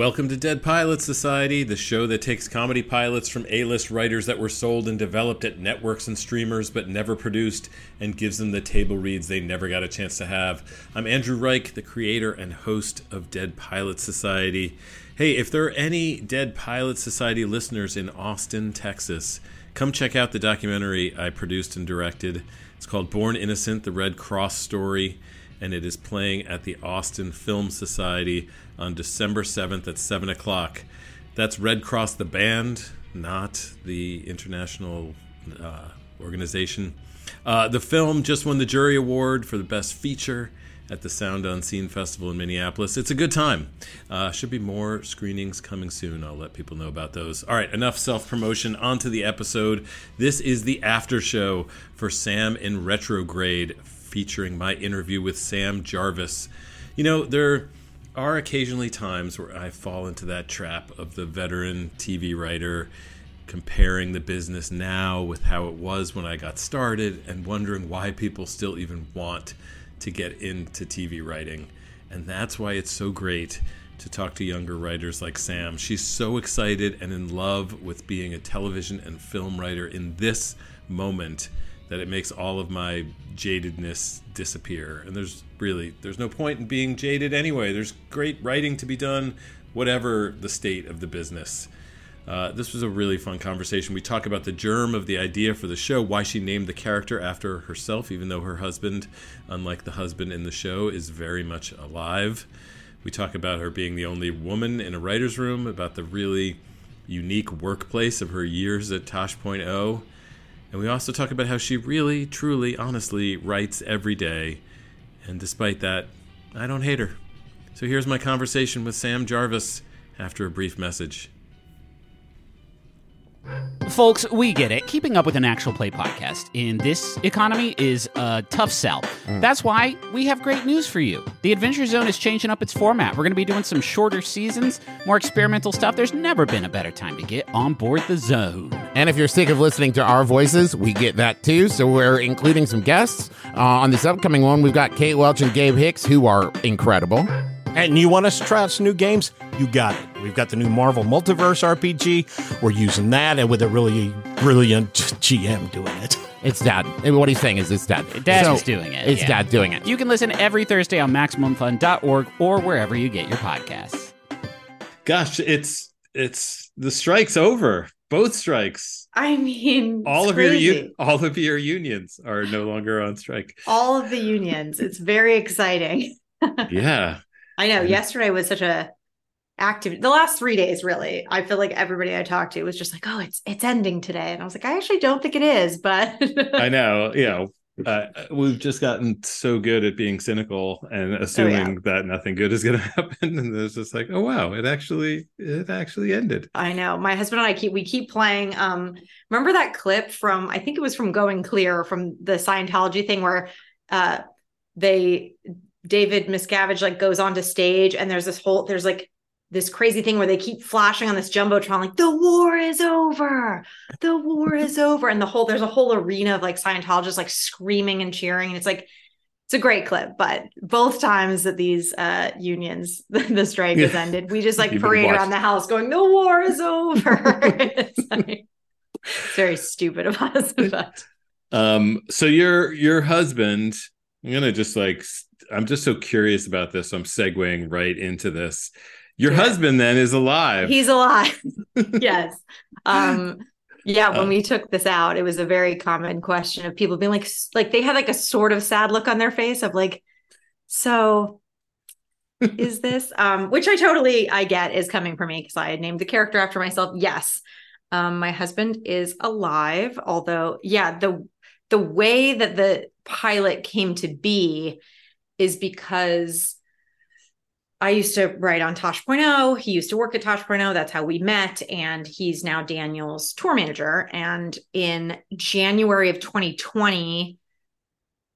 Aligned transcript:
Welcome 0.00 0.30
to 0.30 0.36
Dead 0.38 0.62
Pilots 0.62 1.04
Society, 1.04 1.62
the 1.62 1.76
show 1.76 2.06
that 2.06 2.22
takes 2.22 2.48
comedy 2.48 2.82
pilots 2.82 3.28
from 3.28 3.44
A 3.50 3.64
list 3.64 3.90
writers 3.90 4.24
that 4.24 4.38
were 4.38 4.48
sold 4.48 4.88
and 4.88 4.98
developed 4.98 5.44
at 5.44 5.58
networks 5.58 6.08
and 6.08 6.16
streamers 6.16 6.70
but 6.70 6.88
never 6.88 7.14
produced 7.14 7.68
and 8.00 8.16
gives 8.16 8.38
them 8.38 8.50
the 8.50 8.62
table 8.62 8.96
reads 8.96 9.28
they 9.28 9.40
never 9.40 9.68
got 9.68 9.82
a 9.82 9.88
chance 9.88 10.16
to 10.16 10.24
have. 10.24 10.62
I'm 10.94 11.06
Andrew 11.06 11.36
Reich, 11.36 11.74
the 11.74 11.82
creator 11.82 12.32
and 12.32 12.54
host 12.54 13.02
of 13.10 13.30
Dead 13.30 13.56
Pilots 13.56 14.02
Society. 14.02 14.78
Hey, 15.16 15.36
if 15.36 15.50
there 15.50 15.64
are 15.64 15.72
any 15.72 16.18
Dead 16.18 16.54
Pilots 16.54 17.02
Society 17.02 17.44
listeners 17.44 17.94
in 17.94 18.08
Austin, 18.08 18.72
Texas, 18.72 19.38
come 19.74 19.92
check 19.92 20.16
out 20.16 20.32
the 20.32 20.38
documentary 20.38 21.14
I 21.14 21.28
produced 21.28 21.76
and 21.76 21.86
directed. 21.86 22.42
It's 22.74 22.86
called 22.86 23.10
Born 23.10 23.36
Innocent 23.36 23.82
The 23.82 23.92
Redd 23.92 24.16
Kross 24.16 24.52
Story 24.52 25.20
and 25.60 25.74
it 25.74 25.84
is 25.84 25.96
playing 25.96 26.46
at 26.46 26.64
the 26.64 26.76
Austin 26.82 27.32
Film 27.32 27.70
Society 27.70 28.48
on 28.78 28.94
December 28.94 29.42
7th 29.42 29.86
at 29.86 29.98
7 29.98 30.28
o'clock. 30.28 30.84
That's 31.34 31.58
Redd 31.58 31.82
Kross 31.82 32.16
the 32.16 32.24
band, 32.24 32.90
not 33.14 33.72
the 33.84 34.26
international 34.28 35.14
uh, 35.60 35.88
organization. 36.20 36.94
Uh, 37.44 37.68
the 37.68 37.80
film 37.80 38.22
just 38.22 38.44
won 38.44 38.58
the 38.58 38.66
jury 38.66 38.96
award 38.96 39.46
for 39.46 39.56
the 39.56 39.64
best 39.64 39.94
feature 39.94 40.50
at 40.90 41.02
the 41.02 41.08
Sound 41.08 41.46
Unseen 41.46 41.88
Festival 41.88 42.30
in 42.30 42.36
Minneapolis. 42.36 42.96
It's 42.96 43.12
a 43.12 43.14
good 43.14 43.30
time. 43.30 43.70
Uh, 44.10 44.32
should 44.32 44.50
be 44.50 44.58
more 44.58 45.04
screenings 45.04 45.60
coming 45.60 45.88
soon. 45.88 46.24
I'll 46.24 46.36
let 46.36 46.52
people 46.52 46.76
know 46.76 46.88
about 46.88 47.12
those. 47.12 47.44
All 47.44 47.54
right, 47.54 47.72
enough 47.72 47.96
self 47.96 48.28
promotion. 48.28 48.74
On 48.76 48.98
to 48.98 49.08
the 49.08 49.22
episode. 49.22 49.86
This 50.18 50.40
is 50.40 50.64
the 50.64 50.82
after 50.82 51.20
show 51.20 51.68
for 51.94 52.10
Sam 52.10 52.56
in 52.56 52.84
Retrograde 52.84 53.76
featuring 54.10 54.58
my 54.58 54.74
interview 54.74 55.22
with 55.22 55.38
Sam 55.38 55.84
Jarvis. 55.84 56.48
You 56.96 57.04
know, 57.04 57.24
there 57.24 57.68
are 58.16 58.36
occasionally 58.36 58.90
times 58.90 59.38
where 59.38 59.56
I 59.56 59.70
fall 59.70 60.08
into 60.08 60.26
that 60.26 60.48
trap 60.48 60.90
of 60.98 61.14
the 61.14 61.24
veteran 61.24 61.92
TV 61.96 62.36
writer 62.36 62.88
comparing 63.46 64.12
the 64.12 64.20
business 64.20 64.70
now 64.70 65.22
with 65.22 65.44
how 65.44 65.68
it 65.68 65.74
was 65.74 66.14
when 66.14 66.26
I 66.26 66.36
got 66.36 66.58
started 66.58 67.22
and 67.28 67.46
wondering 67.46 67.88
why 67.88 68.10
people 68.10 68.46
still 68.46 68.78
even 68.78 69.06
want 69.14 69.54
to 70.00 70.10
get 70.10 70.42
into 70.42 70.84
TV 70.84 71.24
writing. 71.24 71.68
And 72.10 72.26
that's 72.26 72.58
why 72.58 72.72
it's 72.72 72.90
so 72.90 73.10
great 73.10 73.60
to 73.98 74.08
talk 74.08 74.34
to 74.34 74.44
younger 74.44 74.76
writers 74.76 75.22
like 75.22 75.38
Sam. 75.38 75.76
She's 75.76 76.04
so 76.04 76.36
excited 76.36 76.98
and 77.00 77.12
in 77.12 77.34
love 77.34 77.80
with 77.82 78.06
being 78.08 78.34
a 78.34 78.38
television 78.38 78.98
and 78.98 79.20
film 79.20 79.60
writer 79.60 79.86
in 79.86 80.16
this 80.16 80.56
moment 80.88 81.48
that 81.90 82.00
it 82.00 82.08
makes 82.08 82.30
all 82.30 82.58
of 82.58 82.70
my 82.70 83.04
jadedness 83.34 84.20
disappear. 84.32 85.02
And 85.06 85.14
there's 85.14 85.42
really 85.58 85.92
there's 86.00 86.18
no 86.18 86.28
point 86.28 86.60
in 86.60 86.66
being 86.66 86.96
jaded 86.96 87.34
anyway. 87.34 87.72
There's 87.72 87.92
great 88.08 88.38
writing 88.42 88.78
to 88.78 88.86
be 88.86 88.96
done, 88.96 89.34
whatever 89.74 90.34
the 90.40 90.48
state 90.48 90.86
of 90.86 91.00
the 91.00 91.06
business. 91.06 91.68
Uh, 92.28 92.52
this 92.52 92.72
was 92.72 92.82
a 92.82 92.88
really 92.88 93.16
fun 93.16 93.40
conversation. 93.40 93.92
We 93.92 94.00
talk 94.00 94.24
about 94.24 94.44
the 94.44 94.52
germ 94.52 94.94
of 94.94 95.06
the 95.06 95.18
idea 95.18 95.52
for 95.52 95.66
the 95.66 95.74
show, 95.74 96.00
why 96.00 96.22
she 96.22 96.38
named 96.38 96.68
the 96.68 96.72
character 96.72 97.20
after 97.20 97.60
herself, 97.60 98.12
even 98.12 98.28
though 98.28 98.42
her 98.42 98.58
husband, 98.58 99.08
unlike 99.48 99.82
the 99.82 99.92
husband 99.92 100.32
in 100.32 100.44
the 100.44 100.52
show, 100.52 100.88
is 100.88 101.08
very 101.08 101.42
much 101.42 101.72
alive. 101.72 102.46
We 103.02 103.10
talk 103.10 103.34
about 103.34 103.58
her 103.58 103.70
being 103.70 103.96
the 103.96 104.06
only 104.06 104.30
woman 104.30 104.80
in 104.80 104.94
a 104.94 105.00
writer's 105.00 105.38
room, 105.38 105.66
about 105.66 105.96
the 105.96 106.04
really 106.04 106.58
unique 107.08 107.50
workplace 107.50 108.20
of 108.20 108.30
her 108.30 108.44
years 108.44 108.92
at 108.92 109.06
Tosh.0, 109.06 110.02
and 110.72 110.80
we 110.80 110.88
also 110.88 111.12
talk 111.12 111.30
about 111.30 111.46
how 111.46 111.58
she 111.58 111.76
really, 111.76 112.26
truly, 112.26 112.76
honestly 112.76 113.36
writes 113.36 113.82
every 113.86 114.14
day. 114.14 114.60
And 115.26 115.40
despite 115.40 115.80
that, 115.80 116.06
I 116.54 116.66
don't 116.66 116.82
hate 116.82 116.98
her. 116.98 117.16
So 117.74 117.86
here's 117.86 118.06
my 118.06 118.18
conversation 118.18 118.84
with 118.84 118.94
Sam 118.94 119.26
Jarvis 119.26 119.82
after 120.18 120.46
a 120.46 120.50
brief 120.50 120.78
message. 120.78 121.29
Folks, 123.88 124.24
we 124.30 124.52
get 124.52 124.70
it. 124.70 124.86
Keeping 124.86 125.16
up 125.16 125.26
with 125.26 125.34
an 125.34 125.44
actual 125.44 125.72
play 125.72 125.90
podcast 125.90 126.48
in 126.54 126.78
this 126.78 127.18
economy 127.24 127.74
is 127.76 128.08
a 128.14 128.44
tough 128.48 128.70
sell. 128.70 129.02
Mm. 129.26 129.40
That's 129.40 129.64
why 129.64 129.96
we 130.12 130.26
have 130.26 130.42
great 130.42 130.64
news 130.64 130.86
for 130.86 131.00
you. 131.00 131.24
The 131.42 131.50
Adventure 131.50 131.86
Zone 131.86 132.06
is 132.06 132.16
changing 132.16 132.50
up 132.50 132.62
its 132.62 132.72
format. 132.72 133.16
We're 133.16 133.24
going 133.24 133.32
to 133.32 133.36
be 133.36 133.44
doing 133.44 133.64
some 133.64 133.80
shorter 133.80 134.22
seasons, 134.22 134.80
more 135.06 135.16
experimental 135.16 135.72
stuff. 135.72 135.96
There's 135.96 136.14
never 136.14 136.46
been 136.46 136.64
a 136.64 136.68
better 136.68 136.92
time 136.92 137.16
to 137.16 137.22
get 137.24 137.48
on 137.52 137.74
board 137.74 138.02
the 138.06 138.16
zone. 138.16 138.72
And 138.94 139.10
if 139.10 139.16
you're 139.16 139.28
sick 139.28 139.48
of 139.48 139.58
listening 139.58 139.92
to 139.94 140.02
our 140.02 140.22
voices, 140.22 140.76
we 140.76 140.92
get 140.92 141.16
that 141.16 141.42
too. 141.42 141.68
So 141.68 141.86
we're 141.86 142.20
including 142.20 142.66
some 142.66 142.82
guests. 142.82 143.30
Uh, 143.56 143.60
on 143.60 143.90
this 143.90 144.04
upcoming 144.04 144.42
one, 144.42 144.62
we've 144.62 144.72
got 144.72 144.94
Kate 144.94 145.14
Welch 145.14 145.40
and 145.40 145.52
Gabe 145.52 145.74
Hicks, 145.74 146.06
who 146.06 146.26
are 146.26 146.52
incredible. 146.62 147.26
And 147.76 147.98
you 147.98 148.08
want 148.08 148.26
us 148.26 148.38
to 148.38 148.44
try 148.44 148.62
out 148.62 148.70
some 148.70 148.84
new 148.84 148.94
games? 148.94 149.32
You 149.58 149.66
got 149.66 149.94
it. 149.94 150.22
We've 150.22 150.34
got 150.34 150.48
the 150.48 150.56
new 150.56 150.68
Marvel 150.68 151.04
Multiverse 151.04 151.62
RPG. 151.62 152.62
We're 152.62 152.70
using 152.70 153.10
that 153.10 153.38
and 153.38 153.48
with 153.48 153.62
a 153.62 153.68
really 153.68 154.12
brilliant 154.36 154.92
GM 154.94 155.70
doing 155.72 155.96
it. 155.98 156.16
It's 156.42 156.60
Dad. 156.60 156.86
What 157.04 157.28
he's 157.28 157.38
saying 157.38 157.58
is 157.58 157.70
it's 157.70 157.84
Dad. 157.84 158.06
Dad 158.24 158.46
so, 158.46 158.54
is 158.54 158.62
doing 158.62 158.94
it. 158.94 159.06
It's 159.06 159.20
yeah. 159.20 159.28
Dad 159.28 159.50
doing 159.50 159.74
it. 159.74 159.84
You 159.84 159.98
can 159.98 160.08
listen 160.08 160.30
every 160.32 160.64
Thursday 160.64 160.98
on 160.98 161.12
MaximumFun.org 161.12 162.28
or 162.38 162.60
wherever 162.60 162.96
you 162.96 163.10
get 163.10 163.28
your 163.28 163.36
podcasts. 163.36 164.14
Gosh, 165.04 165.38
it's 165.38 165.92
it's 166.14 166.72
the 166.78 166.90
strike's 166.90 167.36
over. 167.36 167.90
Both 168.08 168.34
strikes. 168.34 169.06
I 169.12 169.36
mean, 169.36 170.04
all 170.06 170.30
of 170.30 170.34
crazy. 170.36 170.64
your 170.64 170.88
all 170.98 171.22
of 171.22 171.36
your 171.36 171.58
unions 171.58 172.18
are 172.24 172.44
no 172.44 172.64
longer 172.64 173.02
on 173.02 173.16
strike. 173.16 173.58
All 173.66 174.00
of 174.00 174.08
the 174.08 174.16
unions. 174.16 174.80
It's 174.80 174.96
very 174.96 175.36
exciting. 175.36 176.16
yeah. 176.70 177.18
I 177.60 177.68
know. 177.68 177.82
Yesterday 177.82 178.30
was 178.30 178.46
such 178.46 178.62
a 178.62 178.90
active 179.58 180.00
the 180.00 180.08
last 180.08 180.38
three 180.38 180.56
days 180.56 180.82
really 180.82 181.26
i 181.30 181.42
feel 181.42 181.58
like 181.58 181.72
everybody 181.72 182.16
i 182.16 182.22
talked 182.22 182.54
to 182.54 182.62
was 182.62 182.78
just 182.78 182.94
like 182.94 183.06
oh 183.06 183.18
it's 183.18 183.42
it's 183.44 183.62
ending 183.62 184.00
today 184.00 184.32
and 184.32 184.40
i 184.40 184.44
was 184.44 184.54
like 184.54 184.64
i 184.64 184.74
actually 184.74 184.98
don't 184.98 185.20
think 185.20 185.36
it 185.36 185.42
is 185.42 185.76
but 185.76 186.16
i 186.54 186.68
know 186.70 187.12
you 187.14 187.26
know 187.26 187.46
uh, 187.84 188.06
we've 188.30 188.58
just 188.58 188.80
gotten 188.80 189.22
so 189.22 189.58
good 189.58 189.84
at 189.84 189.98
being 189.98 190.18
cynical 190.18 190.86
and 190.90 191.14
assuming 191.14 191.54
oh, 191.54 191.70
yeah. 191.70 191.76
that 191.84 192.06
nothing 192.06 192.34
good 192.34 192.52
is 192.52 192.64
going 192.64 192.78
to 192.78 192.84
happen 192.84 193.38
and 193.38 193.54
it's 193.54 193.74
just 193.74 193.94
like 193.94 194.08
oh 194.10 194.20
wow 194.20 194.54
it 194.54 194.64
actually 194.64 195.28
it 195.38 195.68
actually 195.68 196.14
ended 196.14 196.48
i 196.54 196.72
know 196.72 196.96
my 196.96 197.14
husband 197.14 197.40
and 197.40 197.46
i 197.46 197.52
keep 197.52 197.72
we 197.72 197.84
keep 197.84 198.10
playing 198.10 198.56
um 198.56 198.94
remember 199.28 199.52
that 199.52 199.74
clip 199.74 200.10
from 200.10 200.48
i 200.48 200.58
think 200.58 200.78
it 200.78 200.82
was 200.82 200.94
from 200.94 201.12
going 201.12 201.42
clear 201.42 201.84
from 201.84 202.16
the 202.22 202.36
scientology 202.36 203.06
thing 203.06 203.20
where 203.20 203.50
uh 203.90 204.20
they 204.76 205.34
David 205.86 206.26
Miscavige 206.26 206.82
like 206.82 206.98
goes 206.98 207.18
onto 207.18 207.42
stage 207.42 207.94
and 207.94 208.10
there's 208.10 208.24
this 208.24 208.42
whole 208.42 208.64
there's 208.64 208.84
like 208.84 209.10
this 209.50 209.68
crazy 209.68 210.00
thing 210.00 210.18
where 210.18 210.26
they 210.26 210.36
keep 210.36 210.62
flashing 210.62 211.08
on 211.08 211.16
this 211.16 211.30
jumbotron 211.30 211.80
like 211.80 211.96
the 211.96 212.10
war 212.10 212.56
is 212.56 212.80
over! 212.80 213.64
The 214.00 214.16
war 214.16 214.54
is 214.54 214.78
over! 214.78 215.08
And 215.08 215.20
the 215.20 215.26
whole 215.26 215.46
there's 215.46 215.62
a 215.62 215.66
whole 215.66 215.92
arena 215.92 216.36
of 216.36 216.42
like 216.42 216.60
scientologists 216.60 217.16
like 217.16 217.30
screaming 217.30 218.02
and 218.02 218.14
cheering. 218.14 218.50
And 218.50 218.56
it's 218.56 218.66
like 218.66 218.88
it's 219.50 219.54
a 219.56 219.58
great 219.58 219.84
clip 219.84 220.16
but 220.16 220.44
both 220.62 221.00
times 221.00 221.42
that 221.42 221.56
these 221.56 221.92
uh 221.94 222.30
unions 222.38 223.02
the, 223.10 223.44
strike 223.44 223.78
has 223.78 223.96
ended 223.96 224.30
we 224.30 224.42
just 224.42 224.60
like 224.60 224.78
parade 224.78 225.10
around 225.10 225.30
the 225.30 225.38
house 225.38 225.66
going 225.66 225.90
the 225.90 225.98
war 225.98 226.40
is 226.40 226.60
over! 226.60 227.40
It's, 227.42 227.98
like, 228.10 228.46
it's 229.02 229.34
very 229.34 229.56
stupid 229.56 230.06
of 230.06 230.22
us 230.22 230.52
but 230.56 231.04
um 231.50 232.02
so 232.10 232.26
your 232.26 232.72
your 232.72 233.00
husband 233.00 233.74
i'm 234.24 234.30
gonna 234.30 234.52
just 234.52 234.76
like 234.76 235.04
I'm 235.50 235.66
just 235.66 235.84
so 235.84 235.94
curious 235.94 236.46
about 236.46 236.72
this. 236.72 236.90
So 236.90 236.96
I'm 236.96 237.04
segueing 237.04 237.70
right 237.70 237.96
into 237.96 238.30
this. 238.30 238.70
Your 239.16 239.32
yeah. 239.32 239.38
husband 239.38 239.78
then 239.78 239.96
is 239.96 240.12
alive. 240.12 240.68
He's 240.68 240.88
alive. 240.88 241.40
yes. 242.00 242.34
Um 242.86 243.38
yeah, 243.84 244.10
when 244.10 244.26
uh, 244.26 244.26
we 244.26 244.42
took 244.42 244.70
this 244.70 244.86
out, 244.86 245.16
it 245.16 245.22
was 245.22 245.38
a 245.38 245.46
very 245.46 245.76
common 245.76 246.20
question 246.20 246.66
of 246.66 246.76
people 246.76 246.96
being 246.96 247.12
like 247.12 247.28
like 247.54 247.70
they 247.70 247.82
had 247.82 247.94
like 247.94 248.08
a 248.08 248.14
sort 248.14 248.52
of 248.52 248.62
sad 248.62 248.90
look 248.90 249.08
on 249.08 249.18
their 249.18 249.30
face 249.30 249.62
of 249.62 249.74
like 249.74 250.02
so 250.66 251.40
is 252.40 252.80
this 252.80 253.12
um 253.18 253.50
which 253.50 253.68
I 253.68 253.76
totally 253.76 254.30
I 254.30 254.44
get 254.44 254.74
is 254.74 254.88
coming 254.88 255.16
from 255.16 255.28
me 255.28 255.42
because 255.42 255.56
I 255.56 255.70
had 255.70 255.80
named 255.80 255.98
the 255.98 256.06
character 256.06 256.38
after 256.38 256.58
myself. 256.58 256.94
Yes. 256.96 257.42
Um 257.92 258.18
my 258.18 258.30
husband 258.30 258.78
is 258.84 259.16
alive, 259.20 259.98
although 260.02 260.58
yeah, 260.62 260.98
the 260.98 261.26
the 261.68 261.78
way 261.78 262.34
that 262.34 262.56
the 262.56 262.88
pilot 263.04 263.64
came 263.64 263.94
to 263.96 264.08
be 264.08 264.80
is 265.40 265.56
because 265.56 266.54
I 267.80 267.90
used 267.90 268.14
to 268.16 268.26
write 268.38 268.60
on 268.60 268.74
Tosh.0. 268.74 269.58
He 269.58 269.72
used 269.72 269.88
to 269.88 269.96
work 269.96 270.14
at 270.14 270.20
Tosh.0. 270.20 270.74
That's 270.74 270.92
how 270.92 271.02
we 271.02 271.18
met. 271.18 271.62
And 271.70 272.06
he's 272.06 272.44
now 272.44 272.62
Daniel's 272.62 273.32
tour 273.32 273.54
manager. 273.54 274.10
And 274.12 274.56
in 274.74 275.16
January 275.34 276.10
of 276.10 276.20
2020, 276.20 277.38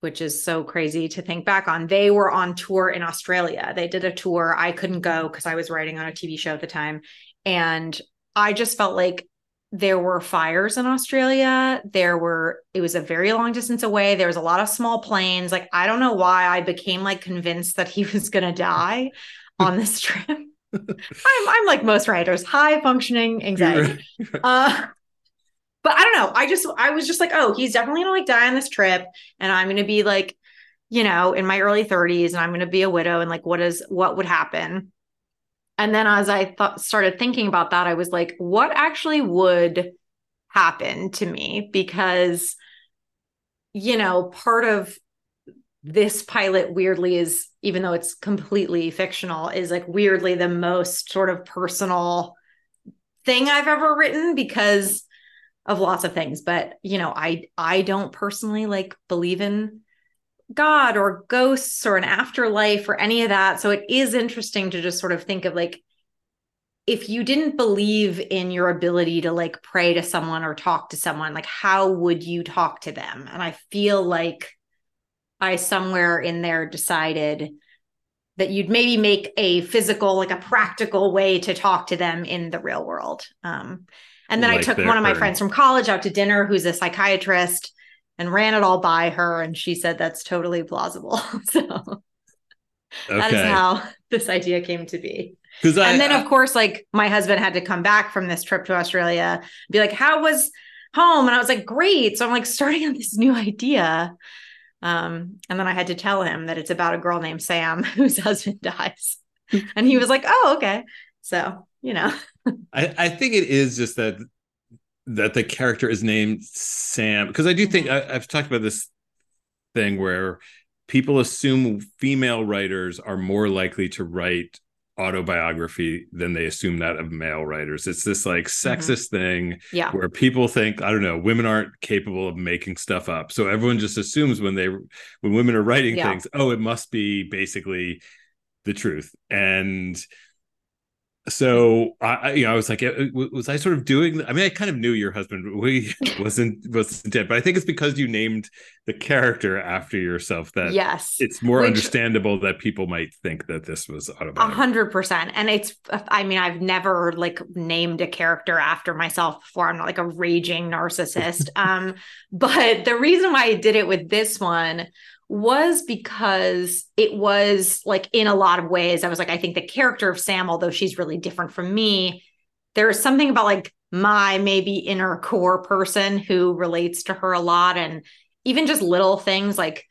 which 0.01 0.23
is 0.23 0.43
so 0.43 0.65
crazy 0.65 1.09
to 1.09 1.21
think 1.21 1.45
back 1.45 1.69
on, 1.69 1.89
they 1.89 2.11
were 2.11 2.31
on 2.31 2.55
tour 2.55 2.89
in 2.89 3.03
Australia. 3.03 3.75
They 3.77 3.87
did 3.87 4.05
a 4.05 4.13
tour. 4.13 4.55
I 4.57 4.73
couldn't 4.73 5.03
go 5.03 5.29
because 5.29 5.45
I 5.45 5.57
was 5.57 5.69
writing 5.69 5.99
on 5.99 6.07
a 6.07 6.13
TV 6.13 6.39
show 6.39 6.55
at 6.55 6.63
the 6.63 6.67
time. 6.67 7.03
And 7.45 8.01
I 8.35 8.55
just 8.55 8.79
felt 8.79 8.97
like 8.97 9.29
there 9.77 9.99
were 9.99 10.21
fires 10.21 10.77
in 10.77 10.87
Australia. 10.87 11.83
There 11.85 12.17
were, 12.17 12.63
it 12.73 12.81
was 12.81 12.95
a 12.95 13.01
very 13.01 13.33
long 13.33 13.51
distance 13.51 13.83
away. 13.83 14.15
There 14.15 14.29
was 14.29 14.37
a 14.37 14.41
lot 14.41 14.61
of 14.61 14.69
small 14.69 15.01
planes. 15.01 15.51
Like, 15.51 15.69
I 15.73 15.89
don't 15.89 15.99
know 15.99 16.13
why 16.13 16.47
I 16.47 16.61
became 16.61 17.03
like 17.03 17.21
convinced 17.21 17.75
that 17.75 17.89
he 17.89 18.05
was 18.13 18.31
going 18.31 18.45
to 18.45 18.53
die 18.53 19.11
on 19.59 19.77
this 19.77 19.99
trip. 20.01 20.29
I'm 20.29 21.49
I'm 21.49 21.67
like 21.67 21.85
most 21.85 22.09
writers, 22.09 22.45
high 22.45 22.81
functioning 22.81 23.45
anxiety. 23.45 24.05
Uh, 24.43 24.87
but 25.85 25.93
I 25.93 26.03
don't 26.03 26.17
know. 26.17 26.33
I 26.35 26.49
just 26.49 26.67
I 26.79 26.91
was 26.91 27.07
just 27.07 27.21
like, 27.21 27.31
oh, 27.33 27.55
he's 27.55 27.75
definitely 27.75 28.03
gonna 28.03 28.11
like 28.11 28.27
die 28.27 28.49
on 28.49 28.55
this 28.55 28.69
trip, 28.69 29.07
and 29.39 29.53
I'm 29.53 29.69
gonna 29.69 29.85
be 29.85 30.03
like, 30.03 30.37
you 30.89 31.05
know, 31.05 31.33
in 31.33 31.47
my 31.47 31.61
early 31.61 31.85
30s, 31.85 32.29
and 32.29 32.39
I'm 32.39 32.51
gonna 32.51 32.67
be 32.67 32.83
a 32.83 32.91
widow, 32.91 33.21
and 33.21 33.31
like, 33.31 33.47
what 33.47 33.61
is 33.61 33.85
what 33.89 34.17
would 34.17 34.27
happen? 34.27 34.91
And 35.77 35.95
then 35.95 36.07
as 36.07 36.29
I 36.29 36.55
started 36.77 37.19
thinking 37.19 37.49
about 37.49 37.71
that, 37.71 37.87
I 37.87 37.95
was 37.95 38.11
like, 38.11 38.35
what 38.39 38.71
actually 38.75 39.21
would 39.21 39.93
happen 40.49 41.11
to 41.13 41.27
me? 41.27 41.69
Because, 41.73 42.55
you 43.73 43.97
know, 43.97 44.25
part 44.25 44.65
of 44.65 44.97
this 45.85 46.23
pilot 46.23 46.73
weirdly 46.73 47.17
is 47.17 47.49
even 47.61 47.83
though 47.83 47.93
it's 47.93 48.15
completely 48.15 48.91
fictional 48.91 49.49
is 49.49 49.71
like 49.71 49.87
weirdly 49.87 50.35
the 50.35 50.49
most 50.49 51.13
sort 51.13 51.29
of 51.29 51.45
personal 51.45 52.35
thing 53.27 53.51
i've 53.51 53.69
ever 53.69 53.95
written 53.95 54.35
because 54.35 55.05
of 55.67 55.81
lots 55.81 56.03
of 56.05 56.15
things 56.15 56.41
but 56.41 56.79
you 56.83 56.97
know 56.97 57.13
i 57.15 57.45
i 57.59 57.83
don't 57.83 58.13
personally 58.13 58.65
like 58.65 58.97
believe 59.09 59.43
in 59.43 59.81
god 60.55 60.97
or 60.97 61.25
ghosts 61.29 61.85
or 61.87 61.97
an 61.97 62.05
afterlife 62.05 62.89
or 62.89 63.01
any 63.01 63.23
of 63.23 63.31
that. 63.31 63.61
So 63.61 63.71
it 63.71 63.85
is 63.89 64.15
interesting 64.15 64.71
to 64.71 64.83
just 64.83 65.01
sort 65.01 65.13
of 65.13 65.25
think 65.25 65.45
of 65.45 65.55
like 65.55 65.83
if 66.87 67.09
you 67.09 67.25
didn't 67.25 67.57
believe 67.57 68.21
in 68.21 68.51
your 68.51 68.69
ability 68.69 69.23
to 69.23 69.33
like 69.33 69.63
pray 69.63 69.95
to 69.95 70.03
someone 70.03 70.45
or 70.45 70.55
talk 70.55 70.91
to 70.91 70.97
someone 70.97 71.33
like 71.33 71.47
how 71.47 71.91
would 71.91 72.23
you 72.23 72.43
talk 72.45 72.83
to 72.83 72.93
them? 72.93 73.29
And 73.33 73.43
i 73.43 73.57
feel 73.71 74.03
like 74.03 74.51
I 75.41 75.57
somewhere 75.57 76.19
in 76.19 76.43
there 76.43 76.67
decided 76.69 77.51
that 78.37 78.51
you'd 78.51 78.69
maybe 78.69 78.97
make 78.97 79.33
a 79.37 79.61
physical, 79.63 80.17
like 80.17 80.31
a 80.31 80.37
practical 80.37 81.13
way 81.13 81.39
to 81.41 81.55
talk 81.55 81.89
to 81.89 81.97
them 81.97 82.25
in 82.25 82.51
the 82.51 82.59
real 82.59 82.85
world. 82.85 83.23
Um, 83.45 83.87
and 84.29 84.43
then 84.43 84.51
like 84.51 84.61
I 84.61 84.63
took 84.63 84.79
one 84.79 84.97
of 84.97 85.03
my 85.03 85.15
friends 85.15 85.39
from 85.39 85.51
college 85.51 85.89
out 85.89 86.03
to 86.03 86.11
dinner 86.11 86.47
who's 86.47 86.65
a 86.65 86.73
psychiatrist 86.73 87.73
and 88.19 88.33
ran 88.33 88.55
it 88.55 88.63
all 88.63 88.79
by 88.79 89.11
her. 89.11 89.43
And 89.43 89.57
she 89.57 89.75
said 89.75 89.99
that's 89.99 90.23
totally 90.23 90.63
plausible. 90.63 91.17
so 91.51 91.61
okay. 91.61 92.03
that 93.09 93.33
is 93.33 93.43
how 93.43 93.83
this 94.11 94.29
idea 94.29 94.61
came 94.61 94.87
to 94.87 94.99
be. 94.99 95.37
and 95.63 95.79
I, 95.79 95.97
then, 95.97 96.13
of 96.13 96.29
course, 96.29 96.55
like 96.55 96.87
my 96.93 97.09
husband 97.09 97.41
had 97.41 97.55
to 97.55 97.61
come 97.61 97.83
back 97.83 98.13
from 98.13 98.29
this 98.29 98.43
trip 98.43 98.67
to 98.67 98.75
Australia, 98.75 99.43
be 99.71 99.81
like, 99.81 99.93
How 99.93 100.23
was 100.23 100.51
home? 100.95 101.27
And 101.27 101.35
I 101.35 101.39
was 101.39 101.49
like, 101.49 101.65
Great. 101.65 102.19
So 102.19 102.27
I'm 102.27 102.33
like 102.33 102.47
starting 102.47 102.87
on 102.87 102.95
this 102.95 103.17
new 103.17 103.35
idea. 103.35 104.17
Um, 104.85 105.41
and 105.49 105.59
then 105.59 105.67
I 105.67 105.73
had 105.73 105.87
to 105.87 105.95
tell 105.95 106.23
him 106.23 106.47
that 106.47 106.59
it's 106.59 106.71
about 106.71 106.95
a 106.95 106.99
girl 106.99 107.19
named 107.19 107.43
Sam 107.43 107.83
whose 107.83 108.19
husband 108.19 108.61
dies. 108.61 109.17
and 109.75 109.87
he 109.87 109.97
was 109.97 110.11
like, 110.11 110.25
oh, 110.27 110.55
okay. 110.59 110.85
So, 111.23 111.67
you 111.81 111.95
know. 111.95 112.15
I, 112.73 112.95
I 112.97 113.09
think 113.09 113.33
it 113.33 113.45
is 113.45 113.79
just 113.79 113.97
that 113.97 114.19
that 115.07 115.35
the 115.35 115.45
character 115.45 115.89
is 115.89 116.03
named 116.03 116.43
Sam 116.45 117.29
because 117.29 117.47
I 117.47 117.53
do 117.53 117.67
think 117.67 117.89
I, 117.89 118.15
I've 118.15 118.29
talked 118.29 118.47
about 118.47 118.63
this 118.63 118.89
thing 119.75 119.99
where 119.99 120.39
people 120.89 121.21
assume 121.21 121.81
female 121.99 122.45
writers 122.45 123.01
are 123.01 123.17
more 123.17 123.49
likely 123.49 123.89
to 123.91 124.05
write 124.05 124.59
autobiography 124.99 126.07
than 126.13 126.35
they 126.35 126.47
assume 126.47 126.79
that 126.79 126.97
of 126.97 127.11
male 127.11 127.45
writers. 127.45 127.87
It's 127.87 128.05
this 128.05 128.25
like 128.25 128.45
mm-hmm. 128.45 128.69
sexist 128.69 129.11
mm-hmm. 129.11 129.17
thing 129.17 129.61
yeah. 129.73 129.91
where 129.91 130.09
people 130.09 130.47
think, 130.47 130.83
I 130.83 130.91
don't 130.91 131.03
know, 131.03 131.19
women 131.19 131.47
aren't 131.47 131.81
capable 131.81 132.29
of 132.29 132.37
making 132.37 132.77
stuff 132.77 133.09
up. 133.09 133.33
So 133.33 133.49
everyone 133.49 133.79
just 133.79 133.99
assumes 133.99 134.41
when 134.41 134.55
they 134.55 134.69
when 134.69 135.35
women 135.35 135.55
are 135.57 135.63
writing 135.63 135.97
yeah. 135.97 136.11
things, 136.11 136.27
oh, 136.33 136.51
it 136.51 136.61
must 136.61 136.91
be 136.91 137.25
basically 137.25 138.03
the 138.65 138.73
truth. 138.75 139.15
And 139.31 140.01
so 141.29 141.97
I, 142.03 142.33
you 142.33 142.45
know, 142.45 142.53
I 142.53 142.55
was 142.55 142.69
like, 142.69 142.83
was 143.13 143.49
I 143.49 143.57
sort 143.57 143.79
of 143.79 143.87
doing? 143.87 144.23
I 144.27 144.35
mean, 144.35 144.45
I 144.45 144.51
kind 144.51 144.69
of 144.69 144.77
knew 144.77 144.91
your 144.91 145.11
husband 145.11 145.59
We 145.59 145.95
wasn't 146.19 146.67
wasn't 146.69 147.15
dead, 147.15 147.29
but 147.29 147.39
I 147.39 147.41
think 147.41 147.57
it's 147.57 147.65
because 147.65 147.99
you 147.99 148.07
named 148.07 148.51
the 148.87 148.93
character 148.93 149.59
after 149.59 149.97
yourself 149.97 150.53
that 150.53 150.75
yes, 150.75 151.17
it's 151.21 151.43
more 151.43 151.61
Which, 151.61 151.69
understandable 151.69 152.41
that 152.41 152.59
people 152.59 152.87
might 152.87 153.15
think 153.23 153.47
that 153.47 153.65
this 153.65 153.89
was 153.89 154.11
A 154.37 154.49
hundred 154.49 154.93
percent, 154.93 155.31
and 155.35 155.49
it's. 155.49 155.75
I 155.91 156.25
mean, 156.25 156.37
I've 156.37 156.61
never 156.61 157.13
like 157.13 157.41
named 157.55 158.03
a 158.03 158.07
character 158.07 158.59
after 158.59 158.93
myself 158.93 159.41
before. 159.41 159.71
I'm 159.71 159.79
not 159.79 159.87
like 159.87 159.99
a 159.99 160.07
raging 160.07 160.71
narcissist. 160.71 161.49
um, 161.57 161.95
but 162.33 162.85
the 162.85 162.97
reason 162.97 163.33
why 163.33 163.45
I 163.45 163.55
did 163.55 163.77
it 163.77 163.89
with 163.89 164.11
this 164.11 164.39
one 164.39 164.89
was 165.29 165.83
because 165.83 166.85
it 166.97 167.15
was 167.15 167.81
like 167.85 168.09
in 168.13 168.27
a 168.27 168.35
lot 168.35 168.59
of 168.59 168.71
ways, 168.71 169.05
I 169.05 169.09
was 169.09 169.19
like, 169.19 169.31
I 169.31 169.39
think 169.39 169.55
the 169.55 169.67
character 169.67 170.11
of 170.11 170.21
Sam, 170.21 170.51
although 170.51 170.71
she's 170.71 170.99
really 170.99 171.17
different 171.17 171.53
from 171.53 171.73
me, 171.73 172.25
there's 172.75 173.01
something 173.01 173.31
about 173.31 173.45
like 173.45 173.73
my 173.91 174.39
maybe 174.39 174.77
inner 174.77 175.17
core 175.19 175.63
person 175.63 176.19
who 176.19 176.55
relates 176.55 177.05
to 177.05 177.15
her 177.15 177.33
a 177.33 177.41
lot. 177.41 177.77
And 177.77 178.05
even 178.45 178.67
just 178.67 178.83
little 178.83 179.17
things 179.17 179.57
like, 179.57 179.87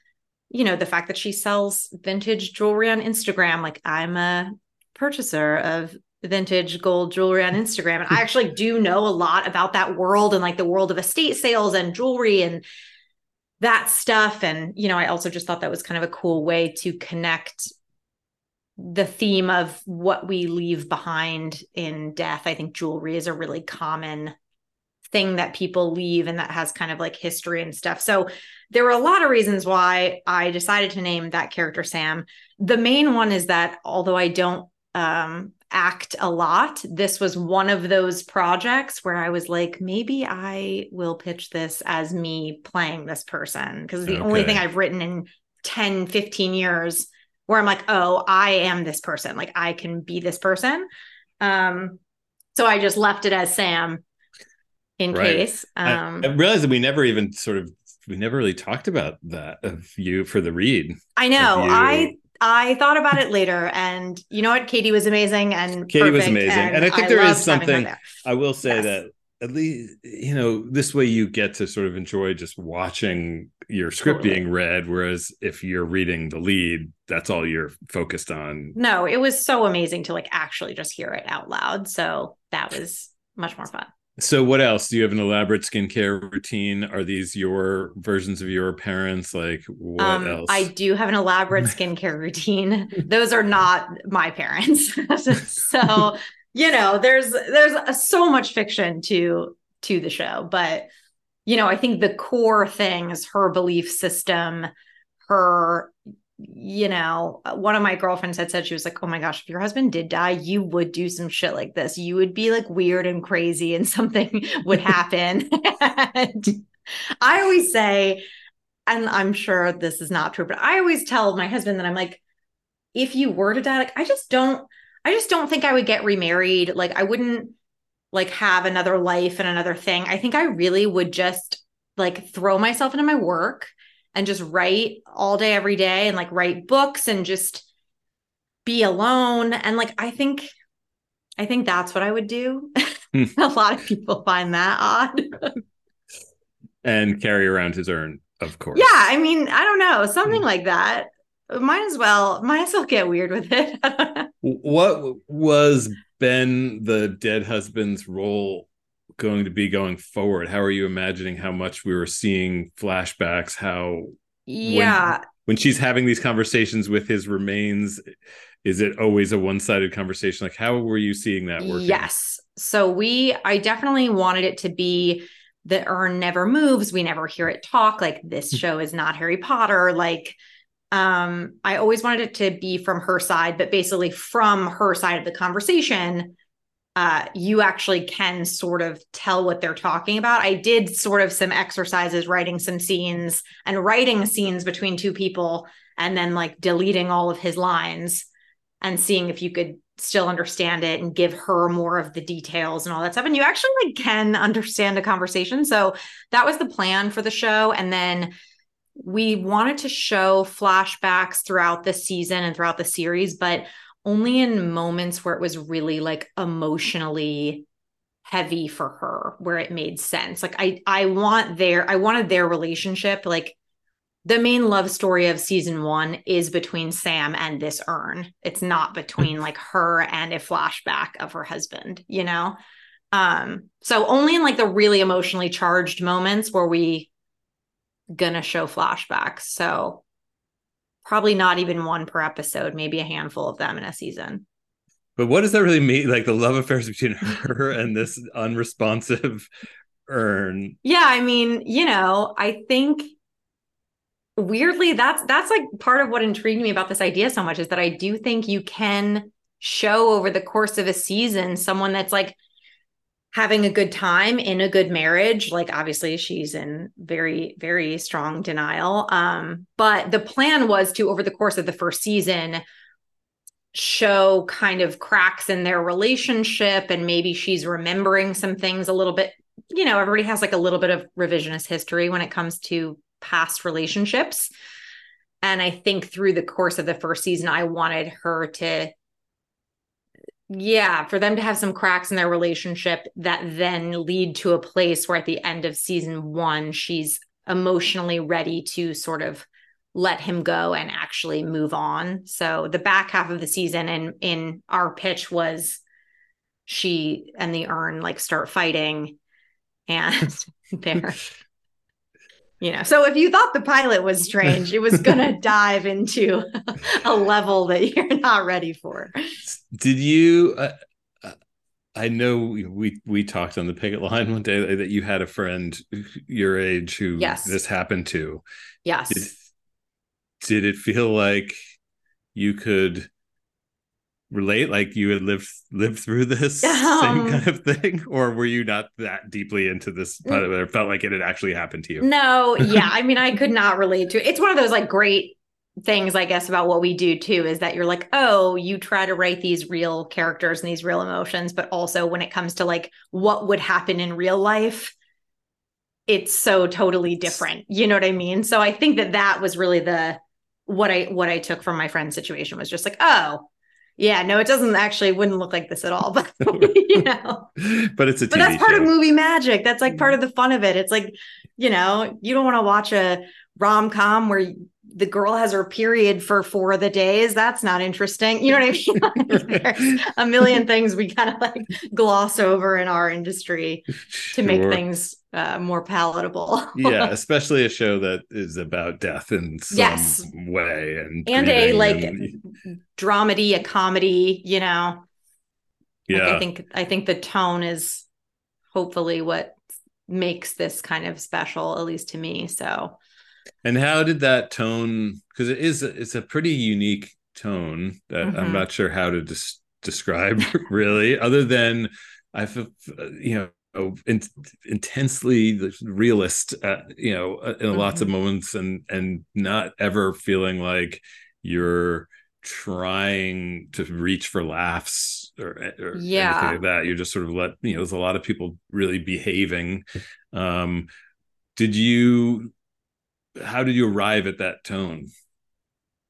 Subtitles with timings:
[0.49, 3.61] you know, the fact that she sells vintage jewelry on Instagram.
[3.61, 4.51] Like I'm a
[4.93, 8.01] purchaser of vintage gold jewelry on Instagram.
[8.01, 10.97] And I actually do know a lot about that world and like the world of
[10.97, 12.63] estate sales and jewelry and
[13.63, 14.43] that stuff.
[14.43, 16.93] And, you know, I also just thought that was kind of a cool way to
[16.93, 17.71] connect
[18.77, 22.41] the theme of what we leave behind in death.
[22.45, 24.33] I think jewelry is a really common
[25.11, 28.01] thing that people leave and that has kind of like history and stuff.
[28.01, 28.27] So
[28.71, 32.25] there were a lot of reasons why I decided to name that character Sam.
[32.59, 36.83] The main one is that although I don't um, act a lot.
[36.87, 41.81] This was one of those projects where I was like, maybe I will pitch this
[41.85, 44.21] as me playing this person because the okay.
[44.21, 45.27] only thing I've written in
[45.63, 47.07] 10, 15 years
[47.47, 49.35] where I'm like, oh, I am this person.
[49.35, 50.87] Like I can be this person.
[51.41, 51.99] Um,
[52.55, 54.03] so I just left it as Sam
[54.99, 55.25] in right.
[55.25, 55.65] case.
[55.75, 57.71] Um, I, I realized that we never even sort of
[58.07, 60.95] we never really talked about that of you for the read.
[61.15, 61.65] I know.
[61.69, 64.67] I I thought about it later, and you know what?
[64.67, 67.87] Katie was amazing, and Katie was amazing, and, and I think I there is something.
[68.25, 68.83] I will say yes.
[68.83, 69.11] that
[69.43, 73.91] at least you know this way you get to sort of enjoy just watching your
[73.91, 74.35] script totally.
[74.35, 79.17] being read whereas if you're reading the lead that's all you're focused on no it
[79.17, 83.57] was so amazing to like actually just hear it out loud so that was much
[83.57, 83.85] more fun
[84.19, 84.89] so what else?
[84.89, 86.83] Do you have an elaborate skincare routine?
[86.83, 89.33] Are these your versions of your parents?
[89.33, 90.47] Like what um, else?
[90.49, 92.89] I do have an elaborate skincare routine.
[93.05, 94.93] Those are not my parents.
[95.51, 96.17] so,
[96.53, 100.87] you know, there's there's so much fiction to to the show, but
[101.45, 104.67] you know, I think the core things, her belief system,
[105.27, 105.91] her
[106.39, 109.41] you know, uh, one of my girlfriends had said she was like, "Oh my gosh,
[109.41, 111.97] if your husband did die, you would do some shit like this.
[111.97, 115.49] You would be like weird and crazy, and something would happen."
[115.81, 116.65] and
[117.21, 118.23] I always say,
[118.87, 121.95] and I'm sure this is not true, but I always tell my husband that I'm
[121.95, 122.21] like,
[122.93, 124.67] if you were to die, like I just don't,
[125.05, 126.75] I just don't think I would get remarried.
[126.75, 127.51] Like I wouldn't
[128.11, 130.03] like have another life and another thing.
[130.03, 131.63] I think I really would just
[131.95, 133.67] like throw myself into my work
[134.15, 137.63] and just write all day every day and like write books and just
[138.65, 140.47] be alone and like i think
[141.35, 142.71] I think that's what I would do.
[143.11, 143.23] Hmm.
[143.39, 145.19] a lot of people find that odd.
[146.83, 148.79] and carry around his urn, of course.
[148.79, 150.45] yeah, I mean, I don't know, something Hmm.
[150.45, 151.07] like that.
[151.59, 153.79] Might as well, might as well get weird with it.
[154.41, 155.89] What was
[156.19, 158.67] Ben, the dead husband's role,
[159.17, 160.47] going to be going forward?
[160.47, 163.55] How are you imagining how much we were seeing flashbacks?
[163.55, 164.03] How
[164.45, 167.99] yeah, when she's having these conversations with his remains,
[168.63, 170.45] is it always a one-sided conversation?
[170.45, 171.87] Like, how were you seeing that working?
[171.87, 172.39] Yes.
[172.57, 175.27] So we, I definitely wanted it to be
[175.65, 176.93] the urn never moves.
[176.93, 178.01] We never hear it talk.
[178.01, 179.93] Like this show is not Harry Potter.
[179.93, 180.35] Like,
[180.91, 185.19] um, I always wanted it to be from her side, but basically from her side
[185.19, 186.37] of the conversation,
[186.95, 190.41] uh, you actually can sort of tell what they're talking about.
[190.41, 195.67] I did sort of some exercises, writing some scenes and writing scenes between two people,
[195.97, 198.25] and then like deleting all of his lines
[198.81, 202.85] and seeing if you could still understand it and give her more of the details
[202.85, 203.25] and all that stuff.
[203.25, 205.65] And you actually like can understand a conversation.
[205.65, 205.95] So
[206.31, 207.71] that was the plan for the show.
[207.71, 208.33] And then
[208.95, 213.65] we wanted to show flashbacks throughout the season and throughout the series, but
[214.05, 217.67] only in moments where it was really like emotionally
[218.23, 220.41] heavy for her where it made sense.
[220.41, 223.25] Like i i want their i wanted their relationship.
[223.25, 223.55] Like
[224.25, 228.31] the main love story of season one is between sam and this urn.
[228.41, 232.55] It's not between like her and a flashback of her husband you know?
[233.11, 237.09] Um so only in like the really emotionally charged moments were we
[238.13, 239.41] gonna show flashbacks.
[239.41, 240.02] So
[241.05, 244.45] probably not even one per episode maybe a handful of them in a season
[245.15, 246.09] But what does that really mean?
[246.09, 249.47] Like the love affairs between her and this unresponsive
[250.09, 250.77] urn.
[250.83, 253.03] Yeah, I mean, you know, I think
[254.35, 257.67] weirdly that's that's like part of what intrigued me about this idea so much is
[257.67, 262.11] that I do think you can show over the course of a season someone that's
[262.11, 262.35] like
[263.33, 268.41] having a good time in a good marriage like obviously she's in very very strong
[268.41, 269.07] denial.
[269.11, 272.61] Um but the plan was to over the course of the first season
[273.73, 279.13] show kind of cracks in their relationship and maybe she's remembering some things a little
[279.13, 279.33] bit
[279.71, 282.97] you know everybody has like a little bit of revisionist history when it comes to
[283.19, 284.51] past relationships.
[285.41, 288.91] And i think through the course of the first season i wanted her to
[290.49, 294.59] yeah for them to have some cracks in their relationship that then lead to a
[294.59, 299.45] place where at the end of season 1 she's emotionally ready to sort of
[299.93, 302.25] let him go and actually move on.
[302.25, 305.79] So the back half of the season and in our pitch was
[306.65, 309.17] she and the urn like start fighting
[309.87, 310.35] and
[310.71, 311.13] they're
[312.63, 316.41] you know so if you thought the pilot was strange it was gonna dive into
[317.05, 319.11] a level that you're not ready for
[319.75, 320.55] Did you?
[320.57, 320.71] Uh,
[321.23, 321.31] uh,
[321.95, 325.27] I know we we talked on the picket line one day that you had a
[325.27, 325.77] friend
[326.27, 327.43] your age who Yes.
[327.43, 328.41] this happened to.
[328.83, 329.27] yes Did,
[330.47, 331.53] did it feel like
[332.33, 333.09] you could
[334.33, 338.45] relate, like you had lived lived through this same Um, kind of thing, or were
[338.45, 340.19] you not that deeply into this?
[340.19, 342.01] But it felt like it had actually happened to you.
[342.01, 342.89] No, yeah.
[342.91, 344.27] I mean, I could not relate to it.
[344.27, 345.37] It's one of those like great
[345.83, 349.05] things, I guess, about what we do too, is that you're like, oh, you try
[349.05, 352.65] to write these real characters and these real emotions, but also when it comes to
[352.65, 354.93] like what would happen in real life,
[356.07, 357.65] it's so totally different.
[357.69, 358.43] You know what I mean?
[358.43, 360.19] So I think that that was really the
[360.65, 363.49] what I what I took from my friend's situation was just like, oh,
[364.03, 366.31] yeah, no, it doesn't actually wouldn't look like this at all, but
[366.75, 367.49] you know
[367.95, 368.77] but it's a but that's part show.
[368.77, 369.63] of movie magic.
[369.63, 370.75] That's like part of the fun of it.
[370.75, 371.13] It's like,
[371.57, 373.25] you know, you don't want to watch a
[373.57, 374.51] rom com where
[374.95, 377.33] the girl has her period for four of the days.
[377.33, 378.43] That's not interesting.
[378.43, 378.99] You know what I mean?
[379.01, 379.27] Like,
[379.63, 383.83] there's a million things we kind of like gloss over in our industry
[384.35, 384.71] to make Sure.
[384.71, 386.65] things uh, more palatable.
[386.75, 390.23] yeah, especially a show that is about death in some Yes.
[390.33, 395.03] way and and a like and- dramedy, a comedy, you know.
[396.09, 396.35] Like, yeah.
[396.35, 398.03] I think I think the tone is
[398.73, 399.55] hopefully what
[400.07, 402.47] makes this kind of special, at least to me.
[402.47, 402.97] So
[403.63, 405.21] And how did that tone?
[405.29, 408.53] Because it is it's a pretty unique tone that I'm Mhm.
[408.53, 411.89] not sure how to des- describe really, other than
[412.33, 412.67] I feel
[413.19, 413.49] you know
[414.05, 414.21] in,
[414.65, 418.09] intensely realist, uh, you know, uh, in lots of Mhm.
[418.09, 421.01] moments, and and not ever feeling like
[421.41, 422.07] you're
[422.43, 426.17] trying to reach for laughs or, or Yeah.
[426.17, 426.85] anything like that.
[426.85, 427.79] You're just sort of let you know.
[427.79, 429.83] There's a lot of people really behaving.
[430.33, 430.87] Um,
[431.57, 432.53] did you
[433.43, 435.07] how did you arrive at that tone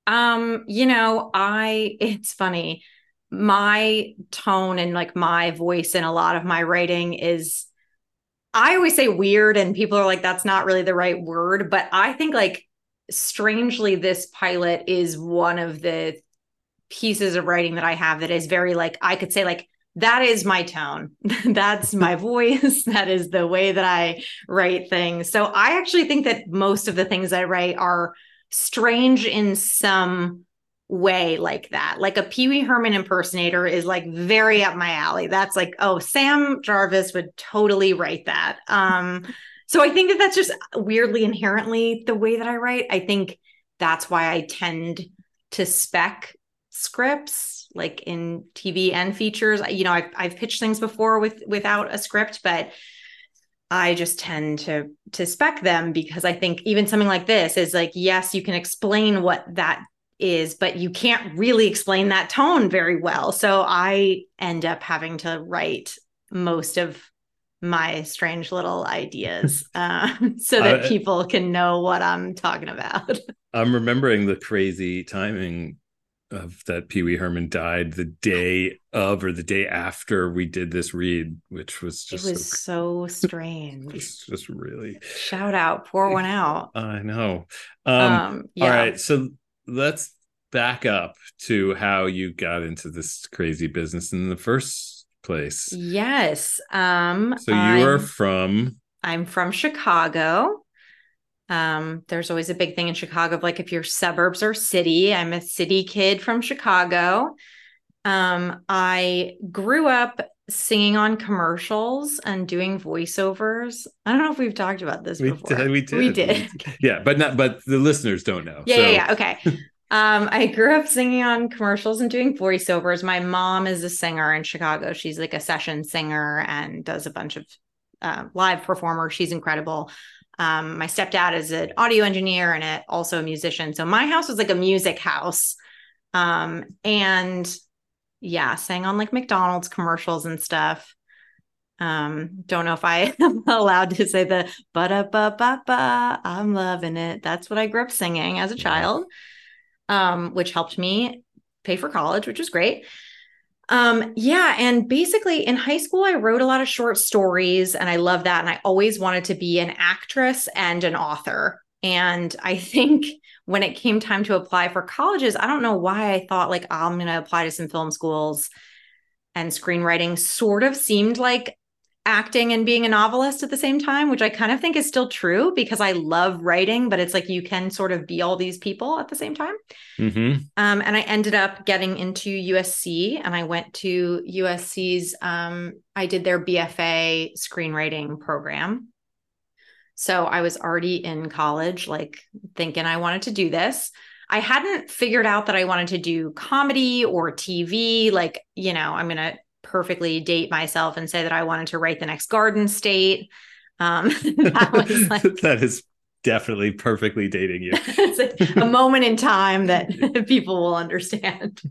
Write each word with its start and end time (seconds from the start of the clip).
Um, 0.08 0.66
you 0.68 0.86
know, 0.86 1.32
I 1.34 1.98
it's 2.02 2.34
funny. 2.34 2.84
My 3.34 4.14
tone 4.30 4.78
and 4.78 4.94
like 4.94 5.16
my 5.16 5.50
voice 5.52 5.96
in 5.96 6.04
a 6.04 6.14
lot 6.14 6.36
of 6.36 6.46
my 6.46 6.62
writing 6.62 7.16
is 7.16 7.66
I 8.54 8.76
always 8.76 8.96
say 8.96 9.08
weird 9.08 9.58
and 9.58 9.74
people 9.74 9.98
are 9.98 10.06
like 10.06 10.22
that's 10.22 10.46
not 10.46 10.66
really 10.66 10.84
the 10.84 10.94
right 10.94 11.20
word, 11.20 11.72
but 11.72 11.90
I 11.92 12.14
think 12.14 12.36
like 12.36 12.64
strangely 13.10 13.96
this 13.96 14.28
pilot 14.28 14.84
is 14.88 15.18
one 15.18 15.58
of 15.58 15.82
the 15.82 16.16
pieces 16.92 17.36
of 17.36 17.46
writing 17.46 17.76
that 17.76 17.84
I 17.84 17.96
have 17.96 18.20
that 18.20 18.30
is 18.30 18.46
very 18.46 18.76
like 18.76 19.00
I 19.02 19.16
could 19.16 19.34
say 19.34 19.46
like 19.46 19.68
that 19.96 20.22
is 20.22 20.46
my 20.46 20.62
tone. 20.62 21.14
That's 21.46 21.96
my 21.96 22.16
voice. 22.30 22.84
That 22.94 23.08
is 23.08 23.32
the 23.32 23.48
way 23.48 23.72
that 23.72 23.84
I 23.84 24.24
write 24.48 24.92
things. 24.92 25.32
So 25.32 25.46
I 25.46 25.80
actually 25.80 26.08
think 26.08 26.26
that 26.26 26.48
most 26.48 26.88
of 26.88 26.96
the 26.96 27.06
things 27.06 27.34
I 27.34 27.46
write 27.46 27.78
are 27.78 28.14
strange 28.52 29.26
in 29.26 29.56
some 29.56 30.46
way 30.94 31.38
like 31.38 31.70
that. 31.70 31.98
Like 32.00 32.18
a 32.18 32.24
Pee 32.24 32.48
Wee 32.48 32.62
Herman 32.62 32.94
impersonator 32.94 33.66
is 33.66 33.84
like 33.84 34.08
very 34.08 34.64
up 34.64 34.76
my 34.76 34.92
alley. 34.92 35.28
That's 35.28 35.56
like, 35.56 35.74
oh, 35.80 36.00
Sam 36.00 36.62
Jarvis 36.62 37.14
would 37.14 37.36
totally 37.36 37.94
write 37.94 38.26
that. 38.26 38.60
Um, 38.68 39.26
so 39.68 39.82
I 39.82 39.90
think 39.90 40.12
that 40.12 40.20
that's 40.20 40.36
just 40.36 40.52
weirdly 40.76 41.24
inherently 41.24 42.04
the 42.06 42.16
way 42.16 42.38
that 42.38 42.48
I 42.48 42.58
write. 42.58 42.86
I 42.92 43.00
think 43.00 43.40
that's 43.80 44.10
why 44.10 44.32
I 44.32 44.42
tend 44.42 45.02
to 45.52 45.66
spec 45.66 46.36
scripts 46.70 47.68
like 47.76 48.04
in 48.04 48.46
TV 48.54 48.94
and 48.94 49.16
features. 49.16 49.62
You 49.70 49.86
know, 49.86 49.92
I've 49.92 50.12
I've 50.16 50.36
pitched 50.36 50.60
things 50.60 50.80
before 50.80 51.20
with 51.20 51.42
without 51.48 51.94
a 51.94 51.98
script, 51.98 52.42
but 52.44 52.72
I 53.72 53.96
just 53.96 54.20
tend 54.20 54.60
to 54.60 54.92
to 55.14 55.26
spec 55.26 55.62
them 55.62 55.92
because 55.92 56.24
I 56.24 56.34
think 56.34 56.62
even 56.64 56.86
something 56.86 57.08
like 57.08 57.26
this 57.26 57.58
is 57.58 57.74
like 57.74 57.92
yes, 57.96 58.36
you 58.36 58.44
can 58.44 58.54
explain 58.54 59.24
what 59.24 59.44
that 59.56 59.84
is, 60.20 60.56
but 60.56 60.78
you 60.78 60.90
can't 60.90 61.38
really 61.38 61.68
explain 61.68 62.10
that 62.10 62.30
tone 62.30 62.70
very 62.70 63.00
well. 63.00 63.32
So 63.32 63.64
I 63.68 64.24
end 64.40 64.66
up 64.66 64.84
having 64.84 65.18
to 65.20 65.44
write 65.46 65.96
most 66.32 66.78
of 66.78 67.02
my 67.62 68.04
strange 68.04 68.52
little 68.52 68.86
ideas 68.86 69.66
uh, 69.74 70.14
so 70.38 70.62
that 70.62 70.86
uh, 70.86 70.88
people 70.88 71.26
can 71.26 71.52
know 71.52 71.82
what 71.82 72.02
I'm 72.02 72.36
talking 72.36 72.70
about. 72.70 73.18
I'm 73.54 73.74
remembering 73.74 74.26
the 74.26 74.36
crazy 74.36 75.04
timing 75.04 75.78
of 76.34 76.64
that 76.66 76.90
Pee 76.90 77.04
Wee 77.04 77.16
Herman 77.16 77.48
died 77.48 77.94
the 77.94 78.06
day 78.06 78.80
of 78.92 79.24
or 79.24 79.32
the 79.32 79.44
day 79.44 79.68
after 79.68 80.32
we 80.32 80.46
did 80.46 80.72
this 80.72 80.94
read, 80.94 81.40
which 81.50 81.82
was 81.82 82.04
just 82.04 82.28
it 82.28 82.32
was 82.32 82.50
so, 82.50 83.08
so 83.08 83.14
strange. 83.14 83.94
It's 83.94 84.26
just 84.26 84.50
really 84.50 85.00
shout 85.16 85.54
out, 85.54 85.88
pour 85.88 86.12
one 86.12 86.26
out. 86.26 86.72
I 86.76 87.00
know. 87.04 87.46
Um, 87.86 88.02
um 88.02 88.44
yeah. 88.56 88.66
all 88.66 88.72
right, 88.72 89.00
so 89.00 89.30
let's 89.68 90.14
back 90.52 90.86
up 90.86 91.16
to 91.40 91.74
how 91.76 92.06
you 92.06 92.34
got 92.34 92.64
into 92.64 92.90
this 92.90 93.28
crazy 93.28 93.68
business 93.68 94.14
in 94.14 94.30
the 94.30 94.38
first 94.38 95.06
place. 95.24 95.72
Yes. 95.74 96.60
Um 96.72 97.36
so 97.40 97.52
you 97.52 97.58
I'm, 97.58 97.88
are 97.88 98.00
from 98.00 98.78
I'm 99.04 99.26
from 99.26 99.52
Chicago. 99.52 100.64
Um, 101.50 102.04
there's 102.08 102.32
always 102.32 102.50
a 102.50 102.56
big 102.56 102.76
thing 102.76 102.88
in 102.88 102.94
Chicago 102.94 103.36
of 103.36 103.44
like 103.44 103.60
if 103.60 103.72
you're 103.72 103.84
suburbs 103.84 104.42
or 104.42 104.54
city. 104.54 105.14
I'm 105.14 105.34
a 105.34 105.42
city 105.42 105.84
kid 105.84 106.22
from 106.22 106.42
Chicago. 106.42 107.36
Um, 108.06 108.64
I 108.68 109.34
grew 109.52 109.88
up 109.88 110.22
singing 110.50 110.98
on 110.98 111.18
commercials 111.18 112.20
and 112.26 112.48
doing 112.48 112.80
voiceovers. 112.80 113.88
I 114.06 114.12
don't 114.12 114.20
know 114.20 114.32
if 114.32 114.38
we've 114.38 114.54
talked 114.54 114.82
about 114.82 115.04
this 115.04 115.22
we 115.22 115.32
before. 115.32 115.56
Did, 115.58 115.72
we 115.72 115.82
did. 115.82 115.98
We 115.98 116.12
did. 116.12 116.50
yeah, 116.82 117.00
but 117.00 117.18
not 117.18 117.38
but 117.38 117.60
the 117.66 117.78
listeners 117.78 118.24
don't 118.24 118.46
know. 118.46 118.64
Yeah, 118.66 118.76
so. 118.76 118.82
yeah, 118.82 118.90
yeah. 118.90 119.12
Okay. 119.12 119.38
um, 119.92 120.30
I 120.32 120.48
grew 120.48 120.76
up 120.76 120.88
singing 120.88 121.24
on 121.24 121.50
commercials 121.50 122.02
and 122.02 122.12
doing 122.12 122.38
voiceovers. 122.38 123.04
My 123.04 123.20
mom 123.20 123.68
is 123.68 123.84
a 123.84 123.90
singer 123.90 124.34
in 124.34 124.44
Chicago. 124.44 124.94
She's 124.94 125.18
like 125.18 125.34
a 125.34 125.40
session 125.40 125.84
singer 125.84 126.44
and 126.48 126.84
does 126.84 127.06
a 127.06 127.12
bunch 127.12 127.38
of 127.38 127.46
uh, 128.02 128.26
live 128.34 128.64
performer. 128.64 129.10
She's 129.10 129.32
incredible. 129.32 129.90
Um, 130.40 130.78
my 130.78 130.88
stepdad 130.88 131.36
is 131.36 131.52
an 131.52 131.74
audio 131.78 132.04
engineer 132.04 132.54
and 132.54 132.64
a, 132.64 132.84
also 132.90 133.20
a 133.20 133.24
musician. 133.24 133.74
So 133.74 133.86
my 133.86 134.08
house 134.08 134.28
was 134.28 134.38
like 134.38 134.50
a 134.50 134.56
music 134.56 135.00
house. 135.00 135.56
Um, 136.14 136.66
and 136.84 137.56
yeah, 138.24 138.56
sang 138.56 138.86
on 138.86 138.98
like 138.98 139.14
McDonald's 139.14 139.68
commercials 139.68 140.26
and 140.26 140.42
stuff. 140.42 140.96
Um, 141.80 142.44
don't 142.46 142.66
know 142.66 142.74
if 142.74 142.86
I 142.86 143.14
am 143.20 143.44
allowed 143.48 143.92
to 143.92 144.08
say 144.08 144.24
the 144.24 144.50
ba 144.74 144.88
da 144.88 145.04
ba 145.04 145.36
ba 145.38 145.62
ba. 145.66 146.22
I'm 146.24 146.54
loving 146.54 146.98
it. 146.98 147.22
That's 147.22 147.50
what 147.50 147.60
I 147.60 147.68
grew 147.68 147.82
up 147.82 147.92
singing 147.92 148.40
as 148.40 148.52
a 148.52 148.56
child, 148.56 149.06
um, 149.90 150.34
which 150.34 150.54
helped 150.54 150.78
me 150.78 151.24
pay 151.64 151.76
for 151.76 151.90
college, 151.90 152.28
which 152.28 152.40
was 152.40 152.50
great. 152.50 152.86
Um, 153.70 154.14
yeah. 154.16 154.56
And 154.60 154.88
basically 154.88 155.46
in 155.46 155.56
high 155.56 155.78
school, 155.78 156.04
I 156.04 156.14
wrote 156.14 156.42
a 156.42 156.46
lot 156.46 156.62
of 156.62 156.68
short 156.68 156.98
stories 156.98 157.76
and 157.76 157.90
I 157.90 157.96
love 157.96 158.26
that. 158.26 158.42
And 158.42 158.50
I 158.50 158.60
always 158.64 159.00
wanted 159.00 159.26
to 159.26 159.36
be 159.36 159.60
an 159.60 159.74
actress 159.78 160.48
and 160.56 160.84
an 160.84 160.96
author. 160.96 161.63
And 161.84 162.34
I 162.42 162.56
think 162.58 163.06
when 163.46 163.62
it 163.62 163.76
came 163.76 164.00
time 164.00 164.24
to 164.24 164.36
apply 164.36 164.70
for 164.70 164.82
colleges, 164.82 165.36
I 165.36 165.48
don't 165.48 165.62
know 165.62 165.78
why 165.78 166.14
I 166.14 166.26
thought 166.28 166.50
like 166.50 166.66
I'm 166.72 166.96
going 166.96 167.08
to 167.08 167.18
apply 167.18 167.46
to 167.46 167.52
some 167.52 167.68
film 167.68 167.92
schools 167.92 168.50
and 169.36 169.52
screenwriting 169.52 170.18
sort 170.18 170.64
of 170.64 170.76
seemed 170.76 171.18
like 171.18 171.58
acting 172.06 172.52
and 172.52 172.66
being 172.66 172.86
a 172.86 172.90
novelist 172.90 173.44
at 173.44 173.50
the 173.50 173.58
same 173.58 173.80
time, 173.80 174.10
which 174.10 174.22
I 174.22 174.30
kind 174.30 174.52
of 174.52 174.60
think 174.60 174.76
is 174.76 174.88
still 174.88 175.08
true 175.08 175.54
because 175.56 175.80
I 175.80 175.94
love 175.94 176.42
writing, 176.42 176.90
but 176.90 177.00
it's 177.00 177.14
like 177.14 177.30
you 177.30 177.42
can 177.42 177.70
sort 177.70 177.94
of 177.94 178.06
be 178.06 178.22
all 178.22 178.36
these 178.36 178.58
people 178.58 179.00
at 179.00 179.08
the 179.08 179.16
same 179.16 179.34
time. 179.34 179.56
Mm-hmm. 179.98 180.42
Um, 180.58 180.82
and 180.82 180.98
I 180.98 181.02
ended 181.02 181.34
up 181.34 181.66
getting 181.66 181.98
into 181.98 182.30
USC 182.30 183.22
and 183.24 183.34
I 183.34 183.44
went 183.44 183.74
to 183.76 184.22
USC's, 184.30 185.16
um, 185.22 185.74
I 185.96 186.06
did 186.06 186.26
their 186.26 186.44
BFA 186.44 187.38
screenwriting 187.38 188.20
program. 188.20 188.90
So 189.96 190.26
I 190.26 190.42
was 190.42 190.58
already 190.58 190.98
in 190.98 191.30
college, 191.30 191.88
like 191.88 192.20
thinking 192.56 192.86
I 192.86 192.98
wanted 192.98 193.24
to 193.24 193.32
do 193.32 193.50
this. 193.50 193.92
I 194.30 194.40
hadn't 194.40 194.90
figured 194.90 195.26
out 195.26 195.46
that 195.46 195.56
I 195.56 195.66
wanted 195.66 195.90
to 195.90 195.98
do 195.98 196.32
comedy 196.32 197.06
or 197.06 197.32
TV. 197.32 198.12
Like, 198.12 198.42
you 198.56 198.74
know, 198.74 198.94
I'm 198.94 199.08
going 199.08 199.18
to 199.18 199.38
perfectly 199.62 200.20
date 200.20 200.50
myself 200.50 200.98
and 200.98 201.10
say 201.10 201.24
that 201.24 201.32
I 201.32 201.44
wanted 201.44 201.68
to 201.68 201.78
write 201.78 202.00
the 202.00 202.06
next 202.06 202.28
Garden 202.28 202.68
State. 202.68 203.30
Um, 203.80 204.10
that 204.24 205.08
like 205.10 205.42
that 205.42 205.64
is 205.64 205.84
definitely 206.24 206.72
perfectly 206.72 207.28
dating 207.28 207.62
you. 207.62 207.72
it's 207.76 208.40
like 208.40 208.58
a 208.58 208.66
moment 208.66 209.04
in 209.04 209.18
time 209.18 209.68
that 209.68 209.90
people 210.28 210.56
will 210.56 210.76
understand. 210.76 211.62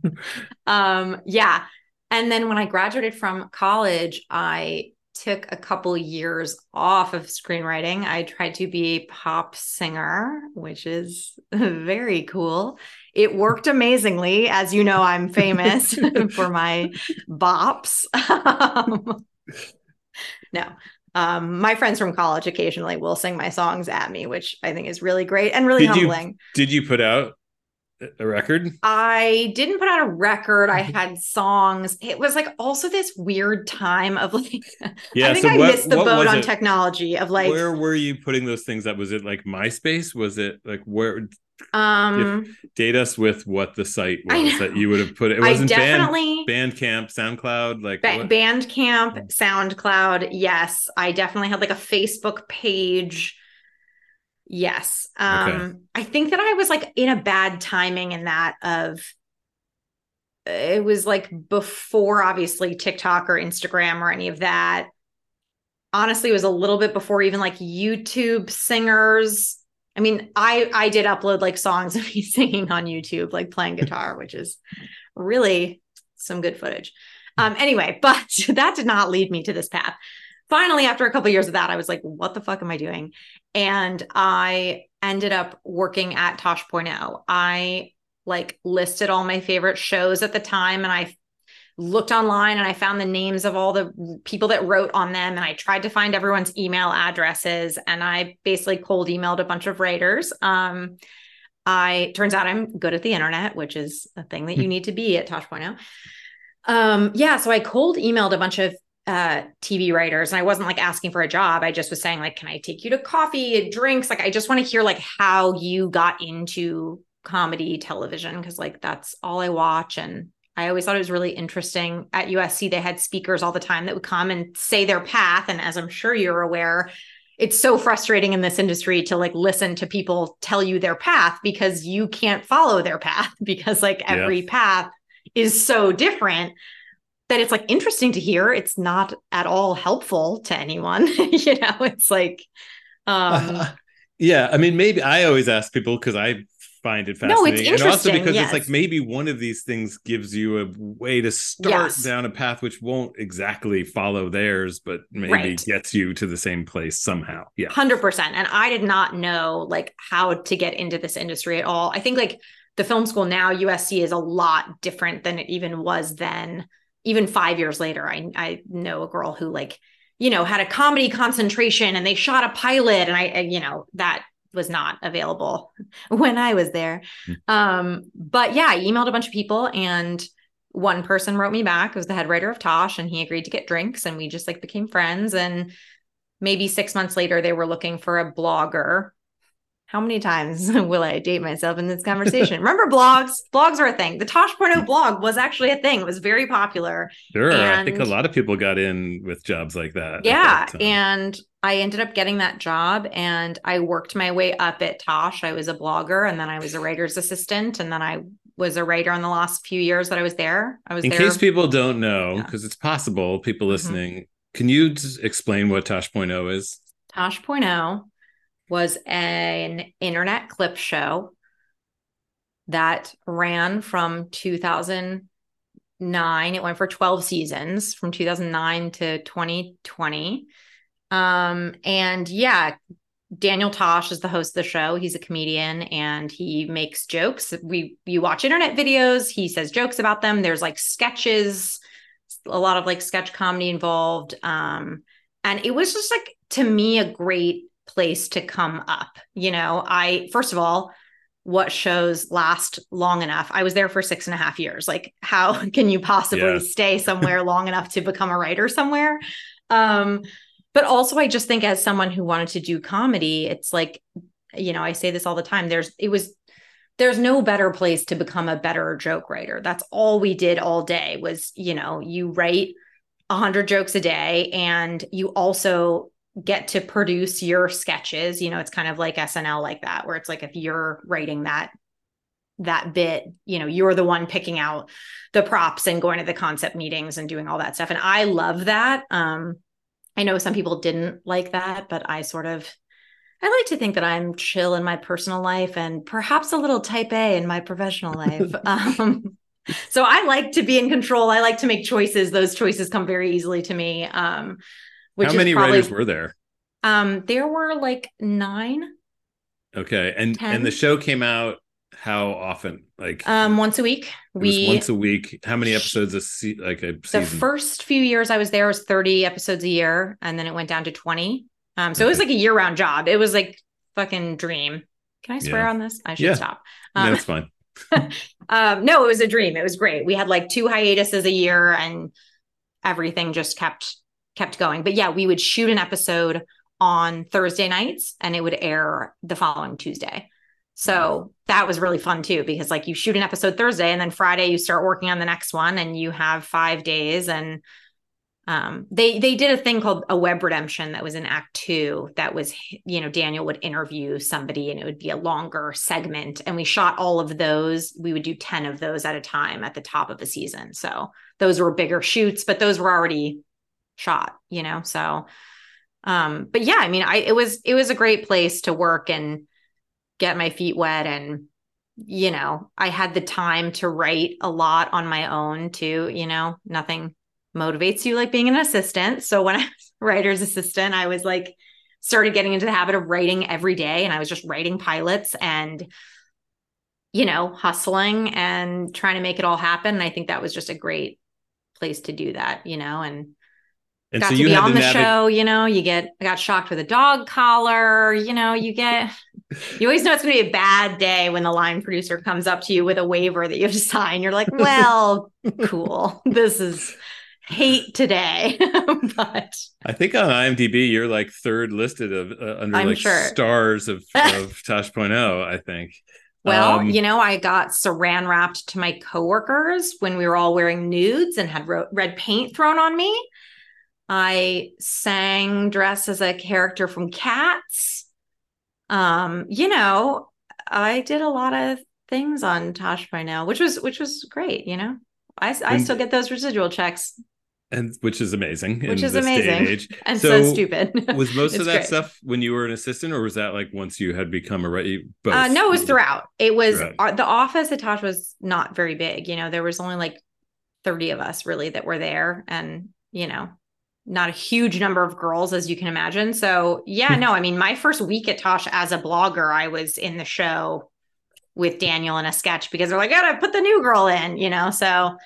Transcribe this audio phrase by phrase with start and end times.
[0.67, 1.65] Um, yeah.
[2.11, 8.05] And then when I graduated from college, I took a couple years off of screenwriting.
[8.05, 12.79] I tried to be a pop singer, which is very cool.
[13.14, 14.48] It worked amazingly.
[14.48, 15.94] As you know, I'm famous
[16.31, 16.92] for my
[17.29, 18.05] bops.
[18.31, 19.25] Um,
[20.53, 20.66] no,
[21.14, 24.88] um, my friends from college occasionally will sing my songs at me, which I think
[24.88, 26.29] is really great and really did humbling.
[26.29, 27.35] You, did you put out
[28.19, 28.71] a record?
[28.83, 30.71] I didn't put out a record.
[30.71, 31.97] I had songs.
[32.01, 34.53] It was like also this weird time of like
[35.15, 36.45] yeah, I think so I what, missed the boat on it?
[36.45, 38.97] technology of like where were you putting those things up?
[38.97, 40.15] Was it like MySpace?
[40.15, 41.29] Was it like where
[41.75, 45.41] um date us with what the site was that you would have put it, it
[45.41, 49.27] wasn't I definitely band bandcamp soundcloud like ba- bandcamp hmm.
[49.27, 53.38] soundcloud yes i definitely had like a facebook page
[54.55, 55.09] Yes.
[55.17, 55.79] Um, okay.
[55.95, 59.01] I think that I was like in a bad timing in that of
[60.45, 64.88] it was like before obviously TikTok or Instagram or any of that.
[65.95, 69.57] Honestly, it was a little bit before even like YouTube singers.
[69.97, 73.77] I mean, I I did upload like songs of me singing on YouTube, like playing
[73.77, 74.59] guitar, which is
[75.17, 75.81] really
[76.17, 76.93] some good footage.
[77.38, 79.95] Um, anyway, but that did not lead me to this path
[80.53, 82.71] finally after a couple of years of that i was like what the fuck am
[82.71, 83.12] i doing
[83.55, 87.91] and i ended up working at tosh.0 i
[88.25, 91.15] like listed all my favorite shows at the time and i
[91.79, 95.33] looked online and I found the names of all the people that wrote on them
[95.33, 99.67] and I tried to find everyone's email addresses and I basically cold emailed a bunch
[99.67, 100.33] of writers.
[100.43, 100.99] Um,
[101.65, 104.85] I turns out I'm good at the internet, which is a thing that you need
[104.85, 105.79] to be at Tosh.0.
[106.65, 108.75] Um, yeah, so I cold emailed a bunch of
[109.07, 111.62] uh TV writers and I wasn't like asking for a job.
[111.62, 114.11] I just was saying like can I take you to coffee, drinks?
[114.11, 118.81] Like I just want to hear like how you got into comedy television because like
[118.81, 122.09] that's all I watch and I always thought it was really interesting.
[122.12, 125.47] At USC, they had speakers all the time that would come and say their path.
[125.49, 126.91] And as I'm sure you're aware,
[127.38, 131.38] it's so frustrating in this industry to like listen to people tell you their path
[131.43, 134.51] because you can't follow their path because like every yeah.
[134.51, 134.91] path
[135.35, 136.53] is so different
[137.33, 138.53] that it's like interesting to hear.
[138.53, 141.07] It's not at all helpful to anyone.
[141.33, 142.45] you know, it's like,
[143.07, 143.71] um, uh,
[144.18, 144.51] yeah.
[144.53, 146.45] I mean, maybe I always ask people because I
[146.83, 147.45] find it fascinating.
[147.45, 147.87] No, it's interesting.
[147.87, 148.45] And also because yes.
[148.45, 152.03] it's like maybe one of these things gives you a way to start yes.
[152.03, 155.64] down a path which won't exactly follow theirs, but maybe right.
[155.64, 157.45] gets you to the same place somehow.
[157.57, 157.68] Yeah.
[157.68, 158.21] 100%.
[158.21, 161.92] And I did not know like how to get into this industry at all.
[161.95, 162.42] I think like
[162.77, 166.66] the film school now, USC is a lot different than it even was then.
[167.05, 169.79] Even five years later, I, I know a girl who like,
[170.19, 173.87] you know, had a comedy concentration and they shot a pilot and I, you know,
[173.95, 175.73] that was not available
[176.09, 177.03] when I was there.
[177.27, 177.33] Hmm.
[177.49, 180.25] Um, but yeah, I emailed a bunch of people and
[180.73, 181.91] one person wrote me back.
[181.91, 184.29] It was the head writer of Tosh, and he agreed to get drinks, and we
[184.29, 185.35] just like became friends.
[185.35, 185.73] And
[186.41, 189.11] maybe six months later, they were looking for a blogger
[189.92, 192.61] how many times will I date myself in this conversation?
[192.61, 193.33] Remember blogs?
[193.52, 194.16] Blogs are a thing.
[194.16, 196.00] The Tosh.0 blog was actually a thing.
[196.00, 197.11] It was very popular.
[197.31, 197.52] Sure.
[197.52, 200.24] And I think a lot of people got in with jobs like that.
[200.24, 200.64] Yeah.
[200.64, 204.98] That and I ended up getting that job and I worked my way up at
[204.98, 205.44] Tosh.
[205.44, 208.22] I was a blogger and then I was a writer's assistant and then I
[208.57, 210.81] was a writer in the last few years that I was there.
[210.87, 211.18] I was in there.
[211.18, 212.66] case people don't know, because yeah.
[212.66, 213.72] it's possible people mm-hmm.
[213.72, 214.55] listening, mm-hmm.
[214.55, 216.78] can you explain what Tosh.0 is?
[217.12, 218.05] Tosh.0
[218.68, 221.31] was an internet clip show
[222.68, 230.46] that ran from 2009 it went for 12 seasons from 2009 to 2020
[231.11, 232.77] um, and yeah
[233.37, 234.94] daniel tosh is the host of the show.
[234.94, 237.55] He's a comedian and he makes jokes.
[237.62, 239.31] We you watch internet videos.
[239.31, 240.42] He says jokes about them.
[240.42, 241.81] There's like sketches
[242.46, 244.35] a lot of like sketch comedy involved.
[244.42, 245.03] Um,
[245.44, 249.18] and it was just like to me a great place to come up.
[249.35, 250.92] You know, I, first of all,
[251.44, 253.50] what shows last long enough?
[253.52, 254.87] I was there for six and a half years.
[254.87, 256.59] Like, how can you possibly yeah.
[256.59, 259.18] stay somewhere long enough to become a writer somewhere?
[259.70, 260.22] Um,
[260.74, 264.02] but also, I just think as someone who wanted to do comedy, it's like,
[264.55, 265.68] you know, I say this all the time.
[265.68, 266.35] There's, it was,
[266.98, 269.61] there's no better place to become a better joke writer.
[269.62, 272.74] That's all we did all day was, you know, you write
[273.28, 276.12] a hundred jokes a day and you also
[276.42, 280.16] get to produce your sketches you know it's kind of like snl like that where
[280.16, 281.71] it's like if you're writing that
[282.59, 284.90] that bit you know you're the one picking out
[285.33, 287.90] the props and going to the concept meetings and doing all that stuff.
[287.90, 289.05] And i love that.
[289.11, 289.57] Um
[290.16, 292.71] i know some people didn't like that but i sort of
[293.42, 296.81] i like to think that i'm chill in my personal life and perhaps a little
[296.81, 298.55] type a in my professional life.
[298.66, 299.37] Um
[299.90, 301.31] so i like to be in control.
[301.31, 302.31] I like to make choices.
[302.31, 304.05] Those choices come very easily to me.
[304.05, 304.59] Um
[305.20, 306.35] how many probably, writers were there?
[306.83, 308.85] Um, there were like nine.
[309.75, 310.57] Okay, and 10.
[310.57, 311.59] and the show came out
[312.03, 312.85] how often?
[312.98, 314.11] Like um, once a week.
[314.35, 315.40] we once a week.
[315.44, 317.20] How many episodes a se- like a season?
[317.20, 320.55] The first few years I was there was thirty episodes a year, and then it
[320.55, 321.46] went down to twenty.
[321.77, 322.07] Um, so okay.
[322.07, 323.09] it was like a year round job.
[323.09, 323.59] It was like
[323.94, 324.83] fucking dream.
[325.22, 325.70] Can I swear yeah.
[325.70, 326.01] on this?
[326.05, 326.35] I should yeah.
[326.35, 326.62] stop.
[326.94, 327.48] Um, That's fine.
[328.48, 329.57] um, no, it was a dream.
[329.57, 330.05] It was great.
[330.05, 332.12] We had like two hiatuses a year, and
[332.85, 333.96] everything just kept
[334.35, 334.83] kept going.
[334.83, 336.42] But yeah, we would shoot an episode
[336.81, 340.29] on Thursday nights and it would air the following Tuesday.
[340.75, 344.11] So that was really fun too, because like you shoot an episode Thursday and then
[344.11, 347.29] Friday you start working on the next one and you have five days.
[347.29, 347.62] And
[348.49, 352.11] um, they they did a thing called a web redemption that was in Act Two.
[352.16, 352.53] That was
[352.85, 356.40] you know Daniel would interview somebody and it would be a longer segment.
[356.45, 357.97] And we shot all of those.
[357.97, 360.75] We would do ten of those at a time at the top of the season.
[360.75, 363.42] So those were bigger shoots, but those were already
[364.03, 364.83] shot, you know?
[364.83, 365.27] So,
[366.05, 369.09] um, but yeah, I mean, I, it was, it was a great place to work
[369.09, 369.47] and
[370.19, 371.07] get my feet wet.
[371.07, 371.45] And,
[371.97, 376.27] you know, I had the time to write a lot on my own too, you
[376.27, 377.15] know, nothing
[377.57, 379.23] motivates you like being an assistant.
[379.23, 381.55] So when I was writer's assistant, I was like,
[382.01, 385.37] started getting into the habit of writing every day and I was just writing pilots
[385.41, 385.87] and
[387.12, 390.53] you know hustling and trying to make it all happen and I think that was
[390.53, 391.21] just a great
[391.83, 393.35] place to do that, you know, and
[394.12, 396.38] And got so to you be on the show, you know, you get I got
[396.38, 399.11] shocked with a dog collar, you know, you get
[399.79, 402.61] you always know it's gonna be a bad day when the line producer comes up
[402.62, 404.22] to you with a waiver that you have to sign.
[404.22, 405.33] You're like, well,
[405.64, 406.22] cool.
[406.27, 406.94] This is
[407.46, 408.57] hate today.
[409.16, 413.25] but I think on IMDb you're like third listed of uh, under I'm like sure.
[413.25, 415.44] stars of of Tosh.0.
[415.44, 415.94] I think.
[416.44, 420.55] Well, Um, you know, I got saran wrapped to my coworkers when we were all
[420.55, 423.16] wearing nudes and had ro- red paint thrown on me.
[424.14, 428.07] I sang dressed as a character from Cats.
[428.90, 430.29] Um, you know,
[430.68, 434.66] I did a lot of things on Tosh by now, which was which was great.
[434.66, 434.96] You know,
[435.40, 437.18] I I And- still get those residual checks,
[437.70, 438.81] and which is amazing.
[438.81, 440.92] which in is this day and amazing and so, So, stupid.
[441.16, 441.87] Was most of that great.
[441.87, 444.68] stuff when you were an assistant, or was that like once you had become a
[444.68, 445.01] right?
[445.25, 446.25] Uh, no, it was throughout.
[446.38, 446.94] It was Throughout.
[446.98, 449.27] uh, the office at Tosh was not very big.
[449.27, 450.20] You know, there was only like
[450.85, 453.48] 30 of us really that were there and, you know,
[454.07, 456.35] not a huge number of girls as you can imagine.
[456.35, 459.97] So, yeah, no, I mean, my first week at Tosh as a blogger, I was
[459.99, 460.91] in the show
[461.55, 464.51] with Daniel in a sketch because they're like, gotta put the new girl in, you
[464.51, 464.71] know?
[464.71, 465.17] So,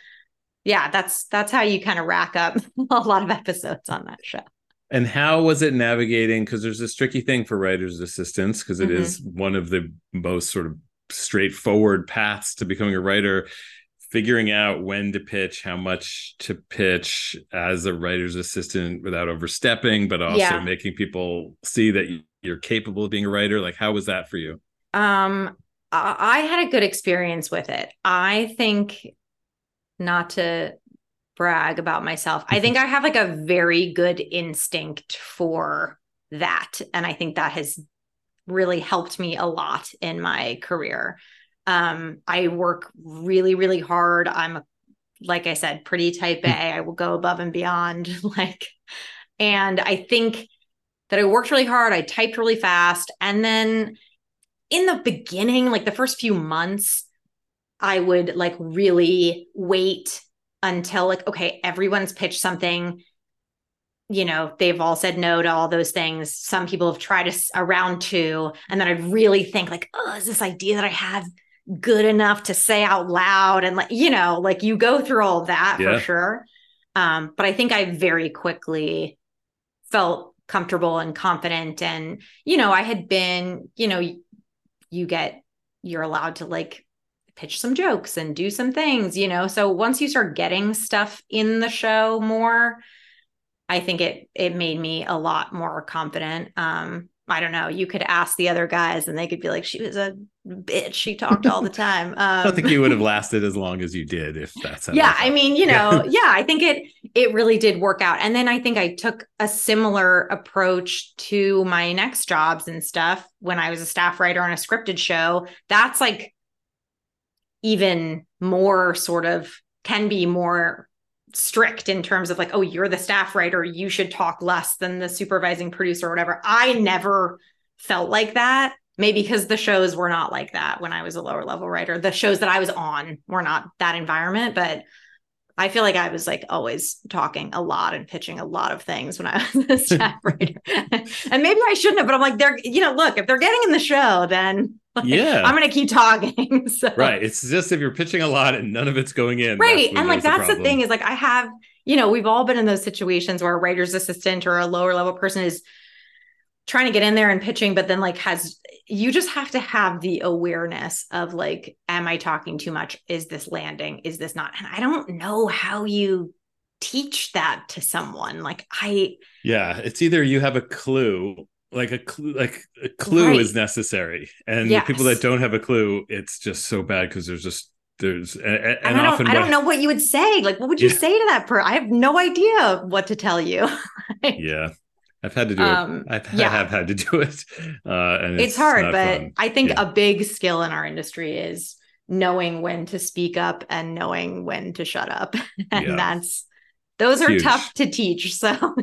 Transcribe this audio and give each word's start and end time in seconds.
yeah, 0.65 0.91
that's 0.91 1.25
that's 1.25 1.53
how 1.53 1.63
you 1.63 1.81
kind 1.81 1.99
of 1.99 2.07
rack 2.07 2.37
up 2.37 2.57
a 2.91 3.01
lot 3.01 3.23
of 3.23 3.31
episodes 3.31 3.89
on 3.89 4.05
that 4.07 4.21
show. 4.23 4.41
And 4.91 5.07
how 5.07 5.43
was 5.43 5.63
it 5.63 5.75
navigating? 5.75 6.45
Because 6.45 6.63
there's 6.63 6.79
this 6.79 6.95
tricky 6.95 7.21
thing 7.21 7.45
for 7.45 7.59
writers' 7.59 8.01
assistants, 8.01 8.63
because 8.63 8.81
it 8.81 8.89
Mhm. 8.89 9.01
is 9.01 9.21
one 9.21 9.55
of 9.57 9.71
the 9.71 9.93
most 10.13 10.51
sort 10.51 10.67
of 10.67 10.77
straightforward 11.11 12.07
paths 12.07 12.57
to 12.57 12.65
becoming 12.65 12.95
a 12.95 13.01
writer. 13.01 13.49
Figuring 14.11 14.51
out 14.51 14.83
when 14.83 15.13
to 15.13 15.21
pitch, 15.21 15.63
how 15.63 15.77
much 15.77 16.37
to 16.39 16.55
pitch 16.55 17.37
as 17.53 17.87
a 17.87 17.93
writer's 17.95 18.37
assistant 18.37 19.03
without 19.03 19.29
overstepping, 19.29 20.09
but 20.09 20.23
also 20.23 20.39
Yeah. 20.39 20.61
making 20.61 20.95
people 20.95 21.57
see 21.65 21.91
that 21.91 22.09
you- 22.09 22.23
you're 22.43 22.59
capable 22.59 23.05
of 23.05 23.11
being 23.11 23.25
a 23.27 23.29
writer. 23.29 23.61
Like, 23.61 23.75
how 23.75 23.93
was 23.93 24.07
that 24.07 24.31
for 24.31 24.37
you? 24.37 24.61
Um, 24.95 25.57
I 25.91 26.17
I 26.19 26.39
had 26.41 26.67
a 26.67 26.71
good 26.71 26.83
experience 26.85 27.51
with 27.51 27.69
it. 27.69 27.93
I 28.05 28.55
think, 28.57 29.07
not 29.99 30.31
to 30.31 30.75
brag 31.37 31.79
about 31.79 32.05
myself, 32.05 32.45
I 32.49 32.61
think 32.61 32.77
I 32.79 32.87
have 32.87 33.03
like 33.03 33.17
a 33.17 33.37
very 33.45 33.93
good 33.93 34.21
instinct 34.21 35.17
for 35.17 35.99
that. 36.31 36.81
And 36.95 37.05
I 37.05 37.13
think 37.13 37.37
that 37.37 37.53
has 37.53 37.79
really 38.47 38.81
helped 38.81 39.19
me 39.19 39.37
a 39.37 39.45
lot 39.45 39.91
in 40.01 40.21
my 40.21 40.59
career. 40.63 41.19
Um, 41.67 42.19
I 42.27 42.49
work 42.49 42.91
really, 43.03 43.55
really 43.55 43.81
hard. 43.81 44.29
I'm, 44.29 44.63
like 45.21 45.47
I 45.47 45.55
said, 45.55 45.85
pretty 45.85 46.13
type 46.13 46.41
A. 46.45 46.49
I 46.75 46.81
will 46.83 46.93
go 46.95 47.15
above 47.15 47.41
and 47.41 47.53
beyond. 47.53 48.09
Like, 48.37 48.67
and 49.39 49.81
I 49.81 49.97
think 49.97 50.49
that 51.11 51.21
I 51.21 51.25
worked 51.25 51.51
really 51.51 51.65
hard. 51.67 51.93
I 51.93 52.03
typed 52.03 52.39
really 52.39 52.57
fast. 52.57 53.13
And 53.21 53.45
then 53.45 53.97
in 54.71 54.87
the 54.87 55.01
beginning, 55.05 55.71
like 55.71 55.85
the 55.85 55.93
first 55.93 56.21
few 56.21 56.35
months, 56.35 57.05
I 57.81 58.01
would 58.01 58.37
like 58.37 58.57
really 58.59 59.49
wait 59.55 60.23
until 60.63 61.07
like, 61.09 61.27
okay, 61.29 61.61
everyone's 61.65 62.13
pitched 62.13 62.41
something. 62.41 63.03
You 64.09 64.25
know, 64.25 64.55
they've 64.59 64.81
all 64.81 64.95
said 64.95 65.19
no 65.19 65.43
to 65.43 65.49
all 65.49 65.67
those 65.69 65.91
things. 65.91 66.33
Some 66.37 66.69
people 66.69 66.93
have 66.93 67.01
tried 67.01 67.27
a, 67.27 67.31
s- 67.31 67.51
a 67.55 67.65
round 67.65 68.01
two. 68.03 68.53
And 68.69 68.81
then 68.81 68.87
I'd 68.87 69.03
really 69.13 69.43
think, 69.43 69.69
like, 69.69 69.89
oh, 69.95 70.15
is 70.17 70.27
this 70.27 70.43
idea 70.43 70.77
that 70.77 70.85
I 70.85 70.89
have 70.89 71.25
good 71.81 72.05
enough 72.05 72.45
to 72.45 72.55
say 72.55 72.85
out 72.85 73.09
loud? 73.09 73.65
And 73.65 73.77
like, 73.77 73.91
you 73.91 74.11
know, 74.11 74.41
like 74.41 74.63
you 74.63 74.77
go 74.77 75.01
through 75.01 75.25
all 75.25 75.47
that 75.47 75.79
Yeah. 75.81 75.99
for 75.99 76.01
sure. 76.01 76.47
Um, 76.95 77.33
but 77.37 77.47
I 77.47 77.53
think 77.53 77.73
I 77.73 77.87
very 77.87 78.31
quickly 78.31 79.19
felt 79.91 80.35
comfortable 80.47 80.99
and 80.99 81.15
confident. 81.15 81.83
And, 81.83 82.23
you 82.45 82.57
know, 82.57 82.73
I 82.73 82.83
had 82.83 83.09
been, 83.09 83.69
you 83.77 83.89
know, 83.89 84.01
you 84.91 85.07
get 85.07 85.43
you're 85.83 86.03
allowed 86.03 86.37
to 86.37 86.47
like 86.47 86.85
pitch 87.35 87.61
some 87.61 87.75
jokes 87.75 88.17
and 88.17 88.35
do 88.35 88.49
some 88.51 88.73
things 88.73 89.17
you 89.17 89.29
know 89.29 89.47
so 89.47 89.71
once 89.71 90.01
you 90.01 90.09
start 90.09 90.35
getting 90.37 90.73
stuff 90.73 91.23
in 91.29 91.61
the 91.61 91.69
show 91.69 92.19
more 92.19 92.79
i 93.69 93.79
think 93.79 94.01
it 94.01 94.29
it 94.35 94.55
made 94.55 94.79
me 94.81 95.05
a 95.05 95.15
lot 95.15 95.53
more 95.53 95.83
confident 95.83 96.51
um 96.57 97.09
i 97.29 97.41
don't 97.41 97.53
know 97.53 97.69
you 97.69 97.87
could 97.87 98.03
ask 98.03 98.37
the 98.37 98.49
other 98.49 98.67
guys 98.67 99.09
and 99.09 99.17
they 99.19 99.27
could 99.27 99.41
be 99.41 99.49
like 99.49 99.65
she 99.65 99.83
was 99.83 99.97
a 99.97 100.15
bitch. 100.47 100.95
She 100.95 101.17
talked 101.17 101.47
all 101.47 101.61
the 101.61 101.69
time. 101.69 102.11
Um, 102.11 102.15
I 102.19 102.45
don't 102.45 102.55
think 102.55 102.69
you 102.69 102.81
would 102.81 102.93
have 102.93 103.01
lasted 103.01 103.43
as 103.43 103.57
long 103.57 103.83
as 103.83 103.95
you 103.95 104.05
did 104.05 104.37
if 104.37 104.55
that's 104.63 104.87
how 104.87 104.93
yeah 104.93 105.15
i 105.19 105.31
mean 105.31 105.57
you 105.57 105.67
know 105.67 106.05
yeah 106.09 106.21
i 106.25 106.43
think 106.43 106.63
it 106.63 106.85
it 107.15 107.33
really 107.33 107.59
did 107.59 107.81
work 107.81 108.01
out. 108.01 108.19
And 108.21 108.35
then 108.35 108.49
i 108.49 108.59
think 108.61 108.79
i 108.79 108.95
took 108.95 109.27
a 109.41 109.49
similar 109.49 110.23
approach 110.27 111.17
to 111.17 111.65
my 111.65 111.93
next 111.93 112.29
jobs 112.29 112.69
and 112.69 112.83
stuff 112.83 113.27
when 113.41 113.59
i 113.59 113.71
was 113.71 113.81
a 113.81 113.87
staff 113.87 114.21
writer 114.21 114.43
on 114.43 114.53
a 114.53 114.57
scripted 114.57 114.99
show. 114.99 115.47
That's 115.69 116.01
like 116.01 116.35
even 117.63 118.27
more 118.41 118.95
sort 118.95 119.25
of 119.25 119.53
can 119.83 120.09
be 120.09 120.27
more 120.27 120.89
strict 121.35 121.89
in 121.89 122.03
terms 122.03 122.31
of 122.31 122.39
like 122.39 122.55
oh 122.55 122.61
you're 122.61 122.89
the 122.89 122.97
staff 122.97 123.35
writer 123.35 123.65
you 123.65 123.89
should 123.89 124.11
talk 124.11 124.41
less 124.41 124.77
than 124.77 124.99
the 124.99 125.09
supervising 125.09 125.71
producer 125.71 126.07
or 126.07 126.11
whatever. 126.11 126.41
I 126.45 126.75
never 126.75 127.39
felt 127.79 128.11
like 128.11 128.35
that. 128.35 128.75
Maybe 128.99 129.23
because 129.23 129.47
the 129.47 129.59
shows 129.59 129.95
were 129.95 130.09
not 130.09 130.33
like 130.33 130.53
that 130.53 130.81
when 130.81 130.93
i 130.93 131.03
was 131.03 131.17
a 131.17 131.23
lower 131.23 131.45
level 131.45 131.69
writer. 131.69 131.99
The 131.99 132.13
shows 132.13 132.41
that 132.41 132.49
i 132.49 132.61
was 132.61 132.71
on 132.71 133.19
were 133.27 133.43
not 133.43 133.69
that 133.79 133.97
environment 133.97 134.55
but 134.55 134.85
i 135.59 135.69
feel 135.69 135.83
like 135.83 135.97
i 135.97 136.09
was 136.09 136.27
like 136.27 136.45
always 136.49 136.97
talking 137.09 137.51
a 137.55 137.61
lot 137.63 137.95
and 137.95 138.07
pitching 138.07 138.39
a 138.39 138.45
lot 138.45 138.73
of 138.73 138.83
things 138.83 139.19
when 139.19 139.27
i 139.27 139.45
was 139.55 139.67
a 139.69 139.79
staff 139.79 140.15
writer 140.25 140.61
and 140.67 141.43
maybe 141.43 141.61
i 141.69 141.75
shouldn't 141.75 141.99
have 141.99 142.07
but 142.07 142.15
i'm 142.15 142.21
like 142.21 142.39
they're 142.39 142.59
you 142.65 142.81
know 142.81 142.93
look 142.93 143.19
if 143.19 143.27
they're 143.27 143.39
getting 143.39 143.61
in 143.65 143.73
the 143.73 143.79
show 143.79 144.27
then 144.29 144.75
like, 144.95 145.05
Yeah. 145.05 145.43
i'm 145.45 145.55
gonna 145.55 145.69
keep 145.69 145.89
talking 145.91 146.69
so 146.69 146.93
right. 146.97 147.23
It's 147.23 147.43
just 147.49 147.71
if 147.73 147.81
you're 147.81 147.95
pitching 147.95 148.23
a 148.23 148.29
lot 148.29 148.55
and 148.55 148.73
none 148.73 148.89
of 148.89 148.97
it's 148.97 149.13
going 149.13 149.41
in. 149.41 149.59
right 149.59 149.91
and 149.95 150.09
like 150.09 150.23
that's 150.23 150.47
the 150.47 150.55
problem. 150.55 150.63
thing 150.65 150.81
is 150.81 150.89
like 150.89 151.03
i 151.03 151.13
have 151.15 151.49
you 151.85 151.97
know 151.97 152.09
we've 152.11 152.27
all 152.27 152.45
been 152.45 152.57
in 152.59 152.65
those 152.67 152.83
situations 152.83 153.43
where 153.43 153.55
a 153.55 153.59
writer's 153.59 153.95
assistant 153.95 154.47
or 154.47 154.59
a 154.59 154.67
lower 154.67 154.95
level 154.95 155.13
person 155.13 155.43
is 155.45 155.63
trying 156.67 156.87
to 156.87 156.93
get 156.93 157.03
in 157.03 157.15
there 157.15 157.31
and 157.31 157.41
pitching 157.41 157.75
but 157.75 157.87
then 157.89 158.01
like 158.01 158.17
has 158.19 158.59
you 158.89 159.11
just 159.13 159.31
have 159.31 159.51
to 159.51 159.59
have 159.59 160.01
the 160.01 160.21
awareness 160.21 161.07
of 161.11 161.35
like 161.35 161.77
am 161.89 162.07
i 162.07 162.17
talking 162.17 162.57
too 162.59 162.71
much 162.73 162.99
is 163.09 163.27
this 163.27 163.49
landing 163.49 163.99
is 164.05 164.19
this 164.19 164.35
not 164.35 164.53
and 164.59 164.67
i 164.69 164.81
don't 164.81 165.09
know 165.11 165.47
how 165.47 165.85
you 165.85 166.33
teach 166.81 167.33
that 167.33 167.65
to 167.69 167.81
someone 167.81 168.43
like 168.43 168.67
i 168.73 169.11
Yeah, 169.43 169.79
it's 169.79 170.03
either 170.03 170.23
you 170.23 170.41
have 170.41 170.57
a 170.57 170.61
clue, 170.61 171.47
like 171.73 171.91
a 171.91 171.99
clue, 171.99 172.33
like 172.35 172.61
a 172.83 172.89
clue 172.91 173.29
Right. 173.29 173.41
is 173.41 173.55
necessary, 173.55 174.29
and 174.47 174.71
the 174.71 174.81
people 174.81 175.05
that 175.05 175.21
don't 175.23 175.41
have 175.41 175.55
a 175.55 175.59
clue, 175.59 176.05
it's 176.09 176.39
just 176.39 176.67
so 176.67 176.83
bad 176.83 177.09
because 177.09 177.27
there's 177.27 177.43
just 177.43 177.71
there's 177.99 178.37
and, 178.37 178.45
and 178.57 178.79
and 178.85 178.97
I 178.99 179.03
don't, 179.03 179.07
often 179.15 179.27
I 179.27 179.33
don't 179.33 179.43
what- 179.45 179.51
know 179.51 179.61
what 179.61 179.79
you 179.81 179.89
would 179.89 180.03
say. 180.03 180.43
Like, 180.43 180.61
what 180.61 180.69
would 180.69 180.81
you 180.83 180.89
Yeah. 180.91 180.97
say 180.99 181.19
to 181.19 181.25
that 181.29 181.47
person? 181.47 181.67
I 181.67 181.75
have 181.75 181.89
no 181.89 182.19
idea 182.19 182.83
what 182.87 183.07
to 183.09 183.17
tell 183.17 183.41
you. 183.41 183.67
Yeah, 184.23 184.69
I've 185.27 185.35
had 185.35 185.49
to 185.51 185.55
do 185.57 185.63
Um, 185.63 185.99
it. 185.99 186.07
I've 186.09 186.33
yeah. 186.33 186.49
have 186.51 186.71
had 186.71 186.87
to 186.89 186.95
do 186.95 187.21
it, 187.21 187.45
uh, 187.87 188.19
and 188.23 188.35
it's, 188.41 188.45
it's, 188.45 188.57
hard, 188.57 188.93
but 188.93 189.19
fun. 189.21 189.33
I 189.37 189.49
think 189.49 189.71
Yeah. 189.71 189.83
a 189.83 189.87
big 189.93 190.25
skill 190.25 190.63
in 190.63 190.71
our 190.73 190.87
industry 190.87 191.37
is 191.39 191.77
knowing 192.09 192.63
when 192.63 192.87
to 192.87 192.99
speak 192.99 193.37
up 193.37 193.65
and 193.69 193.95
knowing 193.95 194.45
when 194.45 194.73
to 194.75 194.85
shut 194.85 195.11
up. 195.11 195.35
and 195.73 195.87
Yeah. 195.89 195.97
that's 195.97 196.45
those 196.99 197.21
are 197.21 197.31
Huge. 197.31 197.43
tough 197.43 197.75
to 197.75 197.91
teach. 197.91 198.33
So 198.41 198.75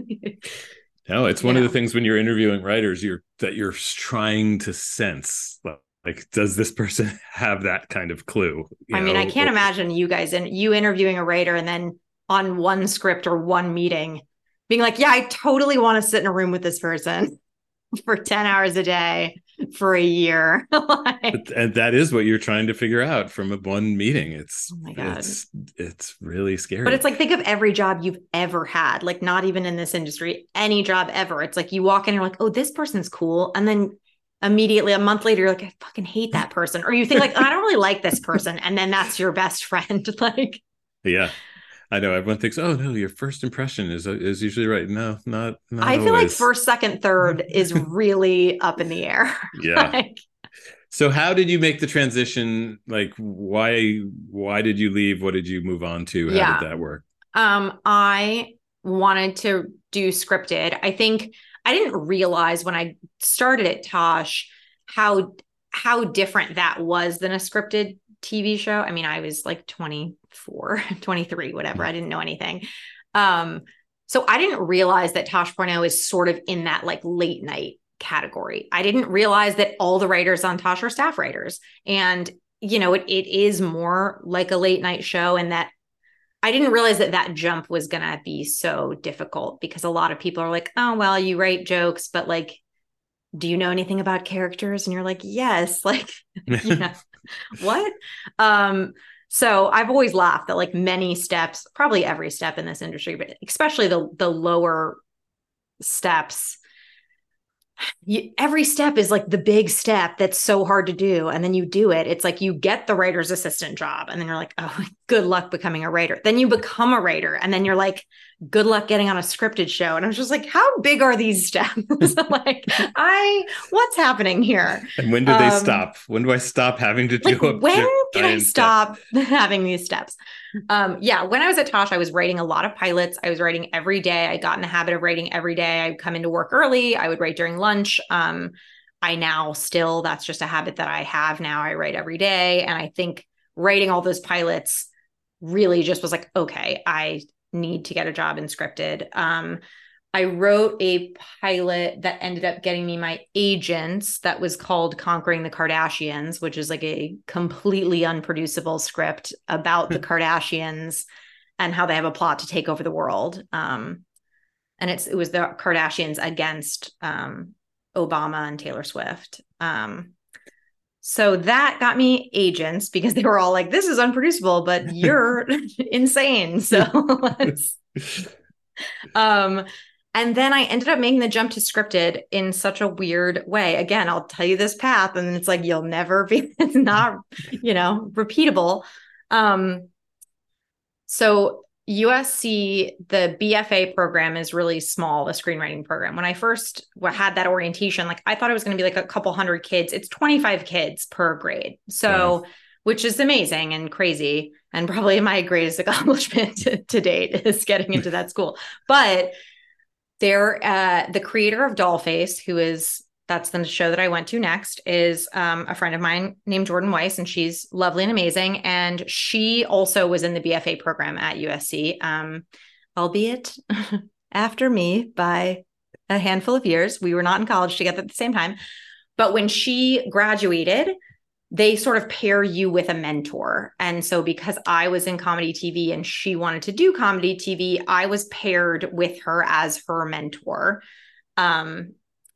No, 1.10 1.25
it's 1.25 1.43
one 1.43 1.58
of 1.58 1.63
the 1.63 1.69
things 1.69 1.93
when 1.93 2.06
you're 2.06 2.17
interviewing 2.17 2.62
writers, 2.62 3.03
you're 3.03 3.23
that 3.39 3.56
you're 3.56 3.73
trying 3.73 4.60
to 4.60 4.73
sense 4.73 5.60
like, 5.63 5.79
like 6.06 6.29
does 6.32 6.56
this 6.56 6.71
person 6.71 7.19
have 7.34 7.63
that 7.63 7.89
kind 7.89 8.12
of 8.12 8.25
clue? 8.25 8.67
You 8.88 8.97
I 8.97 9.01
mean, 9.01 9.15
I 9.15 9.25
can't 9.25 9.49
imagine 9.49 9.91
you 9.91 10.08
guys 10.08 10.34
and 10.34 10.47
you 10.47 10.73
interviewing 10.73 11.17
a 11.17 11.23
writer 11.23 11.56
and 11.56 11.67
then 11.67 11.99
on 12.29 12.58
one 12.58 12.88
script 12.88 13.27
or 13.27 13.38
one 13.38 13.73
meeting 13.73 14.21
being 14.69 14.82
like, 14.82 14.99
yeah, 14.99 15.12
I 15.12 15.26
totally 15.26 15.78
want 15.78 16.02
to 16.04 16.10
sit 16.10 16.21
in 16.21 16.28
a 16.28 16.32
room 16.32 16.52
with 16.52 16.63
this 16.63 16.80
person 16.80 17.39
for 18.06 18.15
10 18.15 18.45
hours 18.45 18.76
a 18.78 18.84
day 18.84 19.41
for 19.78 19.95
a 19.95 20.02
year. 20.02 20.67
like, 20.71 21.52
and 21.56 21.73
that 21.76 21.93
is 21.93 22.12
what 22.12 22.26
you're 22.26 22.39
trying 22.39 22.67
to 22.67 22.73
figure 22.73 23.02
out 23.02 23.30
from 23.30 23.52
a 23.52 23.58
one 23.58 23.95
meeting. 23.97 24.32
It's 24.32 24.71
Oh 24.73 24.78
my 24.82 24.93
God. 24.93 25.17
it's 25.19 25.47
it's 25.76 26.15
really 26.21 26.58
scary. 26.58 26.84
but 26.84 26.93
it's 26.93 27.04
like 27.04 27.17
think 27.17 27.32
of 27.32 27.41
every 27.41 27.71
job 27.71 27.99
you've 28.02 28.17
ever 28.34 28.65
had, 28.65 29.04
like 29.04 29.21
not 29.21 29.43
even 29.45 29.65
in 29.65 29.76
this 29.76 29.93
industry, 29.93 30.47
any 30.56 30.84
job 30.84 31.10
ever. 31.13 31.41
It's 31.41 31.58
like 31.58 31.71
you 31.71 31.84
walk 31.84 32.08
in 32.08 32.13
and 32.13 32.15
you're 32.15 32.30
like, 32.30 32.41
oh, 32.41 32.49
this 32.49 32.71
person's 32.71 33.10
cool. 33.10 33.52
And 33.56 33.67
then 33.67 33.97
immediately 34.41 34.91
a 34.91 34.99
month 34.99 35.23
later, 35.23 35.41
you're 35.41 35.52
like, 35.52 35.63
I 35.63 35.73
fucking 35.80 36.06
hate 36.06 36.34
that 36.34 36.49
person. 36.49 36.84
Or 36.84 36.91
you 36.91 37.06
think 37.06 37.21
like, 37.21 37.38
I 37.38 37.49
don't 37.49 37.62
really 37.62 37.78
like 37.78 38.02
this 38.02 38.19
person. 38.19 38.60
And 38.60 38.78
then 38.78 38.91
that's 38.91 39.19
your 39.19 39.32
best 39.32 39.65
friend. 39.65 40.08
like 40.19 40.62
yeah. 41.04 41.30
I 41.95 41.99
know 41.99 42.13
everyone 42.13 42.39
thinks, 42.39 42.58
"Oh 42.58 42.75
no, 42.75 42.91
your 42.91 43.10
first 43.10 43.43
impression 43.43 43.91
is 43.91 44.08
is 44.08 44.41
usually 44.41 44.67
right." 44.67 44.88
No, 44.89 45.17
not. 45.25 45.56
not 45.71 45.88
I 45.88 45.97
feel 45.99 46.13
like 46.13 46.29
first, 46.29 46.63
second, 46.65 47.01
third 47.01 47.43
is 47.49 47.73
really 47.73 48.60
up 48.60 48.82
in 48.82 48.89
the 48.89 49.06
air. 49.06 49.36
Yeah. 49.62 49.89
Like, 49.93 50.17
So 50.89 51.10
how 51.10 51.34
did 51.34 51.49
you 51.49 51.60
make 51.60 51.79
the 51.79 51.88
transition? 51.88 52.79
Like, 52.88 53.13
why 53.17 53.99
why 54.29 54.62
did 54.62 54.79
you 54.79 54.91
leave? 54.91 55.21
What 55.21 55.34
did 55.34 55.47
you 55.47 55.62
move 55.62 55.84
on 55.84 56.06
to? 56.08 56.29
How 56.29 56.36
Yeah. 56.36 56.60
did 56.60 56.69
that 56.69 56.79
work? 56.79 57.03
Um, 57.34 57.79
I 57.86 58.53
wanted 58.84 59.38
to 59.38 59.65
do 59.91 60.10
scripted. 60.10 60.77
I 60.84 60.91
think 60.91 61.34
I 61.65 61.73
didn't 61.73 61.95
realize 62.08 62.63
when 62.63 62.75
I 62.75 62.95
started 63.19 63.65
at 63.67 63.86
Tosh 63.86 64.49
how 64.86 65.36
how 65.71 66.03
different 66.03 66.56
that 66.56 66.79
was 66.79 67.17
than 67.17 67.32
a 67.32 67.38
scripted 67.38 67.97
TV 68.21 68.60
show. 68.60 68.79
I 68.79 68.91
mean, 68.91 69.06
I 69.06 69.21
was 69.21 69.43
like 69.45 69.65
24, 70.45 70.83
23, 71.01 71.53
whatever. 71.53 71.83
I 71.85 71.91
didn't 71.91 72.09
know 72.09 72.19
anything. 72.19 72.65
Um, 73.13 73.61
so 74.07 74.25
I 74.27 74.37
didn't 74.37 74.65
realize 74.67 75.13
that 75.13 75.27
Tosh.O 75.27 75.83
is 75.83 76.07
sort 76.07 76.29
of 76.29 76.39
in 76.47 76.65
that 76.65 76.83
like 76.83 77.01
late 77.03 77.43
night 77.43 77.75
category. 77.99 78.67
I 78.71 78.83
didn't 78.83 79.07
realize 79.07 79.55
that 79.55 79.75
all 79.79 79.99
the 79.99 80.07
writers 80.07 80.43
on 80.43 80.57
Tosh 80.57 80.83
are 80.83 80.89
staff 80.89 81.17
writers. 81.17 81.59
And, 81.85 82.29
you 82.59 82.79
know, 82.79 82.93
it, 82.93 83.05
it 83.07 83.27
is 83.27 83.61
more 83.61 84.21
like 84.23 84.51
a 84.51 84.57
late 84.57 84.81
night 84.81 85.03
show 85.03 85.35
and 85.35 85.51
that 85.51 85.71
I 86.43 86.51
didn't 86.51 86.73
realize 86.73 86.97
that 86.97 87.11
that 87.11 87.33
jump 87.33 87.69
was 87.69 87.87
going 87.87 88.03
to 88.03 88.19
be 88.23 88.43
so 88.43 88.93
difficult 88.93 89.61
because 89.61 89.85
a 89.85 89.89
lot 89.89 90.11
of 90.11 90.19
people 90.19 90.43
are 90.43 90.49
like, 90.49 90.71
oh, 90.75 90.95
well, 90.95 91.17
you 91.17 91.37
write 91.37 91.65
jokes, 91.65 92.09
but 92.09 92.27
like, 92.27 92.59
do 93.35 93.47
you 93.47 93.57
know 93.57 93.71
anything 93.71 94.01
about 94.01 94.25
characters? 94.25 94.85
And 94.85 94.93
you're 94.93 95.03
like, 95.03 95.21
yes. 95.23 95.83
Like, 95.85 96.09
yeah. 96.45 96.95
what? 97.61 97.93
Um, 98.37 98.93
so 99.33 99.67
I've 99.67 99.89
always 99.89 100.13
laughed 100.13 100.49
that 100.49 100.57
like 100.57 100.75
many 100.75 101.15
steps, 101.15 101.65
probably 101.73 102.05
every 102.05 102.29
step 102.29 102.59
in 102.59 102.67
this 102.67 102.83
industry, 102.83 103.15
but 103.15 103.35
especially 103.47 103.87
the 103.87 104.07
the 104.15 104.29
lower 104.29 104.97
steps, 105.81 106.59
you, 108.05 108.29
every 108.37 108.63
step 108.63 108.95
is 108.99 109.09
like 109.09 109.27
the 109.27 109.39
big 109.39 109.71
step 109.71 110.19
that's 110.19 110.39
so 110.39 110.63
hard 110.65 110.85
to 110.85 110.93
do 110.93 111.29
and 111.29 111.43
then 111.43 111.55
you 111.55 111.65
do 111.65 111.89
it. 111.89 112.05
It's 112.05 112.23
like 112.23 112.41
you 112.41 112.53
get 112.53 112.85
the 112.85 112.93
writer's 112.93 113.31
assistant 113.31 113.75
job 113.75 114.09
and 114.11 114.21
then 114.21 114.27
you're 114.27 114.37
like 114.37 114.53
oh 114.59 114.85
good 115.13 115.26
luck 115.26 115.52
becoming 115.52 115.84
a 115.84 115.89
writer. 115.91 116.19
Then 116.23 116.38
you 116.39 116.47
become 116.47 116.93
a 116.93 117.02
writer 117.02 117.36
and 117.36 117.54
then 117.54 117.65
you're 117.65 117.76
like 117.76 118.06
good 118.49 118.65
luck 118.65 118.88
getting 118.88 119.10
on 119.10 119.17
a 119.17 119.21
scripted 119.21 119.69
show. 119.69 119.95
And 119.95 120.06
i 120.06 120.08
was 120.08 120.17
just 120.17 120.32
like 120.32 120.45
how 120.47 120.67
big 120.80 121.02
are 121.02 121.15
these 121.15 121.47
steps? 121.47 121.80
Like 122.30 122.65
i 122.95 123.43
what's 123.69 123.95
happening 123.95 124.43
here? 124.43 124.84
And 124.97 125.12
when 125.12 125.26
do 125.26 125.36
they 125.36 125.49
Um, 125.49 125.52
stop? 125.52 125.97
When 126.08 126.23
do 126.23 126.32
I 126.32 126.38
stop 126.38 126.80
having 126.80 127.08
to 127.10 127.17
like 127.23 127.38
do 127.38 127.45
a 127.47 127.60
when 127.60 127.88
can 128.13 128.26
i 128.26 128.36
giant 128.36 128.43
step? 128.47 128.73
stop 128.76 128.97
having 129.13 129.63
these 129.63 129.86
steps? 129.86 130.15
Um 130.69 130.97
yeah 131.02 131.23
when 131.23 131.41
i 131.41 131.47
was 131.47 131.58
at 131.58 131.67
tosh 131.67 131.91
i 131.91 131.97
was 131.97 132.12
writing 132.12 132.39
a 132.39 132.43
lot 132.43 132.65
of 132.65 132.76
pilots. 132.76 133.17
I 133.23 133.30
was 133.30 133.39
writing 133.39 133.73
every 133.73 133.99
day. 134.02 134.28
I 134.28 134.38
got 134.38 134.56
in 134.58 134.62
the 134.62 134.67
habit 134.67 134.93
of 134.93 135.02
writing 135.02 135.34
every 135.34 135.56
day. 135.56 135.82
I'd 135.82 135.99
come 135.99 136.15
into 136.15 136.30
work 136.30 136.49
early. 136.52 136.95
I 136.95 137.08
would 137.10 137.19
write 137.19 137.38
during 137.38 137.58
lunch. 137.58 137.99
Um 138.10 138.52
i 139.02 139.15
now 139.15 139.54
still 139.54 140.02
that's 140.02 140.26
just 140.26 140.41
a 140.41 140.45
habit 140.47 140.78
that 140.78 140.88
i 140.88 141.04
have 141.04 141.39
now. 141.39 141.62
I 141.62 141.73
write 141.76 141.95
every 141.95 142.17
day. 142.17 142.63
And 142.63 142.78
i 142.78 142.91
think 142.95 143.26
writing 143.56 143.89
all 143.89 144.02
those 144.02 144.19
pilots 144.19 144.88
really 145.43 145.84
just 145.84 146.01
was 146.01 146.12
like 146.12 146.32
okay 146.36 146.82
i 146.88 147.21
need 147.51 147.86
to 147.86 147.93
get 147.93 148.08
a 148.08 148.13
job 148.13 148.38
in 148.38 148.45
scripted 148.45 149.08
um 149.13 149.60
I 150.15 150.25
wrote 150.25 150.79
a 150.79 151.13
pilot 151.41 152.03
that 152.03 152.19
ended 152.21 152.45
up 152.45 152.62
getting 152.62 152.86
me 152.86 152.97
my 152.97 153.21
agents 153.34 154.19
that 154.19 154.39
was 154.39 154.56
called 154.56 154.97
Conquering 154.97 155.41
the 155.41 155.49
Kardashians, 155.49 156.39
which 156.39 156.56
is 156.56 156.69
like 156.69 156.84
a 156.84 157.15
completely 157.25 158.06
unproducible 158.06 158.77
script 158.77 159.34
about 159.47 159.89
the 159.89 159.99
Kardashians 160.08 161.06
and 161.58 161.73
how 161.73 161.88
they 161.88 161.95
have 161.95 162.06
a 162.06 162.12
plot 162.12 162.39
to 162.39 162.47
take 162.47 162.69
over 162.69 162.84
the 162.84 162.91
world. 162.91 163.43
Um, 163.51 164.06
and 164.77 164.91
it's 164.91 165.08
it 165.08 165.15
was 165.15 165.32
the 165.32 165.56
Kardashians 165.58 166.23
against 166.23 166.93
um, 167.01 167.56
Obama 167.95 168.47
and 168.47 168.60
Taylor 168.60 168.84
Swift. 168.84 169.41
Um, 169.60 170.13
so 171.05 171.35
that 171.35 171.77
got 171.81 171.97
me 171.97 172.29
agents 172.31 172.87
because 172.87 173.13
they 173.13 173.23
were 173.23 173.37
all 173.37 173.51
like, 173.51 173.69
"This 173.69 173.87
is 173.87 173.99
unproducible, 173.99 174.63
but 174.63 174.95
you're 174.95 175.45
insane." 175.91 176.61
So 176.61 176.85
let's 177.39 177.77
um, 179.13 179.65
and 180.13 180.33
then 180.33 180.53
I 180.53 180.63
ended 180.63 180.87
up 180.87 180.99
making 180.99 181.19
the 181.19 181.27
jump 181.27 181.51
to 181.51 181.59
scripted 181.59 182.21
in 182.31 182.53
such 182.53 182.79
a 182.79 182.87
weird 182.87 183.43
way. 183.45 183.75
Again, 183.75 184.07
I'll 184.07 184.23
tell 184.23 184.45
you 184.45 184.55
this 184.55 184.75
path, 184.75 185.17
and 185.17 185.35
it's 185.35 185.47
like 185.47 185.65
you'll 185.65 185.83
never 185.83 186.23
be, 186.23 186.53
it's 186.57 186.75
not, 186.75 187.17
you 187.51 187.73
know, 187.73 188.09
repeatable. 188.13 188.83
Um, 189.29 189.89
so 191.07 191.65
USC, 191.89 192.91
the 193.09 193.37
BFA 193.41 193.93
program 193.93 194.37
is 194.37 194.53
really 194.53 194.79
small, 194.79 195.25
the 195.25 195.33
screenwriting 195.33 195.83
program. 195.83 196.15
When 196.15 196.23
I 196.23 196.33
first 196.33 196.85
had 197.03 197.35
that 197.35 197.47
orientation, 197.47 198.07
like 198.07 198.21
I 198.25 198.35
thought 198.35 198.49
it 198.49 198.53
was 198.53 198.63
going 198.63 198.77
to 198.77 198.81
be 198.81 198.89
like 198.89 199.03
a 199.03 199.07
couple 199.07 199.33
hundred 199.33 199.63
kids. 199.63 199.91
It's 199.91 200.07
25 200.07 200.63
kids 200.63 201.05
per 201.07 201.35
grade. 201.35 201.79
So, 201.89 202.45
which 202.83 203.03
is 203.03 203.19
amazing 203.19 203.73
and 203.73 203.91
crazy. 203.91 204.53
And 204.71 204.87
probably 204.87 205.19
my 205.19 205.41
greatest 205.41 205.79
accomplishment 205.79 206.57
to, 206.59 206.83
to 206.83 207.01
date 207.01 207.45
is 207.45 207.65
getting 207.65 207.93
into 207.93 208.11
that 208.11 208.29
school. 208.29 208.57
But 208.87 209.33
they're 210.21 210.63
uh, 210.63 211.11
the 211.11 211.19
creator 211.19 211.65
of 211.65 211.75
Dollface, 211.75 212.41
who 212.41 212.57
is 212.57 213.02
that's 213.27 213.51
the 213.51 213.63
show 213.63 213.89
that 213.89 213.99
I 213.99 214.09
went 214.09 214.27
to 214.27 214.39
next, 214.39 214.81
is 214.86 215.29
um, 215.33 215.65
a 215.69 215.75
friend 215.75 215.95
of 215.95 216.01
mine 216.01 216.36
named 216.45 216.67
Jordan 216.67 216.91
Weiss, 216.91 217.19
and 217.19 217.27
she's 217.27 217.67
lovely 217.71 218.03
and 218.03 218.12
amazing. 218.12 218.59
And 218.59 219.09
she 219.09 219.65
also 219.65 220.07
was 220.07 220.23
in 220.23 220.33
the 220.33 220.41
BFA 220.41 220.79
program 220.79 221.17
at 221.17 221.38
USC, 221.38 222.03
um, 222.03 222.45
albeit 222.97 223.55
after 224.31 224.69
me 224.69 225.12
by 225.15 225.63
a 226.09 226.17
handful 226.17 226.55
of 226.55 226.65
years. 226.65 226.99
We 227.01 227.13
were 227.13 227.23
not 227.23 227.39
in 227.39 227.47
college 227.47 227.77
together 227.77 227.99
at 227.99 228.07
the 228.07 228.13
same 228.13 228.33
time. 228.33 228.57
But 229.17 229.33
when 229.33 229.47
she 229.47 230.07
graduated, 230.09 230.89
they 231.51 231.75
sort 231.75 231.97
of 231.97 232.09
pair 232.09 232.43
you 232.43 232.71
with 232.71 232.89
a 232.89 232.95
mentor. 232.95 233.73
And 233.79 234.03
so, 234.03 234.23
because 234.23 234.57
I 234.65 234.88
was 234.88 235.05
in 235.05 235.17
comedy 235.17 235.53
TV 235.53 235.93
and 235.93 236.05
she 236.05 236.36
wanted 236.36 236.63
to 236.63 236.71
do 236.71 236.93
comedy 236.93 237.36
TV, 237.36 237.84
I 237.88 238.07
was 238.07 238.26
paired 238.26 238.89
with 238.91 239.21
her 239.21 239.45
as 239.47 239.82
her 239.88 240.05
mentor. 240.05 240.82
Um, 241.38 241.93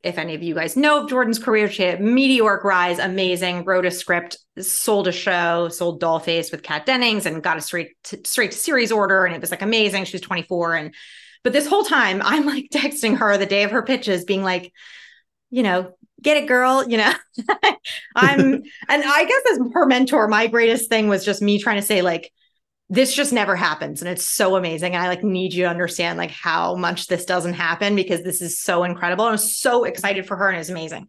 if 0.08 0.18
any 0.18 0.34
of 0.34 0.42
you 0.42 0.54
guys 0.54 0.76
know 0.76 1.02
of 1.02 1.08
Jordan's 1.08 1.38
career, 1.38 1.70
she 1.70 1.82
had 1.82 2.00
meteoric 2.00 2.64
rise, 2.64 2.98
amazing, 2.98 3.64
wrote 3.64 3.86
a 3.86 3.90
script, 3.90 4.38
sold 4.60 5.08
a 5.08 5.12
show, 5.12 5.68
sold 5.68 6.00
Dollface 6.00 6.50
with 6.50 6.62
Kat 6.62 6.86
Dennings, 6.86 7.26
and 7.26 7.42
got 7.42 7.56
a 7.56 7.60
straight 7.60 7.90
to, 8.04 8.20
straight 8.24 8.52
to 8.52 8.58
series 8.58 8.90
order, 8.90 9.24
and 9.24 9.34
it 9.34 9.40
was 9.40 9.50
like 9.50 9.62
amazing. 9.62 10.04
She 10.04 10.14
was 10.14 10.22
24, 10.22 10.74
and 10.74 10.94
but 11.44 11.52
this 11.52 11.66
whole 11.66 11.84
time 11.84 12.20
I'm 12.22 12.46
like 12.46 12.68
texting 12.72 13.18
her 13.18 13.36
the 13.36 13.46
day 13.46 13.62
of 13.62 13.70
her 13.70 13.82
pitches, 13.82 14.24
being 14.24 14.42
like, 14.42 14.72
you 15.50 15.62
know, 15.62 15.92
get 16.20 16.36
it, 16.36 16.48
girl. 16.48 16.88
You 16.88 16.98
know, 16.98 17.12
I'm, 18.16 18.40
and 18.42 18.62
I 18.88 19.24
guess 19.24 19.52
as 19.52 19.60
her 19.72 19.86
mentor, 19.86 20.28
my 20.28 20.46
greatest 20.46 20.88
thing 20.88 21.08
was 21.08 21.24
just 21.24 21.42
me 21.42 21.60
trying 21.60 21.80
to 21.80 21.86
say 21.86 22.02
like, 22.02 22.32
this 22.90 23.14
just 23.14 23.32
never 23.32 23.54
happens 23.54 24.00
and 24.00 24.08
it's 24.08 24.26
so 24.26 24.56
amazing 24.56 24.94
and 24.94 25.02
i 25.02 25.08
like 25.08 25.22
need 25.22 25.52
you 25.52 25.64
to 25.64 25.68
understand 25.68 26.16
like 26.16 26.30
how 26.30 26.74
much 26.74 27.06
this 27.06 27.24
doesn't 27.24 27.54
happen 27.54 27.94
because 27.94 28.22
this 28.22 28.40
is 28.40 28.58
so 28.58 28.84
incredible 28.84 29.24
i'm 29.24 29.36
so 29.36 29.84
excited 29.84 30.26
for 30.26 30.36
her 30.36 30.48
and 30.48 30.58
it's 30.58 30.70
amazing. 30.70 31.08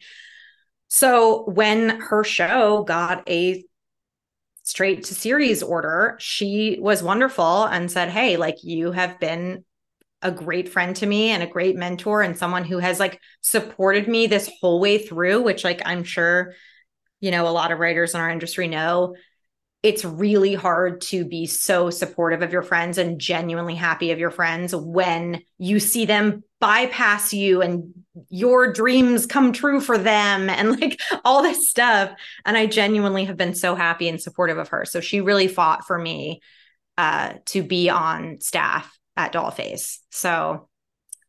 So 0.91 1.43
when 1.47 1.99
her 1.99 2.23
show 2.23 2.83
got 2.83 3.29
a 3.29 3.63
straight 4.63 5.03
to 5.05 5.15
series 5.15 5.63
order 5.63 6.15
she 6.19 6.77
was 6.79 7.01
wonderful 7.01 7.63
and 7.65 7.89
said 7.89 8.09
hey 8.09 8.37
like 8.37 8.63
you 8.63 8.91
have 8.91 9.19
been 9.19 9.63
a 10.21 10.31
great 10.31 10.69
friend 10.69 10.95
to 10.97 11.05
me 11.05 11.29
and 11.29 11.41
a 11.41 11.47
great 11.47 11.75
mentor 11.75 12.21
and 12.21 12.37
someone 12.37 12.65
who 12.65 12.77
has 12.77 12.99
like 12.99 13.19
supported 13.41 14.07
me 14.07 14.27
this 14.27 14.51
whole 14.59 14.79
way 14.79 14.99
through 14.99 15.41
which 15.41 15.63
like 15.63 15.81
i'm 15.85 16.03
sure 16.03 16.53
you 17.19 17.31
know 17.31 17.47
a 17.47 17.49
lot 17.49 17.71
of 17.71 17.79
writers 17.79 18.13
in 18.13 18.19
our 18.21 18.29
industry 18.29 18.67
know 18.67 19.15
it's 19.81 20.03
really 20.03 20.53
hard 20.53 20.99
to 20.99 21.23
be 21.23 21.45
so 21.45 21.89
supportive 21.89 22.41
of 22.41 22.51
your 22.51 22.63
friends 22.63 22.97
and 22.97 23.19
genuinely 23.19 23.75
happy 23.75 24.11
of 24.11 24.19
your 24.19 24.31
friends 24.31 24.75
when 24.75 25.41
you 25.57 25.79
see 25.79 26.05
them 26.05 26.43
bypass 26.59 27.33
you 27.33 27.61
and 27.61 27.93
your 28.29 28.73
dreams 28.73 29.25
come 29.25 29.53
true 29.53 29.79
for 29.79 29.97
them 29.97 30.49
and 30.49 30.71
like 30.81 30.99
all 31.23 31.41
this 31.41 31.69
stuff. 31.69 32.11
And 32.45 32.57
i 32.57 32.65
genuinely 32.65 33.25
have 33.25 33.37
been 33.37 33.55
so 33.55 33.75
happy 33.75 34.09
and 34.09 34.21
supportive 34.21 34.57
of 34.57 34.69
her. 34.69 34.83
So 34.85 34.99
she 34.99 35.21
really 35.21 35.47
fought 35.47 35.85
for 35.85 35.97
me 35.97 36.41
uh, 36.97 37.35
to 37.45 37.63
be 37.63 37.89
on 37.89 38.41
staff 38.41 38.97
at 39.15 39.31
dollface. 39.31 39.99
So 40.09 40.67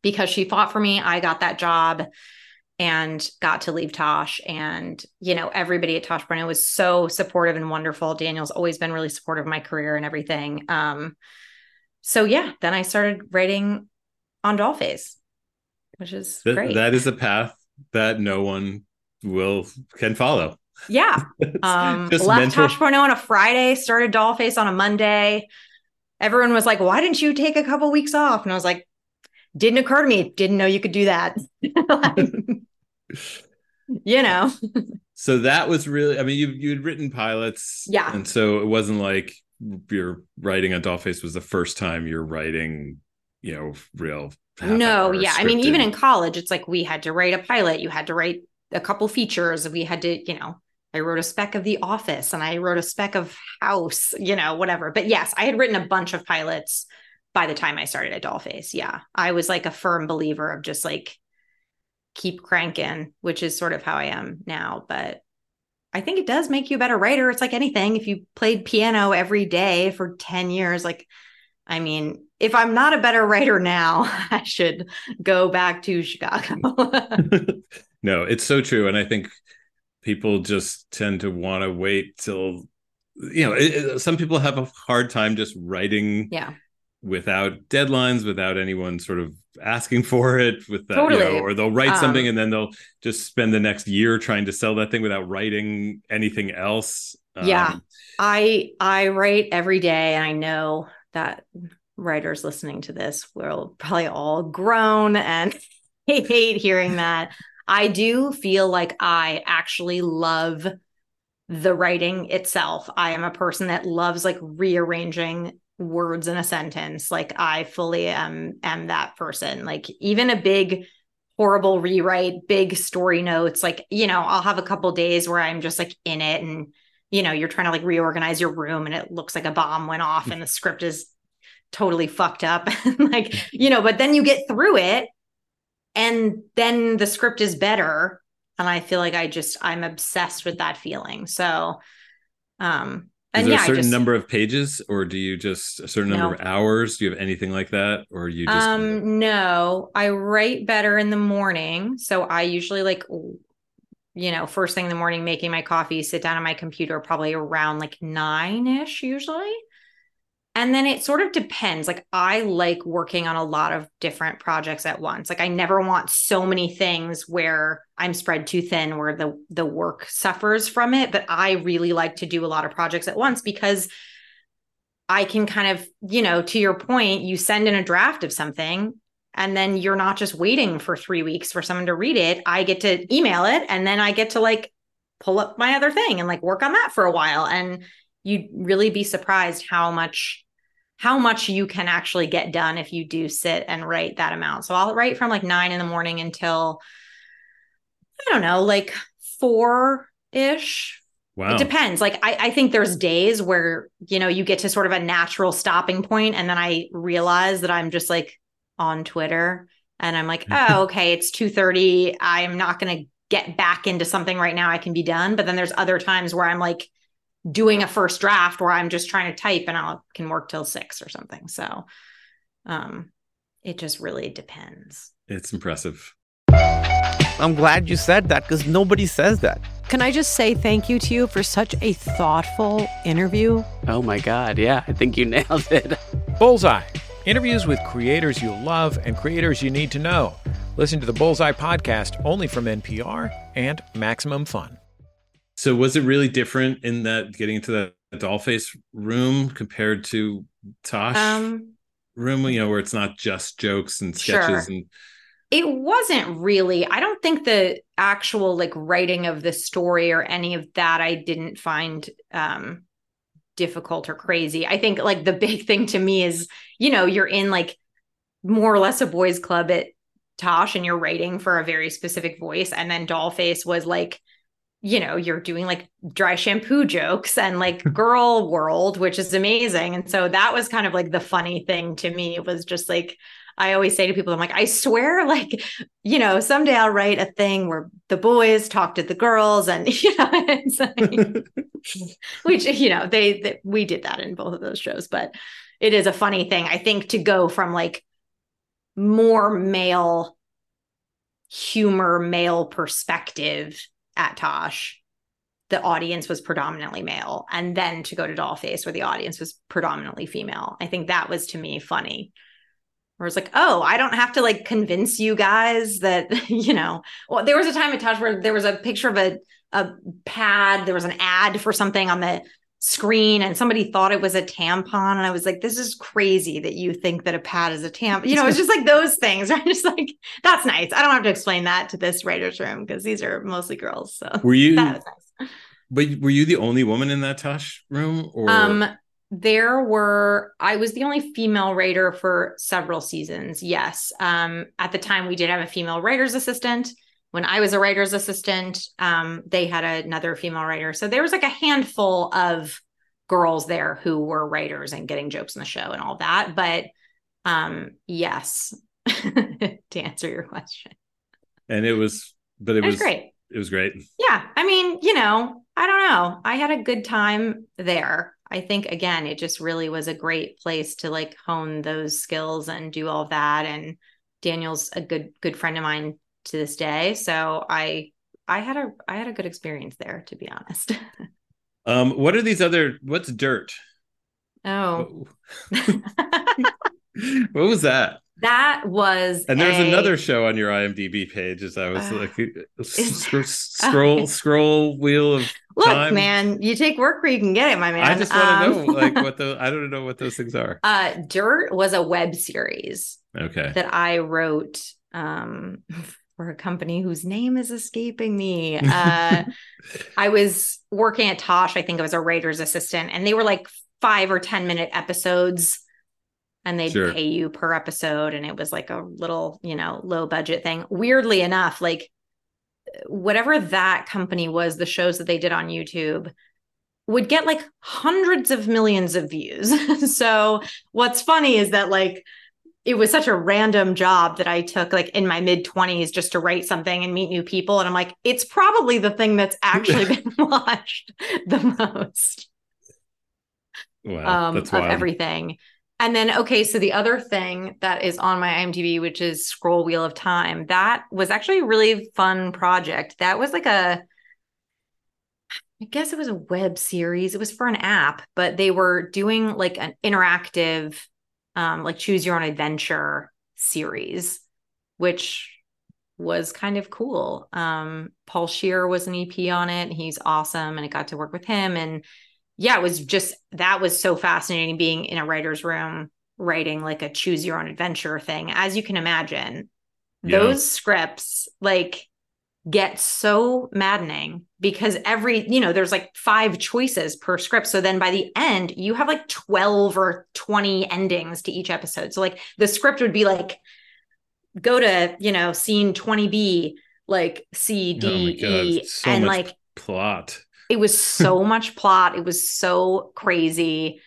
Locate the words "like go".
493.25-494.79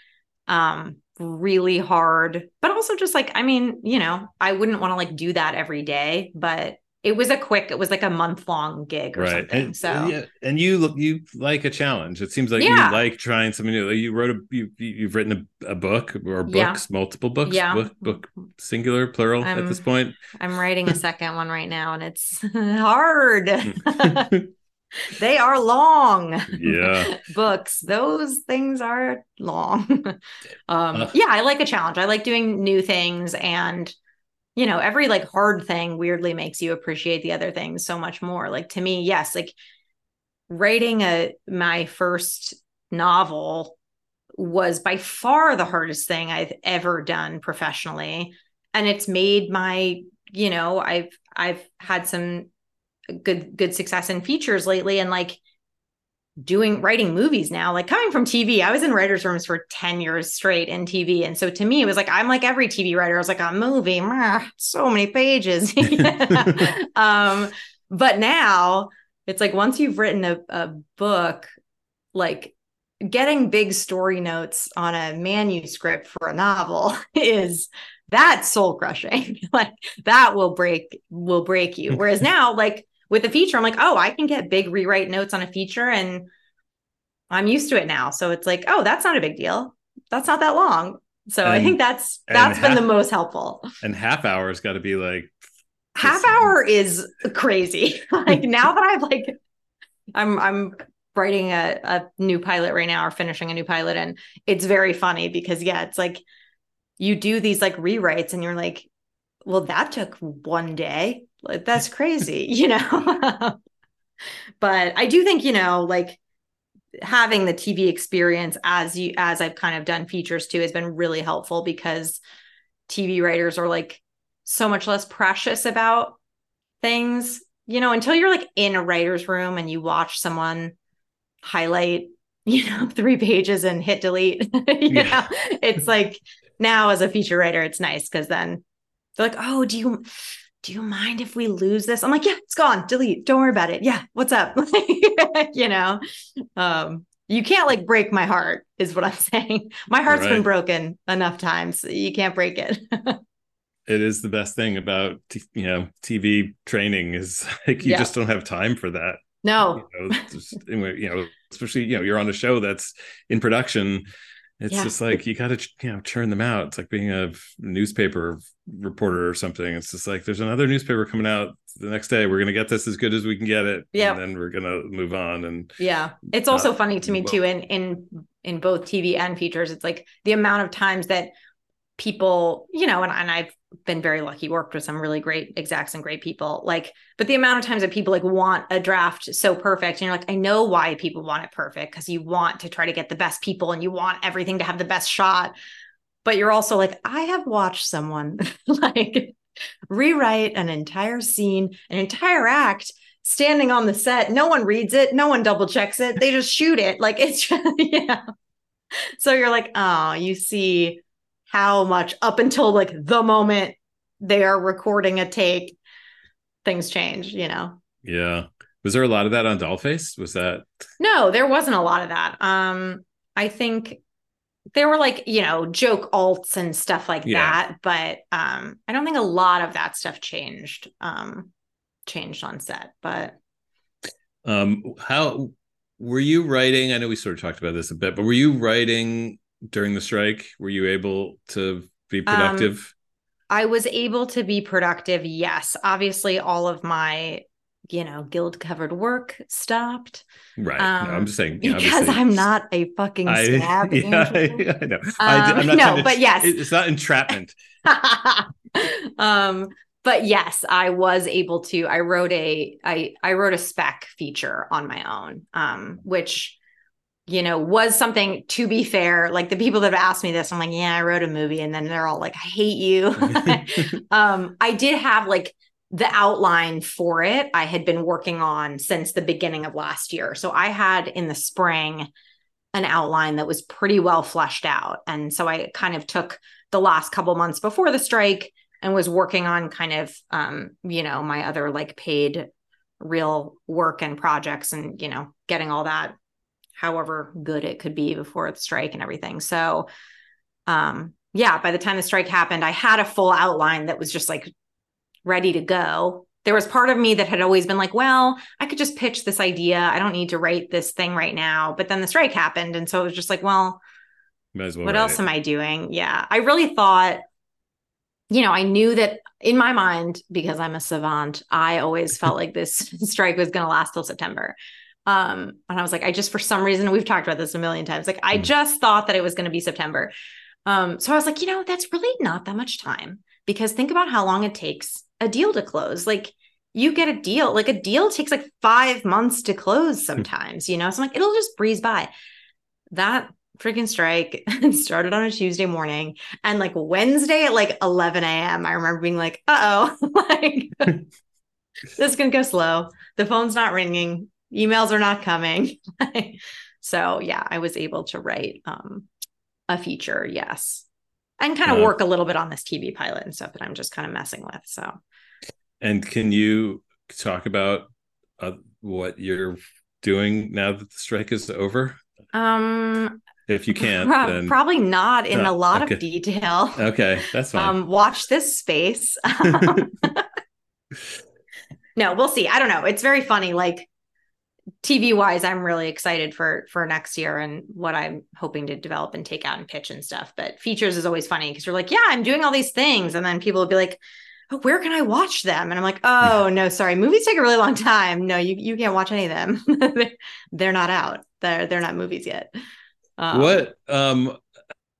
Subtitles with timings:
[0.48, 4.96] um really hard but also just like i mean you know i wouldn't want to
[4.96, 8.48] like do that every day but it was a quick it was like a month
[8.48, 9.30] long gig or right.
[9.50, 10.06] something and, so.
[10.06, 12.22] yeah, and you look you like a challenge.
[12.22, 12.86] It seems like Yeah.
[12.86, 13.90] you like trying something new.
[13.90, 16.98] You wrote a you you've written a, a book or books Yeah.
[16.98, 17.74] multiple books Yeah.
[17.74, 18.28] book book
[18.58, 20.14] singular plural at I'm- this point.
[20.40, 23.50] I'm writing a second one right now and it's hard.
[25.18, 26.40] They are long.
[26.56, 27.18] Yeah.
[27.34, 29.86] Books those things are long.
[30.68, 31.10] Um Ugh.
[31.14, 31.98] yeah i like a challenge.
[31.98, 33.92] I like doing new things and
[34.54, 38.22] you know every like hard thing weirdly makes you appreciate the other things so much
[38.22, 38.50] more.
[38.50, 39.52] Like to me yes like
[40.48, 42.54] writing a my first
[42.90, 43.76] novel
[44.36, 48.34] was by far the hardest thing i've ever done professionally.
[48.72, 50.02] And it's made my
[50.32, 52.46] you know i've i've had some
[53.22, 54.98] good good success in features lately.
[55.00, 55.38] And like
[56.42, 60.00] doing writing movies now like coming from tv i was in writers rooms for 10
[60.00, 62.96] years straight in tv and so to me it was like i'm like every tv
[62.96, 63.14] writer.
[63.14, 64.00] I was like a movie?
[64.00, 65.72] Meh, so many pages.
[66.96, 67.50] Um
[67.90, 68.88] but now
[69.26, 71.48] it's like once you've written a, a book
[72.12, 72.54] like
[73.08, 77.68] getting big story notes on a manuscript for a novel is
[78.08, 79.38] that's soul crushing.
[79.52, 79.72] Like
[80.04, 81.96] that will break will break you.
[81.96, 85.34] Whereas now like with a feature i'm like oh i can get big rewrite notes
[85.34, 86.28] on a feature and
[87.30, 89.74] i'm used to it now so it's like oh that's not a big deal
[90.10, 90.98] that's not that long
[91.28, 94.80] so i think that's and that's been the most helpful and half hours got to
[94.80, 95.24] be like
[95.96, 98.00] half hour is crazy.
[98.12, 99.26] like now that I've like
[100.14, 100.74] I'm I'm
[101.16, 104.92] writing a, a new pilot right now or finishing a new pilot and it's very
[104.92, 106.20] funny because yeah, it's like
[106.98, 108.88] you do these like rewrites and you're like,
[109.44, 111.24] well, that took one day.
[111.44, 113.60] Like that's crazy, you know.
[114.60, 116.18] but I do think, you know, like
[117.02, 120.96] having the TV experience as you as I've kind of done features too has been
[120.96, 122.20] really helpful because
[122.88, 124.00] TV writers are like
[124.44, 126.14] so much less precious about
[126.82, 130.72] things, you know, until you're like in a writer's room and you watch someone
[131.42, 132.08] highlight,
[132.44, 134.48] you know, three pages and hit delete.
[134.68, 135.26] yeah.
[135.62, 136.18] It's like
[136.58, 138.64] now as a feature writer, it's nice because then
[139.16, 140.04] they're like, oh, do you
[140.64, 142.02] do you mind if we lose this?
[142.02, 142.86] I'm like, yeah, it's gone.
[142.86, 143.26] Delete.
[143.26, 143.82] Don't worry about it.
[143.82, 144.56] Yeah, what's up?
[145.52, 146.00] you know,
[146.56, 149.72] um, you can't like break my heart, is what I'm saying.
[149.88, 150.30] My heart's right.
[150.30, 151.84] been broken enough times.
[151.84, 152.78] You can't break it.
[153.86, 155.20] it is the best thing about
[155.52, 157.98] you know TV training is like you yeah.
[157.98, 159.16] just don't have time for that.
[159.44, 162.94] No, you know, just, you know, especially you know you're on a show that's
[163.28, 164.04] in production.
[164.60, 164.84] It's yeah.
[164.84, 166.68] just like you got to you know churn them out.
[166.68, 168.38] It's like being a newspaper
[168.78, 169.66] reporter or something.
[169.66, 172.26] It's just like there's another newspaper coming out the next day.
[172.26, 173.84] We're gonna get this as good as we can get it.
[173.92, 175.44] Yeah, and then we're gonna move on.
[175.44, 177.32] And yeah, it's also funny to me well.
[177.32, 177.42] too.
[177.42, 181.30] In in in both TV and features, it's like the amount of times that
[181.96, 183.54] people, you know, and, and I've
[183.84, 186.62] been very lucky, worked with some really great execs and great people.
[186.64, 190.06] Like, but the amount of times that people like want a draft so perfect, and
[190.06, 192.92] you're like, I know why people want it perfect because you want to try to
[192.92, 195.56] get the best people and you want everything to have the best shot.
[196.24, 199.34] But you're also like, I have watched someone like
[199.88, 204.30] rewrite an entire scene, an entire act standing on the set.
[204.30, 206.20] No one reads it, no one double checks it.
[206.20, 207.00] They just shoot it.
[207.00, 208.22] Like it's just, yeah.
[209.18, 211.00] So you're like, oh, you see
[211.54, 213.76] how much up until like the moment
[214.18, 215.78] they are recording a take,
[216.64, 217.80] things change, you know?
[218.02, 218.46] Yeah.
[218.82, 220.18] Was there a lot of that on Dollface?
[220.18, 220.62] Was that
[220.98, 222.42] No, there wasn't a lot of that.
[222.42, 223.04] Um,
[223.36, 224.00] I think
[224.74, 227.38] there were like, you know, joke alts and stuff like yeah.
[227.38, 231.52] that, but um, I don't think a lot of that stuff changed um
[232.04, 233.36] changed on set, but
[234.44, 235.50] um how
[236.00, 236.92] were you writing?
[236.92, 239.38] I know we sort of talked about this a bit, but were you writing
[239.68, 240.46] during the strike?
[240.58, 242.78] Were you able to be um, productive?
[242.78, 245.24] Um, I was able to be productive.
[245.24, 245.76] Yes.
[245.84, 247.42] Obviously, all of my,
[247.90, 250.24] you know, guild covered work stopped.
[250.56, 250.80] Right.
[250.80, 253.92] Um, no, I'm just saying because I'm not a fucking scab.
[253.92, 254.96] I, yeah, I, I know.
[254.96, 257.54] Um, I, am not no, but yes, it's not entrapment.
[259.18, 259.68] um,
[260.04, 261.86] but yes, I was able to.
[261.86, 266.58] I wrote a I I wrote a spec feature on my own, um, which
[267.26, 269.30] you know, was something to be fair.
[269.30, 271.60] Like the people that have asked me this, I'm like, yeah, I wrote a movie.
[271.60, 273.14] And then they're all like, I hate you.
[274.10, 275.54] um, I did have like
[275.90, 277.48] the outline for it.
[277.54, 280.34] I had been working on since the beginning of last year.
[280.34, 282.08] So I had in the spring
[282.74, 284.98] an outline that was pretty well fleshed out.
[285.06, 286.38] And so I kind of took
[286.72, 288.52] the last couple months before the strike
[288.82, 292.48] and was working on kind of um, you know, my other like paid
[292.98, 296.16] real work and projects and, you know, getting all that
[296.74, 299.40] however good it could be before the strike and everything.
[299.40, 299.88] So,
[300.66, 304.12] um, yeah, by the time the strike happened, I had a full outline that was
[304.12, 304.52] just like
[305.24, 306.26] ready to go.
[306.44, 309.24] There was part of me that had always been like, well, I could just pitch
[309.24, 309.78] this idea.
[309.78, 311.74] I don't need to write this thing right now.
[311.76, 312.76] But then the strike happened.
[312.76, 313.80] And so it was just like, well,
[314.54, 315.20] well what else it.
[315.20, 315.92] am I doing?
[315.92, 316.26] Yeah.
[316.28, 317.20] I really thought,
[318.28, 322.36] you know, I knew that in my mind, because I'm a savant, I always felt
[322.42, 322.76] like this
[323.10, 324.54] strike was going to last till September.
[325.06, 327.58] Um, and I was like, I just for some reason we've talked about this a
[327.58, 328.06] million times.
[328.06, 328.42] Like, I mm.
[328.42, 330.12] just thought that it was going to be September.
[330.66, 333.90] Um, so I was like, you know, that's really not that much time because think
[333.90, 336.06] about how long it takes a deal to close.
[336.06, 336.32] Like,
[336.72, 340.04] you get a deal, like a deal takes like five months to close hmm.
[340.04, 340.90] sometimes, you know?
[340.90, 342.08] So I'm like, it'll just breeze by.
[342.90, 346.16] That freaking strike started on a Tuesday morning.
[346.42, 351.98] And like Wednesday at like 11 a.m., I remember being like, uh oh, like this
[351.98, 352.88] is going to go slow.
[353.16, 355.78] The phone's not ringing emails are not coming.
[356.80, 359.04] so yeah, I was able to write um,
[359.68, 360.84] a feature, yes,
[361.40, 363.62] and kind of uh, work a little bit on this TV pilot and stuff that
[363.62, 364.60] I'm just kind of messing with.
[364.64, 365.00] So,
[365.80, 366.82] and can you
[367.18, 367.88] talk about
[368.40, 369.56] uh, what you're
[370.02, 371.96] doing now that the strike is over?
[372.32, 374.48] Um, if you can't, pro- then...
[374.48, 375.94] probably not in a lot okay.
[375.94, 376.72] of detail.
[376.78, 377.68] Okay, that's fine.
[377.68, 379.18] Um, watch this space.
[381.96, 382.48] no, we'll see.
[382.48, 382.84] I don't know.
[382.84, 383.52] It's very funny.
[383.52, 383.88] Like
[384.82, 389.14] TV wise, I'm really excited for for next year and what I'm hoping to develop
[389.14, 390.32] and take out and pitch and stuff.
[390.36, 393.24] But features is always funny because you're like, yeah, I'm doing all these things, and
[393.24, 394.00] then people will be like,
[394.50, 395.70] oh, where can I watch them?
[395.70, 398.26] And I'm like, oh no, sorry, movies take a really long time.
[398.26, 400.10] No, you you can't watch any of them.
[400.52, 401.24] they're not out.
[401.40, 402.54] They're they're not movies yet.
[403.18, 404.36] Um, what um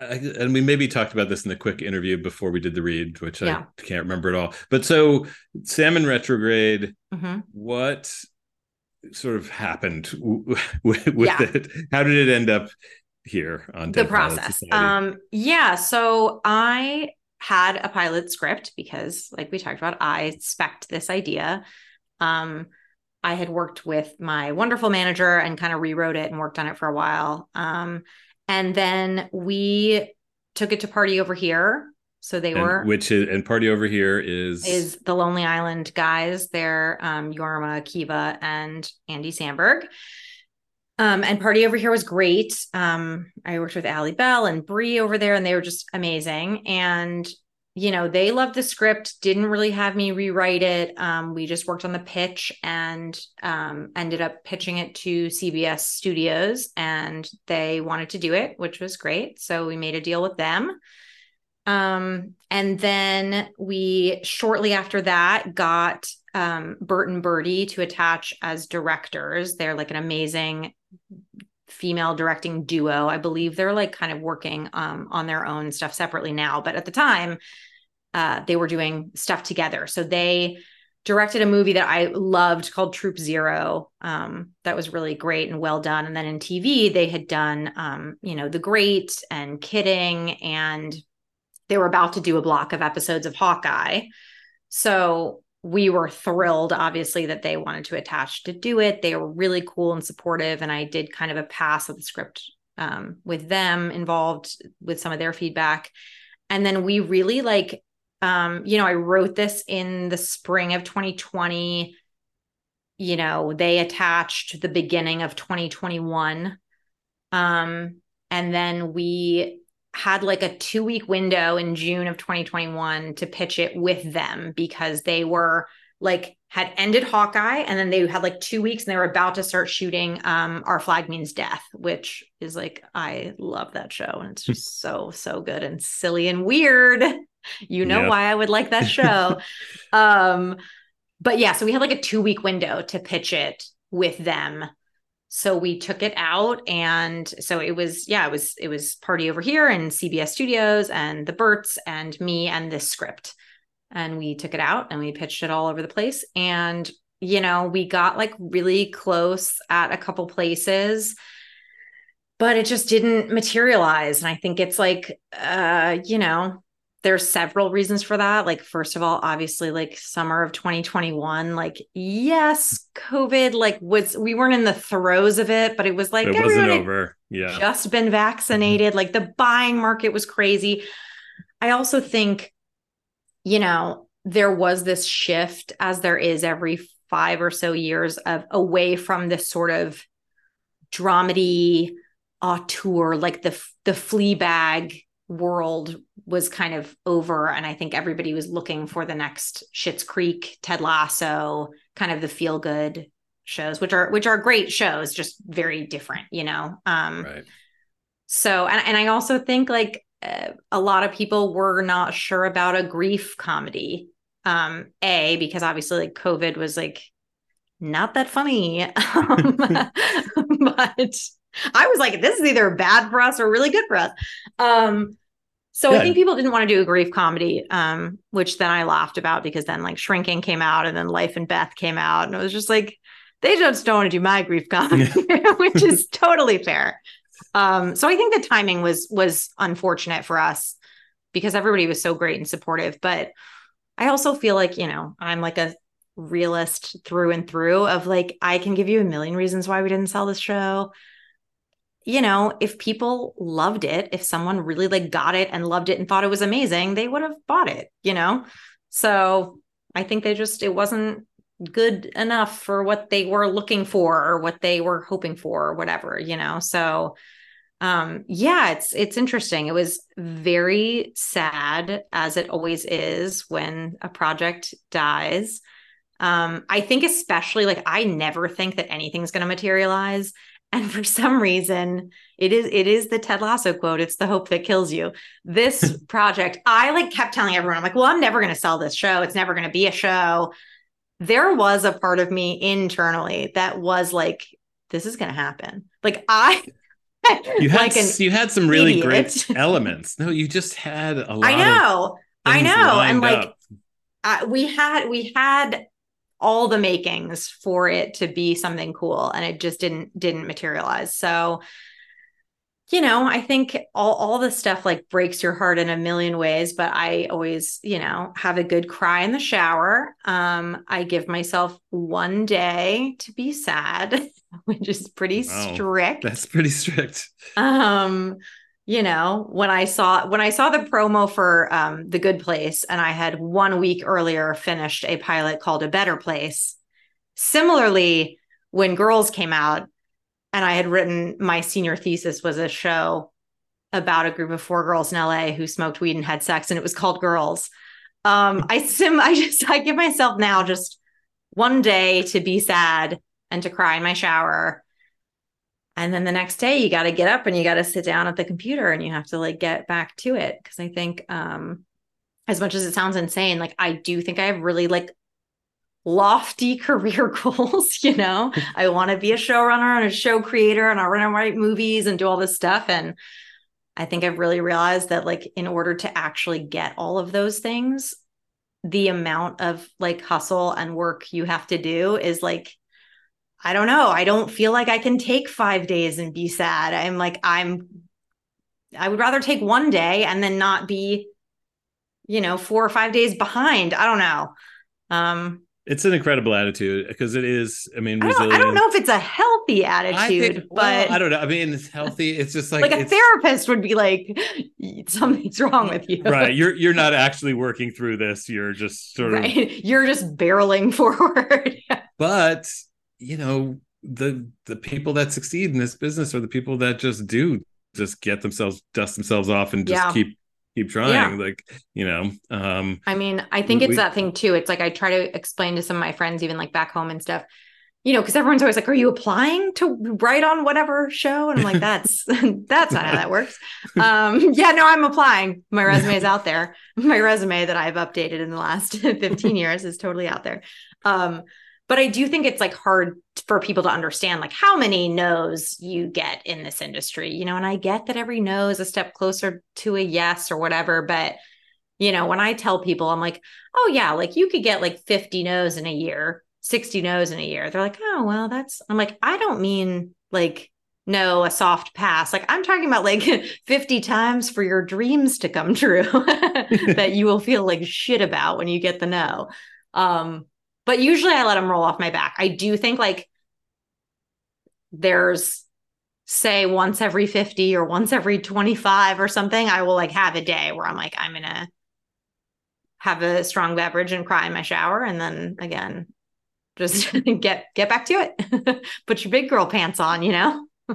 [0.00, 2.82] I, and we maybe talked about this in the quick interview before we did the
[2.82, 3.64] read, which yeah.
[3.78, 4.54] I can't remember at all.
[4.70, 5.26] But so
[5.62, 7.40] Sam In Retrograde, mm-hmm.
[7.52, 8.14] what
[9.12, 10.10] sort of happened
[10.82, 11.42] with, with yeah.
[11.42, 11.68] it?
[11.92, 12.68] How did it end up
[13.24, 14.62] here on the process?
[14.70, 20.88] Um, yeah, so I had a pilot script because, like we talked about, I spec'd
[20.88, 21.64] this idea.
[22.20, 22.66] Um,
[23.22, 26.66] I had worked with my wonderful manager and kind of rewrote it and worked on
[26.66, 27.48] it for a while.
[27.54, 28.04] Um,
[28.48, 30.14] and then we
[30.54, 31.90] took it to party over here.
[32.24, 35.92] So they and were which is and party over here is is the Lonely Island
[35.94, 36.48] guys.
[36.48, 39.82] They're um Jorma Akiva and Andy Samberg.
[40.98, 42.64] Um, and party over here was great.
[42.72, 46.66] Um, I worked with Ali Bell and Brie over there, and they were just amazing.
[46.66, 47.28] And
[47.74, 50.98] you know, they loved the script, didn't really have me rewrite it.
[50.98, 55.80] Um, we just worked on the pitch and um, ended up pitching it to CBS
[55.80, 59.40] Studios, and they wanted to do it, which was great.
[59.42, 60.80] So we made a deal with them.
[61.66, 68.66] Um, and then we shortly after that got um, Bert and Bertie to attach as
[68.66, 69.56] directors.
[69.56, 70.74] They're like an amazing
[71.68, 73.08] female directing duo.
[73.08, 76.76] I believe they're like kind of working um, on their own stuff separately now, but
[76.76, 77.38] at the time,
[78.12, 79.86] uh, they were doing stuff together.
[79.86, 80.58] So they
[81.04, 83.90] directed a movie that I loved called Troop Zero.
[84.00, 86.06] Um, that was really great and well done.
[86.06, 90.94] And then in TV, they had done, um, you know, The Great and Kidding, and
[91.68, 94.02] they were about to do a block of episodes of Hawkeye.
[94.68, 99.00] So we were thrilled, obviously, that they wanted to attach to do it.
[99.00, 100.60] They were really cool and supportive.
[100.60, 102.42] And I did kind of a pass of the script
[102.76, 105.90] um, with them involved with some of their feedback.
[106.50, 107.82] And then we really like,
[108.20, 111.96] um, you know, I wrote this in the spring of 2020.
[112.98, 116.58] You know, they attached the beginning of 2021.
[117.32, 117.96] Um,
[118.30, 119.60] and then we
[119.94, 124.52] had like a two week window in June of 2021 to pitch it with them
[124.54, 125.68] because they were
[126.00, 129.36] like had ended Hawkeye and then they had like two weeks and they were about
[129.36, 134.18] to start shooting um Our Flag Means Death, which is like I love that show
[134.20, 137.02] and it's just so so good and silly and weird.
[137.60, 139.38] You know why I would like that show.
[139.92, 140.56] um
[141.20, 144.64] but yeah, so we had like a two week window to pitch it with them
[145.36, 149.28] so we took it out and so it was yeah it was it was party
[149.28, 153.34] over here and cbs studios and the berts and me and this script.
[153.90, 156.24] And we took it out and we pitched it all over the place.
[156.36, 161.16] And you know we got like really close at a couple places
[162.38, 164.20] but it just didn't materialize.
[164.20, 166.62] And i think it's like uh you know
[167.04, 168.46] there's several reasons for that.
[168.46, 174.34] Like first of all obviously like summer of 2021 like yes covid like was we
[174.34, 177.16] weren't in the throes of it but it was like it wasn't over.
[177.30, 177.56] Yeah.
[177.58, 178.88] just been vaccinated.
[178.88, 178.96] Mm-hmm.
[178.96, 180.82] like the buying market was crazy.
[181.60, 182.52] I also think
[183.44, 186.80] you know there was this shift as there is every
[187.10, 190.02] five or so years of away from this sort of
[190.90, 191.92] dramedy
[192.40, 195.96] auteur like the the Fleabag world
[196.26, 200.58] was kind of over and i think everybody was looking for the next Schitt's Creek
[200.62, 203.06] ted lasso kind of the feel good
[203.44, 207.44] shows which are which are great shows just very different you know um right.
[208.26, 212.44] so and, and i also think like uh, a lot of people were not sure
[212.44, 214.08] about a grief comedy
[214.44, 217.02] um a because obviously like covid was like
[217.80, 218.82] not that funny
[219.14, 219.56] um,
[220.76, 221.14] but
[221.74, 224.12] I was like, this is either bad for us or really good for us.
[224.58, 225.16] Um,
[225.76, 228.84] so I think people didn't want to do a grief comedy, um, which then I
[228.84, 232.26] laughed about because then like Shrinking came out and then Life and Beth came out,
[232.26, 232.96] and it was just like
[233.42, 235.06] they just don't want to do my grief comedy,
[235.58, 237.00] which is totally fair.
[237.54, 240.76] Um, so I think the timing was was unfortunate for us
[241.32, 243.32] because everybody was so great and supportive, but
[243.98, 245.74] I also feel like you know I'm like a
[246.14, 249.88] realist through and through of like I can give you a million reasons why we
[249.88, 250.92] didn't sell this show
[252.04, 255.98] you know, if people loved it, if someone really like got it and loved it
[255.98, 258.44] and thought it was amazing, they would have bought it, you know?
[258.90, 259.58] So
[259.94, 261.26] I think they just, it wasn't
[261.70, 265.74] good enough for what they were looking for or what they were hoping for or
[265.74, 266.58] whatever, you know?
[266.60, 267.16] So,
[267.80, 269.66] um, yeah, it's, it's interesting.
[269.66, 275.60] It was very sad as it always is when a project dies.
[276.20, 280.32] Um, I think especially like I never think that anything's going to materialize
[280.74, 284.00] And for some reason, it is it is the Ted Lasso quote.
[284.00, 285.12] It's the hope that kills you.
[285.44, 288.76] This project, I like kept telling everyone, I'm like, well, I'm never going to sell
[288.78, 289.22] this show.
[289.22, 290.52] It's never going to be a show.
[291.20, 294.44] There was a part of me internally that was like,
[294.90, 295.84] this is going to happen.
[296.02, 296.60] Like I
[297.60, 299.06] You had like you had some really idiot.
[299.06, 300.18] great elements.
[300.18, 301.44] No, you just had a lot.
[301.44, 302.18] I know.
[302.44, 303.00] I know.
[303.00, 303.54] And like
[304.24, 305.86] uh, we had we had
[306.44, 311.16] all the makings for it to be something cool and it just didn't didn't materialize
[311.16, 311.60] so
[312.90, 316.36] you know i think all all the stuff like breaks your heart in a million
[316.36, 321.02] ways but i always you know have a good cry in the shower um i
[321.02, 324.28] give myself one day to be sad
[324.66, 325.72] which is pretty Wow.
[325.72, 327.30] strict that's pretty strict.
[327.56, 328.36] um
[328.86, 332.84] you know when i saw when i saw the promo for um the good place
[332.84, 336.76] and i had one week earlier finished a pilot called a better place.
[337.36, 338.38] Similarly
[338.70, 339.88] when girls came out
[340.52, 343.32] and i had written my senior thesis was a show
[343.92, 346.78] about a group of four girls in la who smoked weed and had sex and
[346.78, 347.70] it was called girls.
[348.24, 350.98] Um i sim i just i give myself now just
[351.50, 353.20] one day to be sad
[353.50, 354.83] and to cry in my shower
[355.96, 358.04] and then the next day you got to get up and you got to sit
[358.04, 360.58] down at the computer and you have to like get back to it.
[360.62, 361.84] Because i think um
[362.46, 365.10] as much as it sounds insane like i do think i have really like
[366.04, 368.52] lofty career goals you know?
[368.76, 371.56] I want to be a showrunner and a show creator and i want to write
[371.56, 372.88] movies and do all this stuff.
[372.88, 373.14] And
[373.96, 377.60] i think i've really realized that like in order to actually get all of those
[377.60, 378.14] things
[378.84, 382.70] the amount of like hustle and work you have to do is like
[383.64, 384.08] I don't know.
[384.10, 386.92] I don't feel like I can take five days and be sad.
[386.94, 387.88] I'm like, I'm,
[388.96, 391.28] I would rather take one day and then not be,
[392.26, 393.94] you know, four or five days behind.
[393.94, 394.52] I don't know.
[395.10, 397.88] Um, It's an incredible attitude because it is.
[397.96, 398.54] I mean, I don't, resilient.
[398.54, 401.38] I don't know if it's a healthy attitude, think- well, but I don't know.
[401.40, 402.36] I mean, it's healthy.
[402.36, 404.38] It's just like, like, a therapist would be like,
[405.08, 406.22] something's wrong with you.
[406.22, 406.54] right.
[406.54, 408.48] You're you're not actually working through this.
[408.48, 409.40] You're just sort of.
[409.40, 409.70] Right.
[409.84, 411.76] You're just barreling forward.
[412.18, 412.70] But
[413.18, 417.26] you know, the the people that succeed in this business are the people that just
[417.26, 420.12] do just get themselves dust themselves off and just Yeah.
[420.12, 420.38] keep
[420.76, 421.38] keep trying.
[421.38, 421.62] Like
[421.94, 424.54] you know, um, I mean, I think We- it's that thing too.
[424.54, 427.10] It's like I try to explain to some of my friends, even like back home
[427.10, 427.44] and stuff,
[428.02, 431.60] you know, because everyone's always like, "Are you applying to write on whatever show?" And
[431.60, 433.56] I'm like, "That's that's not how that works."
[433.96, 435.62] Um, yeah, no, I'm applying.
[435.70, 436.74] My resume is out there.
[436.96, 440.62] My resume that I've updated in the last 15 years is totally out there.
[441.04, 441.44] Um,
[441.88, 445.76] but I do think it's like hard for people to understand like how many no's
[445.80, 447.56] you get in this industry, you know.
[447.56, 451.02] And I get that every no is a step closer to a yes or whatever,
[451.02, 451.36] but
[451.98, 453.42] you know, when I tell people, I'm like,
[453.74, 457.38] oh, yeah, like you could get like 50 no's in a year, 60 no's in
[457.38, 457.70] a year.
[457.70, 460.70] They're like, oh, well, that's, I'm like, I don't mean like,
[461.06, 462.32] no, a soft pass.
[462.32, 463.22] Like, I'm talking about like
[463.66, 466.02] 50 times for your dreams to come true
[466.94, 469.50] that you will feel like shit about when you get the no.
[469.92, 470.46] Um,
[470.86, 472.34] but usually I let them roll off my back.
[472.38, 473.28] I do think like
[474.92, 475.64] there's,
[476.26, 480.44] say once every 50 or once every 25 or something, I will like have a
[480.44, 481.68] day where I'm like, I'm to
[482.98, 485.04] have a strong beverage and cry in my shower.
[485.04, 486.06] And then again,
[486.76, 488.86] just get, get back to it.
[489.06, 490.66] Put your big girl pants on, you know,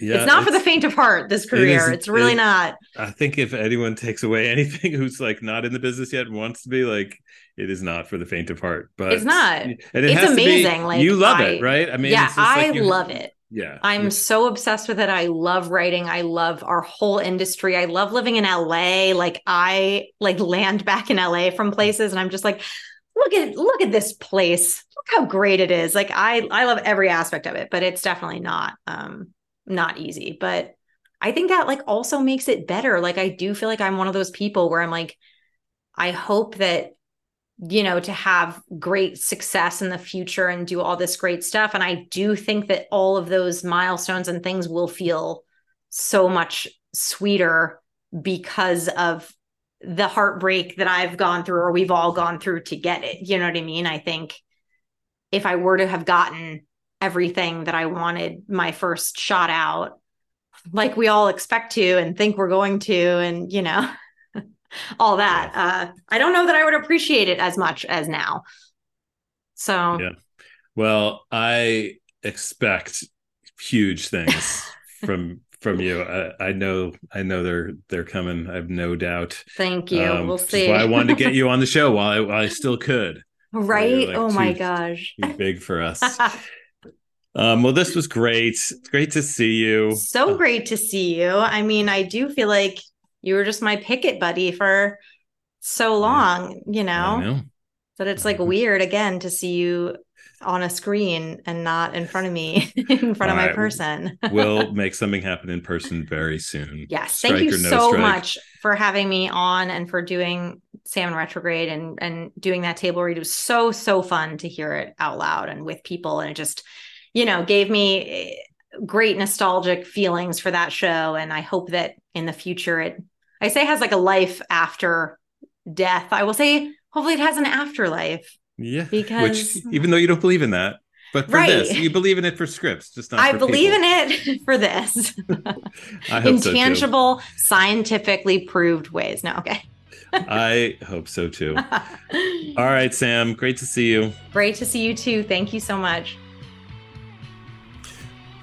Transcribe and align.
yeah, 0.00 0.16
it's 0.16 0.26
not 0.26 0.44
for 0.44 0.50
the 0.50 0.60
faint 0.60 0.84
of 0.84 0.94
heart, 0.94 1.28
this 1.28 1.48
career. 1.48 1.82
is- 1.82 1.88
it's 1.88 2.08
really 2.08 2.32
it- 2.32 2.36
not. 2.36 2.76
I 2.96 3.10
think 3.10 3.38
if 3.38 3.54
anyone 3.54 3.94
takes 3.94 4.22
away 4.22 4.48
anything 4.48 4.92
who's 4.92 5.20
like 5.20 5.42
not 5.42 5.64
in 5.64 5.72
the 5.72 5.78
business 5.78 6.12
yet 6.12 6.26
and 6.26 6.34
wants 6.34 6.62
to 6.62 6.68
be 6.68 6.84
like, 6.84 7.16
it 7.60 7.70
is 7.70 7.82
not 7.82 8.08
for 8.08 8.18
the 8.18 8.26
faint 8.26 8.50
of 8.50 8.60
heart. 8.60 8.90
But 8.96 9.12
It's 9.12 9.24
not. 9.24 9.62
and 9.62 9.72
it 9.72 10.04
It's 10.04 10.20
to 10.22 10.34
be- 10.34 10.42
amazing, 10.42 10.84
like, 10.84 11.02
you 11.02 11.14
love 11.14 11.38
I- 11.40 11.44
it, 11.50 11.62
right? 11.62 11.90
I 11.90 11.96
mean, 11.96 12.12
yeah, 12.12 12.26
it's 12.26 12.36
just 12.36 12.56
like 12.56 12.66
I 12.66 12.72
you- 12.72 12.82
love 12.84 13.10
it. 13.10 13.32
Yeah, 13.52 13.78
I'm 13.82 14.12
so 14.12 14.46
obsessed 14.46 14.86
with 14.88 15.00
it. 15.00 15.08
I 15.08 15.26
love 15.26 15.70
writing. 15.72 16.08
I 16.08 16.20
love 16.20 16.62
our 16.62 16.82
whole 16.82 17.18
industry. 17.18 17.76
I 17.76 17.86
love 17.86 18.12
living 18.12 18.36
in 18.36 18.44
LA. 18.44 19.12
Like 19.12 19.42
I 19.44 20.06
like 20.20 20.38
land 20.38 20.84
back 20.84 21.10
in 21.10 21.16
LA 21.18 21.50
from 21.50 21.72
places 21.72 22.12
and 22.12 22.20
I'm 22.20 22.30
just 22.30 22.44
like 22.44 22.62
look 23.16 23.34
at 23.34 23.56
look 23.56 23.82
at 23.82 23.90
this 23.90 24.12
place. 24.12 24.84
Look 24.96 25.06
how 25.18 25.26
great 25.26 25.58
it 25.58 25.72
is. 25.72 25.96
Like 25.96 26.12
I 26.14 26.46
I 26.48 26.64
love 26.66 26.78
every 26.84 27.08
aspect 27.08 27.48
of 27.48 27.56
it, 27.56 27.70
but 27.72 27.82
it's 27.82 28.02
definitely 28.02 28.38
not 28.38 28.74
um 28.86 29.30
not 29.66 29.98
easy, 29.98 30.36
but 30.40 30.76
I 31.20 31.32
think 31.32 31.48
that 31.50 31.66
like 31.66 31.80
also 31.88 32.20
makes 32.20 32.46
it 32.46 32.68
better. 32.68 33.00
Like 33.00 33.18
I 33.18 33.30
do 33.30 33.52
feel 33.56 33.68
like 33.68 33.80
I'm 33.80 33.98
one 33.98 34.06
of 34.06 34.14
those 34.14 34.30
people 34.30 34.70
where 34.70 34.80
I'm 34.80 34.92
like 34.92 35.18
I 35.96 36.12
hope 36.12 36.54
that 36.58 36.92
you 37.68 37.82
know, 37.82 38.00
to 38.00 38.12
have 38.12 38.60
great 38.78 39.18
success 39.18 39.82
in 39.82 39.90
the 39.90 39.98
future 39.98 40.48
and 40.48 40.66
do 40.66 40.80
all 40.80 40.96
this 40.96 41.16
great 41.16 41.44
stuff. 41.44 41.74
And 41.74 41.82
I 41.82 42.06
do 42.10 42.34
think 42.34 42.68
that 42.68 42.86
all 42.90 43.16
of 43.16 43.28
those 43.28 43.62
milestones 43.62 44.28
and 44.28 44.42
things 44.42 44.68
will 44.68 44.88
feel 44.88 45.42
so 45.90 46.28
much 46.28 46.68
sweeter 46.94 47.80
because 48.18 48.88
of 48.88 49.30
the 49.82 50.08
heartbreak 50.08 50.76
that 50.76 50.88
I've 50.88 51.16
gone 51.16 51.44
through 51.44 51.60
or 51.60 51.72
we've 51.72 51.90
all 51.90 52.12
gone 52.12 52.38
through 52.38 52.62
to 52.64 52.76
get 52.76 53.04
it. 53.04 53.28
You 53.28 53.38
know 53.38 53.46
what 53.46 53.56
I 53.56 53.62
mean? 53.62 53.86
I 53.86 53.98
think 53.98 54.34
if 55.30 55.44
I 55.44 55.56
were 55.56 55.76
to 55.76 55.86
have 55.86 56.04
gotten 56.04 56.66
everything 57.00 57.64
that 57.64 57.74
I 57.74 57.86
wanted 57.86 58.44
my 58.48 58.72
first 58.72 59.18
shot 59.18 59.50
out, 59.50 60.00
like 60.72 60.96
we 60.96 61.08
all 61.08 61.28
expect 61.28 61.72
to 61.72 61.98
and 61.98 62.16
think 62.16 62.36
we're 62.36 62.48
going 62.48 62.78
to, 62.80 62.94
and 62.94 63.52
you 63.52 63.62
know, 63.62 63.90
all 64.98 65.16
that. 65.16 65.52
Uh, 65.54 65.92
I 66.08 66.18
don't 66.18 66.32
know 66.32 66.46
that 66.46 66.54
I 66.56 66.64
would 66.64 66.74
appreciate 66.74 67.28
it 67.28 67.38
as 67.38 67.56
much 67.58 67.84
as 67.84 68.08
now. 68.08 68.42
So 69.54 69.98
Yeah. 70.00 70.10
Well, 70.74 71.24
I 71.30 71.94
expect 72.22 73.04
huge 73.60 74.08
things 74.08 74.64
from 75.04 75.40
from 75.60 75.80
you. 75.80 76.02
I, 76.02 76.48
I 76.48 76.52
know 76.52 76.92
I 77.12 77.22
know 77.22 77.42
they're 77.42 77.72
they're 77.88 78.04
coming. 78.04 78.48
I 78.48 78.54
have 78.54 78.70
no 78.70 78.96
doubt. 78.96 79.42
thank 79.56 79.92
you. 79.92 80.02
Um, 80.04 80.26
we'll 80.26 80.38
see. 80.38 80.68
Why 80.68 80.76
I 80.76 80.84
wanted 80.84 81.08
to 81.18 81.22
get 81.22 81.34
you 81.34 81.48
on 81.48 81.60
the 81.60 81.66
show 81.76 81.90
while 81.90 82.08
I, 82.08 82.20
while 82.20 82.42
I 82.42 82.48
still 82.48 82.76
could. 82.78 83.22
right? 83.52 84.08
like 84.08 84.16
oh 84.16 84.30
my 84.30 84.52
gosh. 84.52 85.14
Too 85.22 85.34
big 85.34 85.60
for 85.60 85.82
us. 85.82 86.00
Um, 87.34 87.62
well, 87.62 87.72
this 87.72 87.94
was 87.94 88.08
great. 88.08 88.54
It's 88.54 88.72
great 88.90 89.12
to 89.12 89.22
see 89.22 89.52
you. 89.52 89.92
So 89.92 90.36
great 90.36 90.66
to 90.66 90.76
see 90.76 91.20
you. 91.20 91.30
I 91.30 91.62
mean, 91.62 91.88
I 91.88 92.02
do 92.02 92.28
feel 92.28 92.48
like 92.48 92.80
you 93.22 93.34
were 93.34 93.44
just 93.44 93.62
my 93.62 93.76
picket 93.76 94.20
buddy 94.20 94.52
for 94.52 94.98
so 95.60 95.98
long, 95.98 96.62
you 96.66 96.84
know, 96.84 97.20
know. 97.20 97.40
that 97.98 98.08
it's 98.08 98.24
like 98.24 98.38
weird 98.38 98.82
again 98.82 99.20
to 99.20 99.30
see 99.30 99.54
you 99.54 99.96
on 100.42 100.62
a 100.62 100.70
screen 100.70 101.42
and 101.44 101.64
not 101.64 101.94
in 101.94 102.06
front 102.06 102.26
of 102.26 102.32
me, 102.32 102.72
in 102.88 103.14
front 103.14 103.30
of 103.30 103.36
my 103.36 103.42
All 103.42 103.48
right. 103.48 103.54
person. 103.54 104.18
we'll 104.30 104.72
make 104.72 104.94
something 104.94 105.20
happen 105.20 105.50
in 105.50 105.60
person 105.60 106.06
very 106.06 106.38
soon. 106.38 106.86
Yes, 106.88 107.20
thank 107.20 107.40
you 107.40 107.50
no 107.50 107.58
so 107.58 107.88
strike. 107.88 108.00
much 108.00 108.38
for 108.62 108.74
having 108.74 109.08
me 109.08 109.28
on 109.28 109.70
and 109.70 109.88
for 109.88 110.02
doing 110.02 110.62
Sam 110.86 111.10
In 111.10 111.14
Retrograde 111.14 111.68
and 111.68 111.98
and 112.00 112.30
doing 112.38 112.62
that 112.62 112.76
table 112.78 113.02
read. 113.02 113.16
It 113.16 113.20
was 113.20 113.34
so 113.34 113.70
so 113.70 114.02
fun 114.02 114.38
to 114.38 114.48
hear 114.48 114.72
it 114.74 114.94
out 114.98 115.18
loud 115.18 115.48
and 115.48 115.64
with 115.64 115.84
people, 115.84 116.20
and 116.20 116.30
it 116.30 116.34
just 116.34 116.62
you 117.12 117.24
know 117.26 117.44
gave 117.44 117.68
me 117.68 118.08
eh, 118.08 118.34
great 118.86 119.18
nostalgic 119.18 119.86
feelings 119.86 120.40
for 120.40 120.50
that 120.50 120.72
show. 120.72 121.16
And 121.16 121.32
I 121.32 121.40
hope 121.40 121.70
that 121.70 121.94
in 122.14 122.26
the 122.26 122.32
future 122.32 122.80
it, 122.80 123.02
I 123.40 123.48
say, 123.48 123.64
has 123.64 123.80
like 123.80 123.92
a 123.92 123.96
life 123.96 124.40
after 124.50 125.18
death. 125.72 126.08
I 126.12 126.24
will 126.24 126.34
say, 126.34 126.72
hopefully, 126.90 127.14
it 127.14 127.20
has 127.20 127.36
an 127.36 127.46
afterlife. 127.46 128.36
Yeah. 128.58 128.84
Because- 128.90 129.54
Which, 129.56 129.74
even 129.74 129.90
though 129.90 129.96
you 129.96 130.06
don't 130.06 130.20
believe 130.20 130.42
in 130.42 130.50
that, 130.50 130.76
but 131.12 131.26
for 131.26 131.32
Right. 131.38 131.48
this, 131.48 131.72
you 131.74 131.90
believe 131.90 132.18
in 132.18 132.24
it 132.24 132.36
for 132.36 132.46
scripts, 132.46 132.90
just 132.94 133.10
not 133.10 133.20
I 133.20 133.32
believe 133.32 133.72
people. 133.72 133.84
in 133.84 134.10
it 134.12 134.40
for 134.44 134.56
this 134.58 135.12
I 136.12 136.20
hope 136.20 136.38
so 136.40 136.50
intangible, 136.50 137.20
scientifically 137.36 138.44
proved 138.46 138.90
ways. 138.90 139.24
No, 139.24 139.34
okay. 139.38 139.62
I 140.12 140.76
hope 140.86 141.08
so 141.08 141.28
too. 141.28 141.56
All 142.56 142.64
right, 142.64 142.92
Sam. 142.94 143.32
Great 143.34 143.56
to 143.58 143.66
see 143.66 143.90
you. 143.90 144.12
Great 144.32 144.54
to 144.56 144.66
see 144.66 144.84
you 144.84 144.94
too. 144.94 145.22
Thank 145.24 145.52
you 145.52 145.58
so 145.60 145.76
much. 145.76 146.16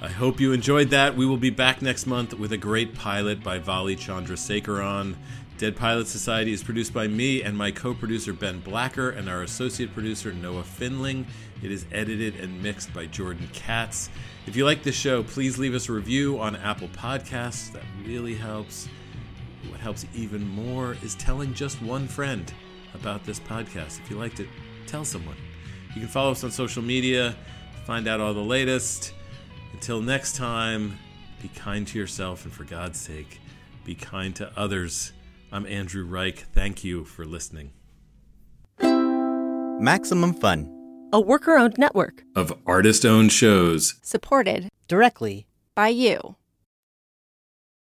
I 0.08 0.12
hope 0.12 0.40
you 0.40 0.54
enjoyed 0.54 0.92
that. 0.92 1.18
We 1.18 1.26
will 1.26 1.36
be 1.36 1.50
back 1.50 1.82
next 1.82 2.08
month 2.08 2.34
with 2.34 2.54
a 2.54 2.58
great 2.58 2.96
pilot 2.96 3.44
by 3.44 3.60
Vali 3.60 3.98
Chandrasekaran. 3.98 5.18
Dead 5.58 5.76
Pilots 5.76 6.10
Society 6.10 6.54
is 6.54 6.64
produced 6.64 6.94
by 6.94 7.10
me 7.10 7.44
and 7.44 7.58
my 7.58 7.72
co 7.72 7.94
producer 7.94 8.32
Ben 8.32 8.62
Blacker 8.62 9.10
and 9.10 9.28
our 9.28 9.42
associate 9.42 9.94
producer 9.94 10.32
Noah 10.32 10.64
Finling. 10.64 11.26
It 11.62 11.74
is 11.74 11.86
edited 11.92 12.38
and 12.38 12.64
mixed 12.64 12.94
by 12.94 13.08
Jordan 13.08 13.50
Katz. 13.52 14.10
If 14.46 14.56
you 14.56 14.64
like 14.64 14.82
this 14.82 14.96
show, 14.96 15.24
please 15.24 15.58
leave 15.58 15.76
us 15.76 15.90
a 15.90 15.92
review 15.92 16.40
on 16.40 16.56
Apple 16.56 16.88
Podcasts. 16.88 17.74
That 17.74 17.84
really 18.06 18.36
helps. 18.36 18.88
What 19.68 19.82
helps 19.82 20.06
even 20.16 20.48
more 20.48 20.96
is 21.04 21.16
telling 21.16 21.54
just 21.54 21.82
one 21.82 22.08
friend 22.08 22.54
about 22.94 23.26
this 23.26 23.42
podcast. 23.42 24.00
If 24.00 24.10
you 24.10 24.18
liked 24.18 24.40
it, 24.40 24.48
tell 24.86 25.04
someone. 25.04 25.36
You 25.94 26.00
can 26.00 26.08
follow 26.08 26.32
us 26.32 26.46
on 26.46 26.52
social 26.52 26.82
media, 26.82 27.36
find 27.86 28.08
out 28.08 28.22
all 28.22 28.34
the 28.34 28.40
latest. 28.40 29.12
Until 29.78 30.02
next 30.02 30.36
time, 30.36 30.98
be 31.40 31.50
kind 31.50 31.86
to 31.88 32.00
yourself 32.00 32.46
and 32.46 32.52
for 32.52 32.64
God's 32.64 33.00
sake, 33.00 33.40
be 33.86 33.94
kind 33.94 34.36
to 34.38 34.52
others. 34.58 35.12
I'm 35.52 35.68
Andrew 35.68 36.04
Reich. 36.04 36.40
Thank 36.52 36.84
you 36.84 37.06
for 37.06 37.26
listening. 37.26 37.74
Maximum 39.80 40.34
Fun. 40.34 40.74
A 41.14 41.22
worker 41.22 41.58
owned 41.58 41.78
network 41.78 42.24
Of 42.36 42.58
artist 42.66 43.06
owned 43.06 43.32
shows. 43.32 44.00
supported 44.02 44.70
Directly 44.88 45.46
by 45.76 45.90
you. 45.90 46.38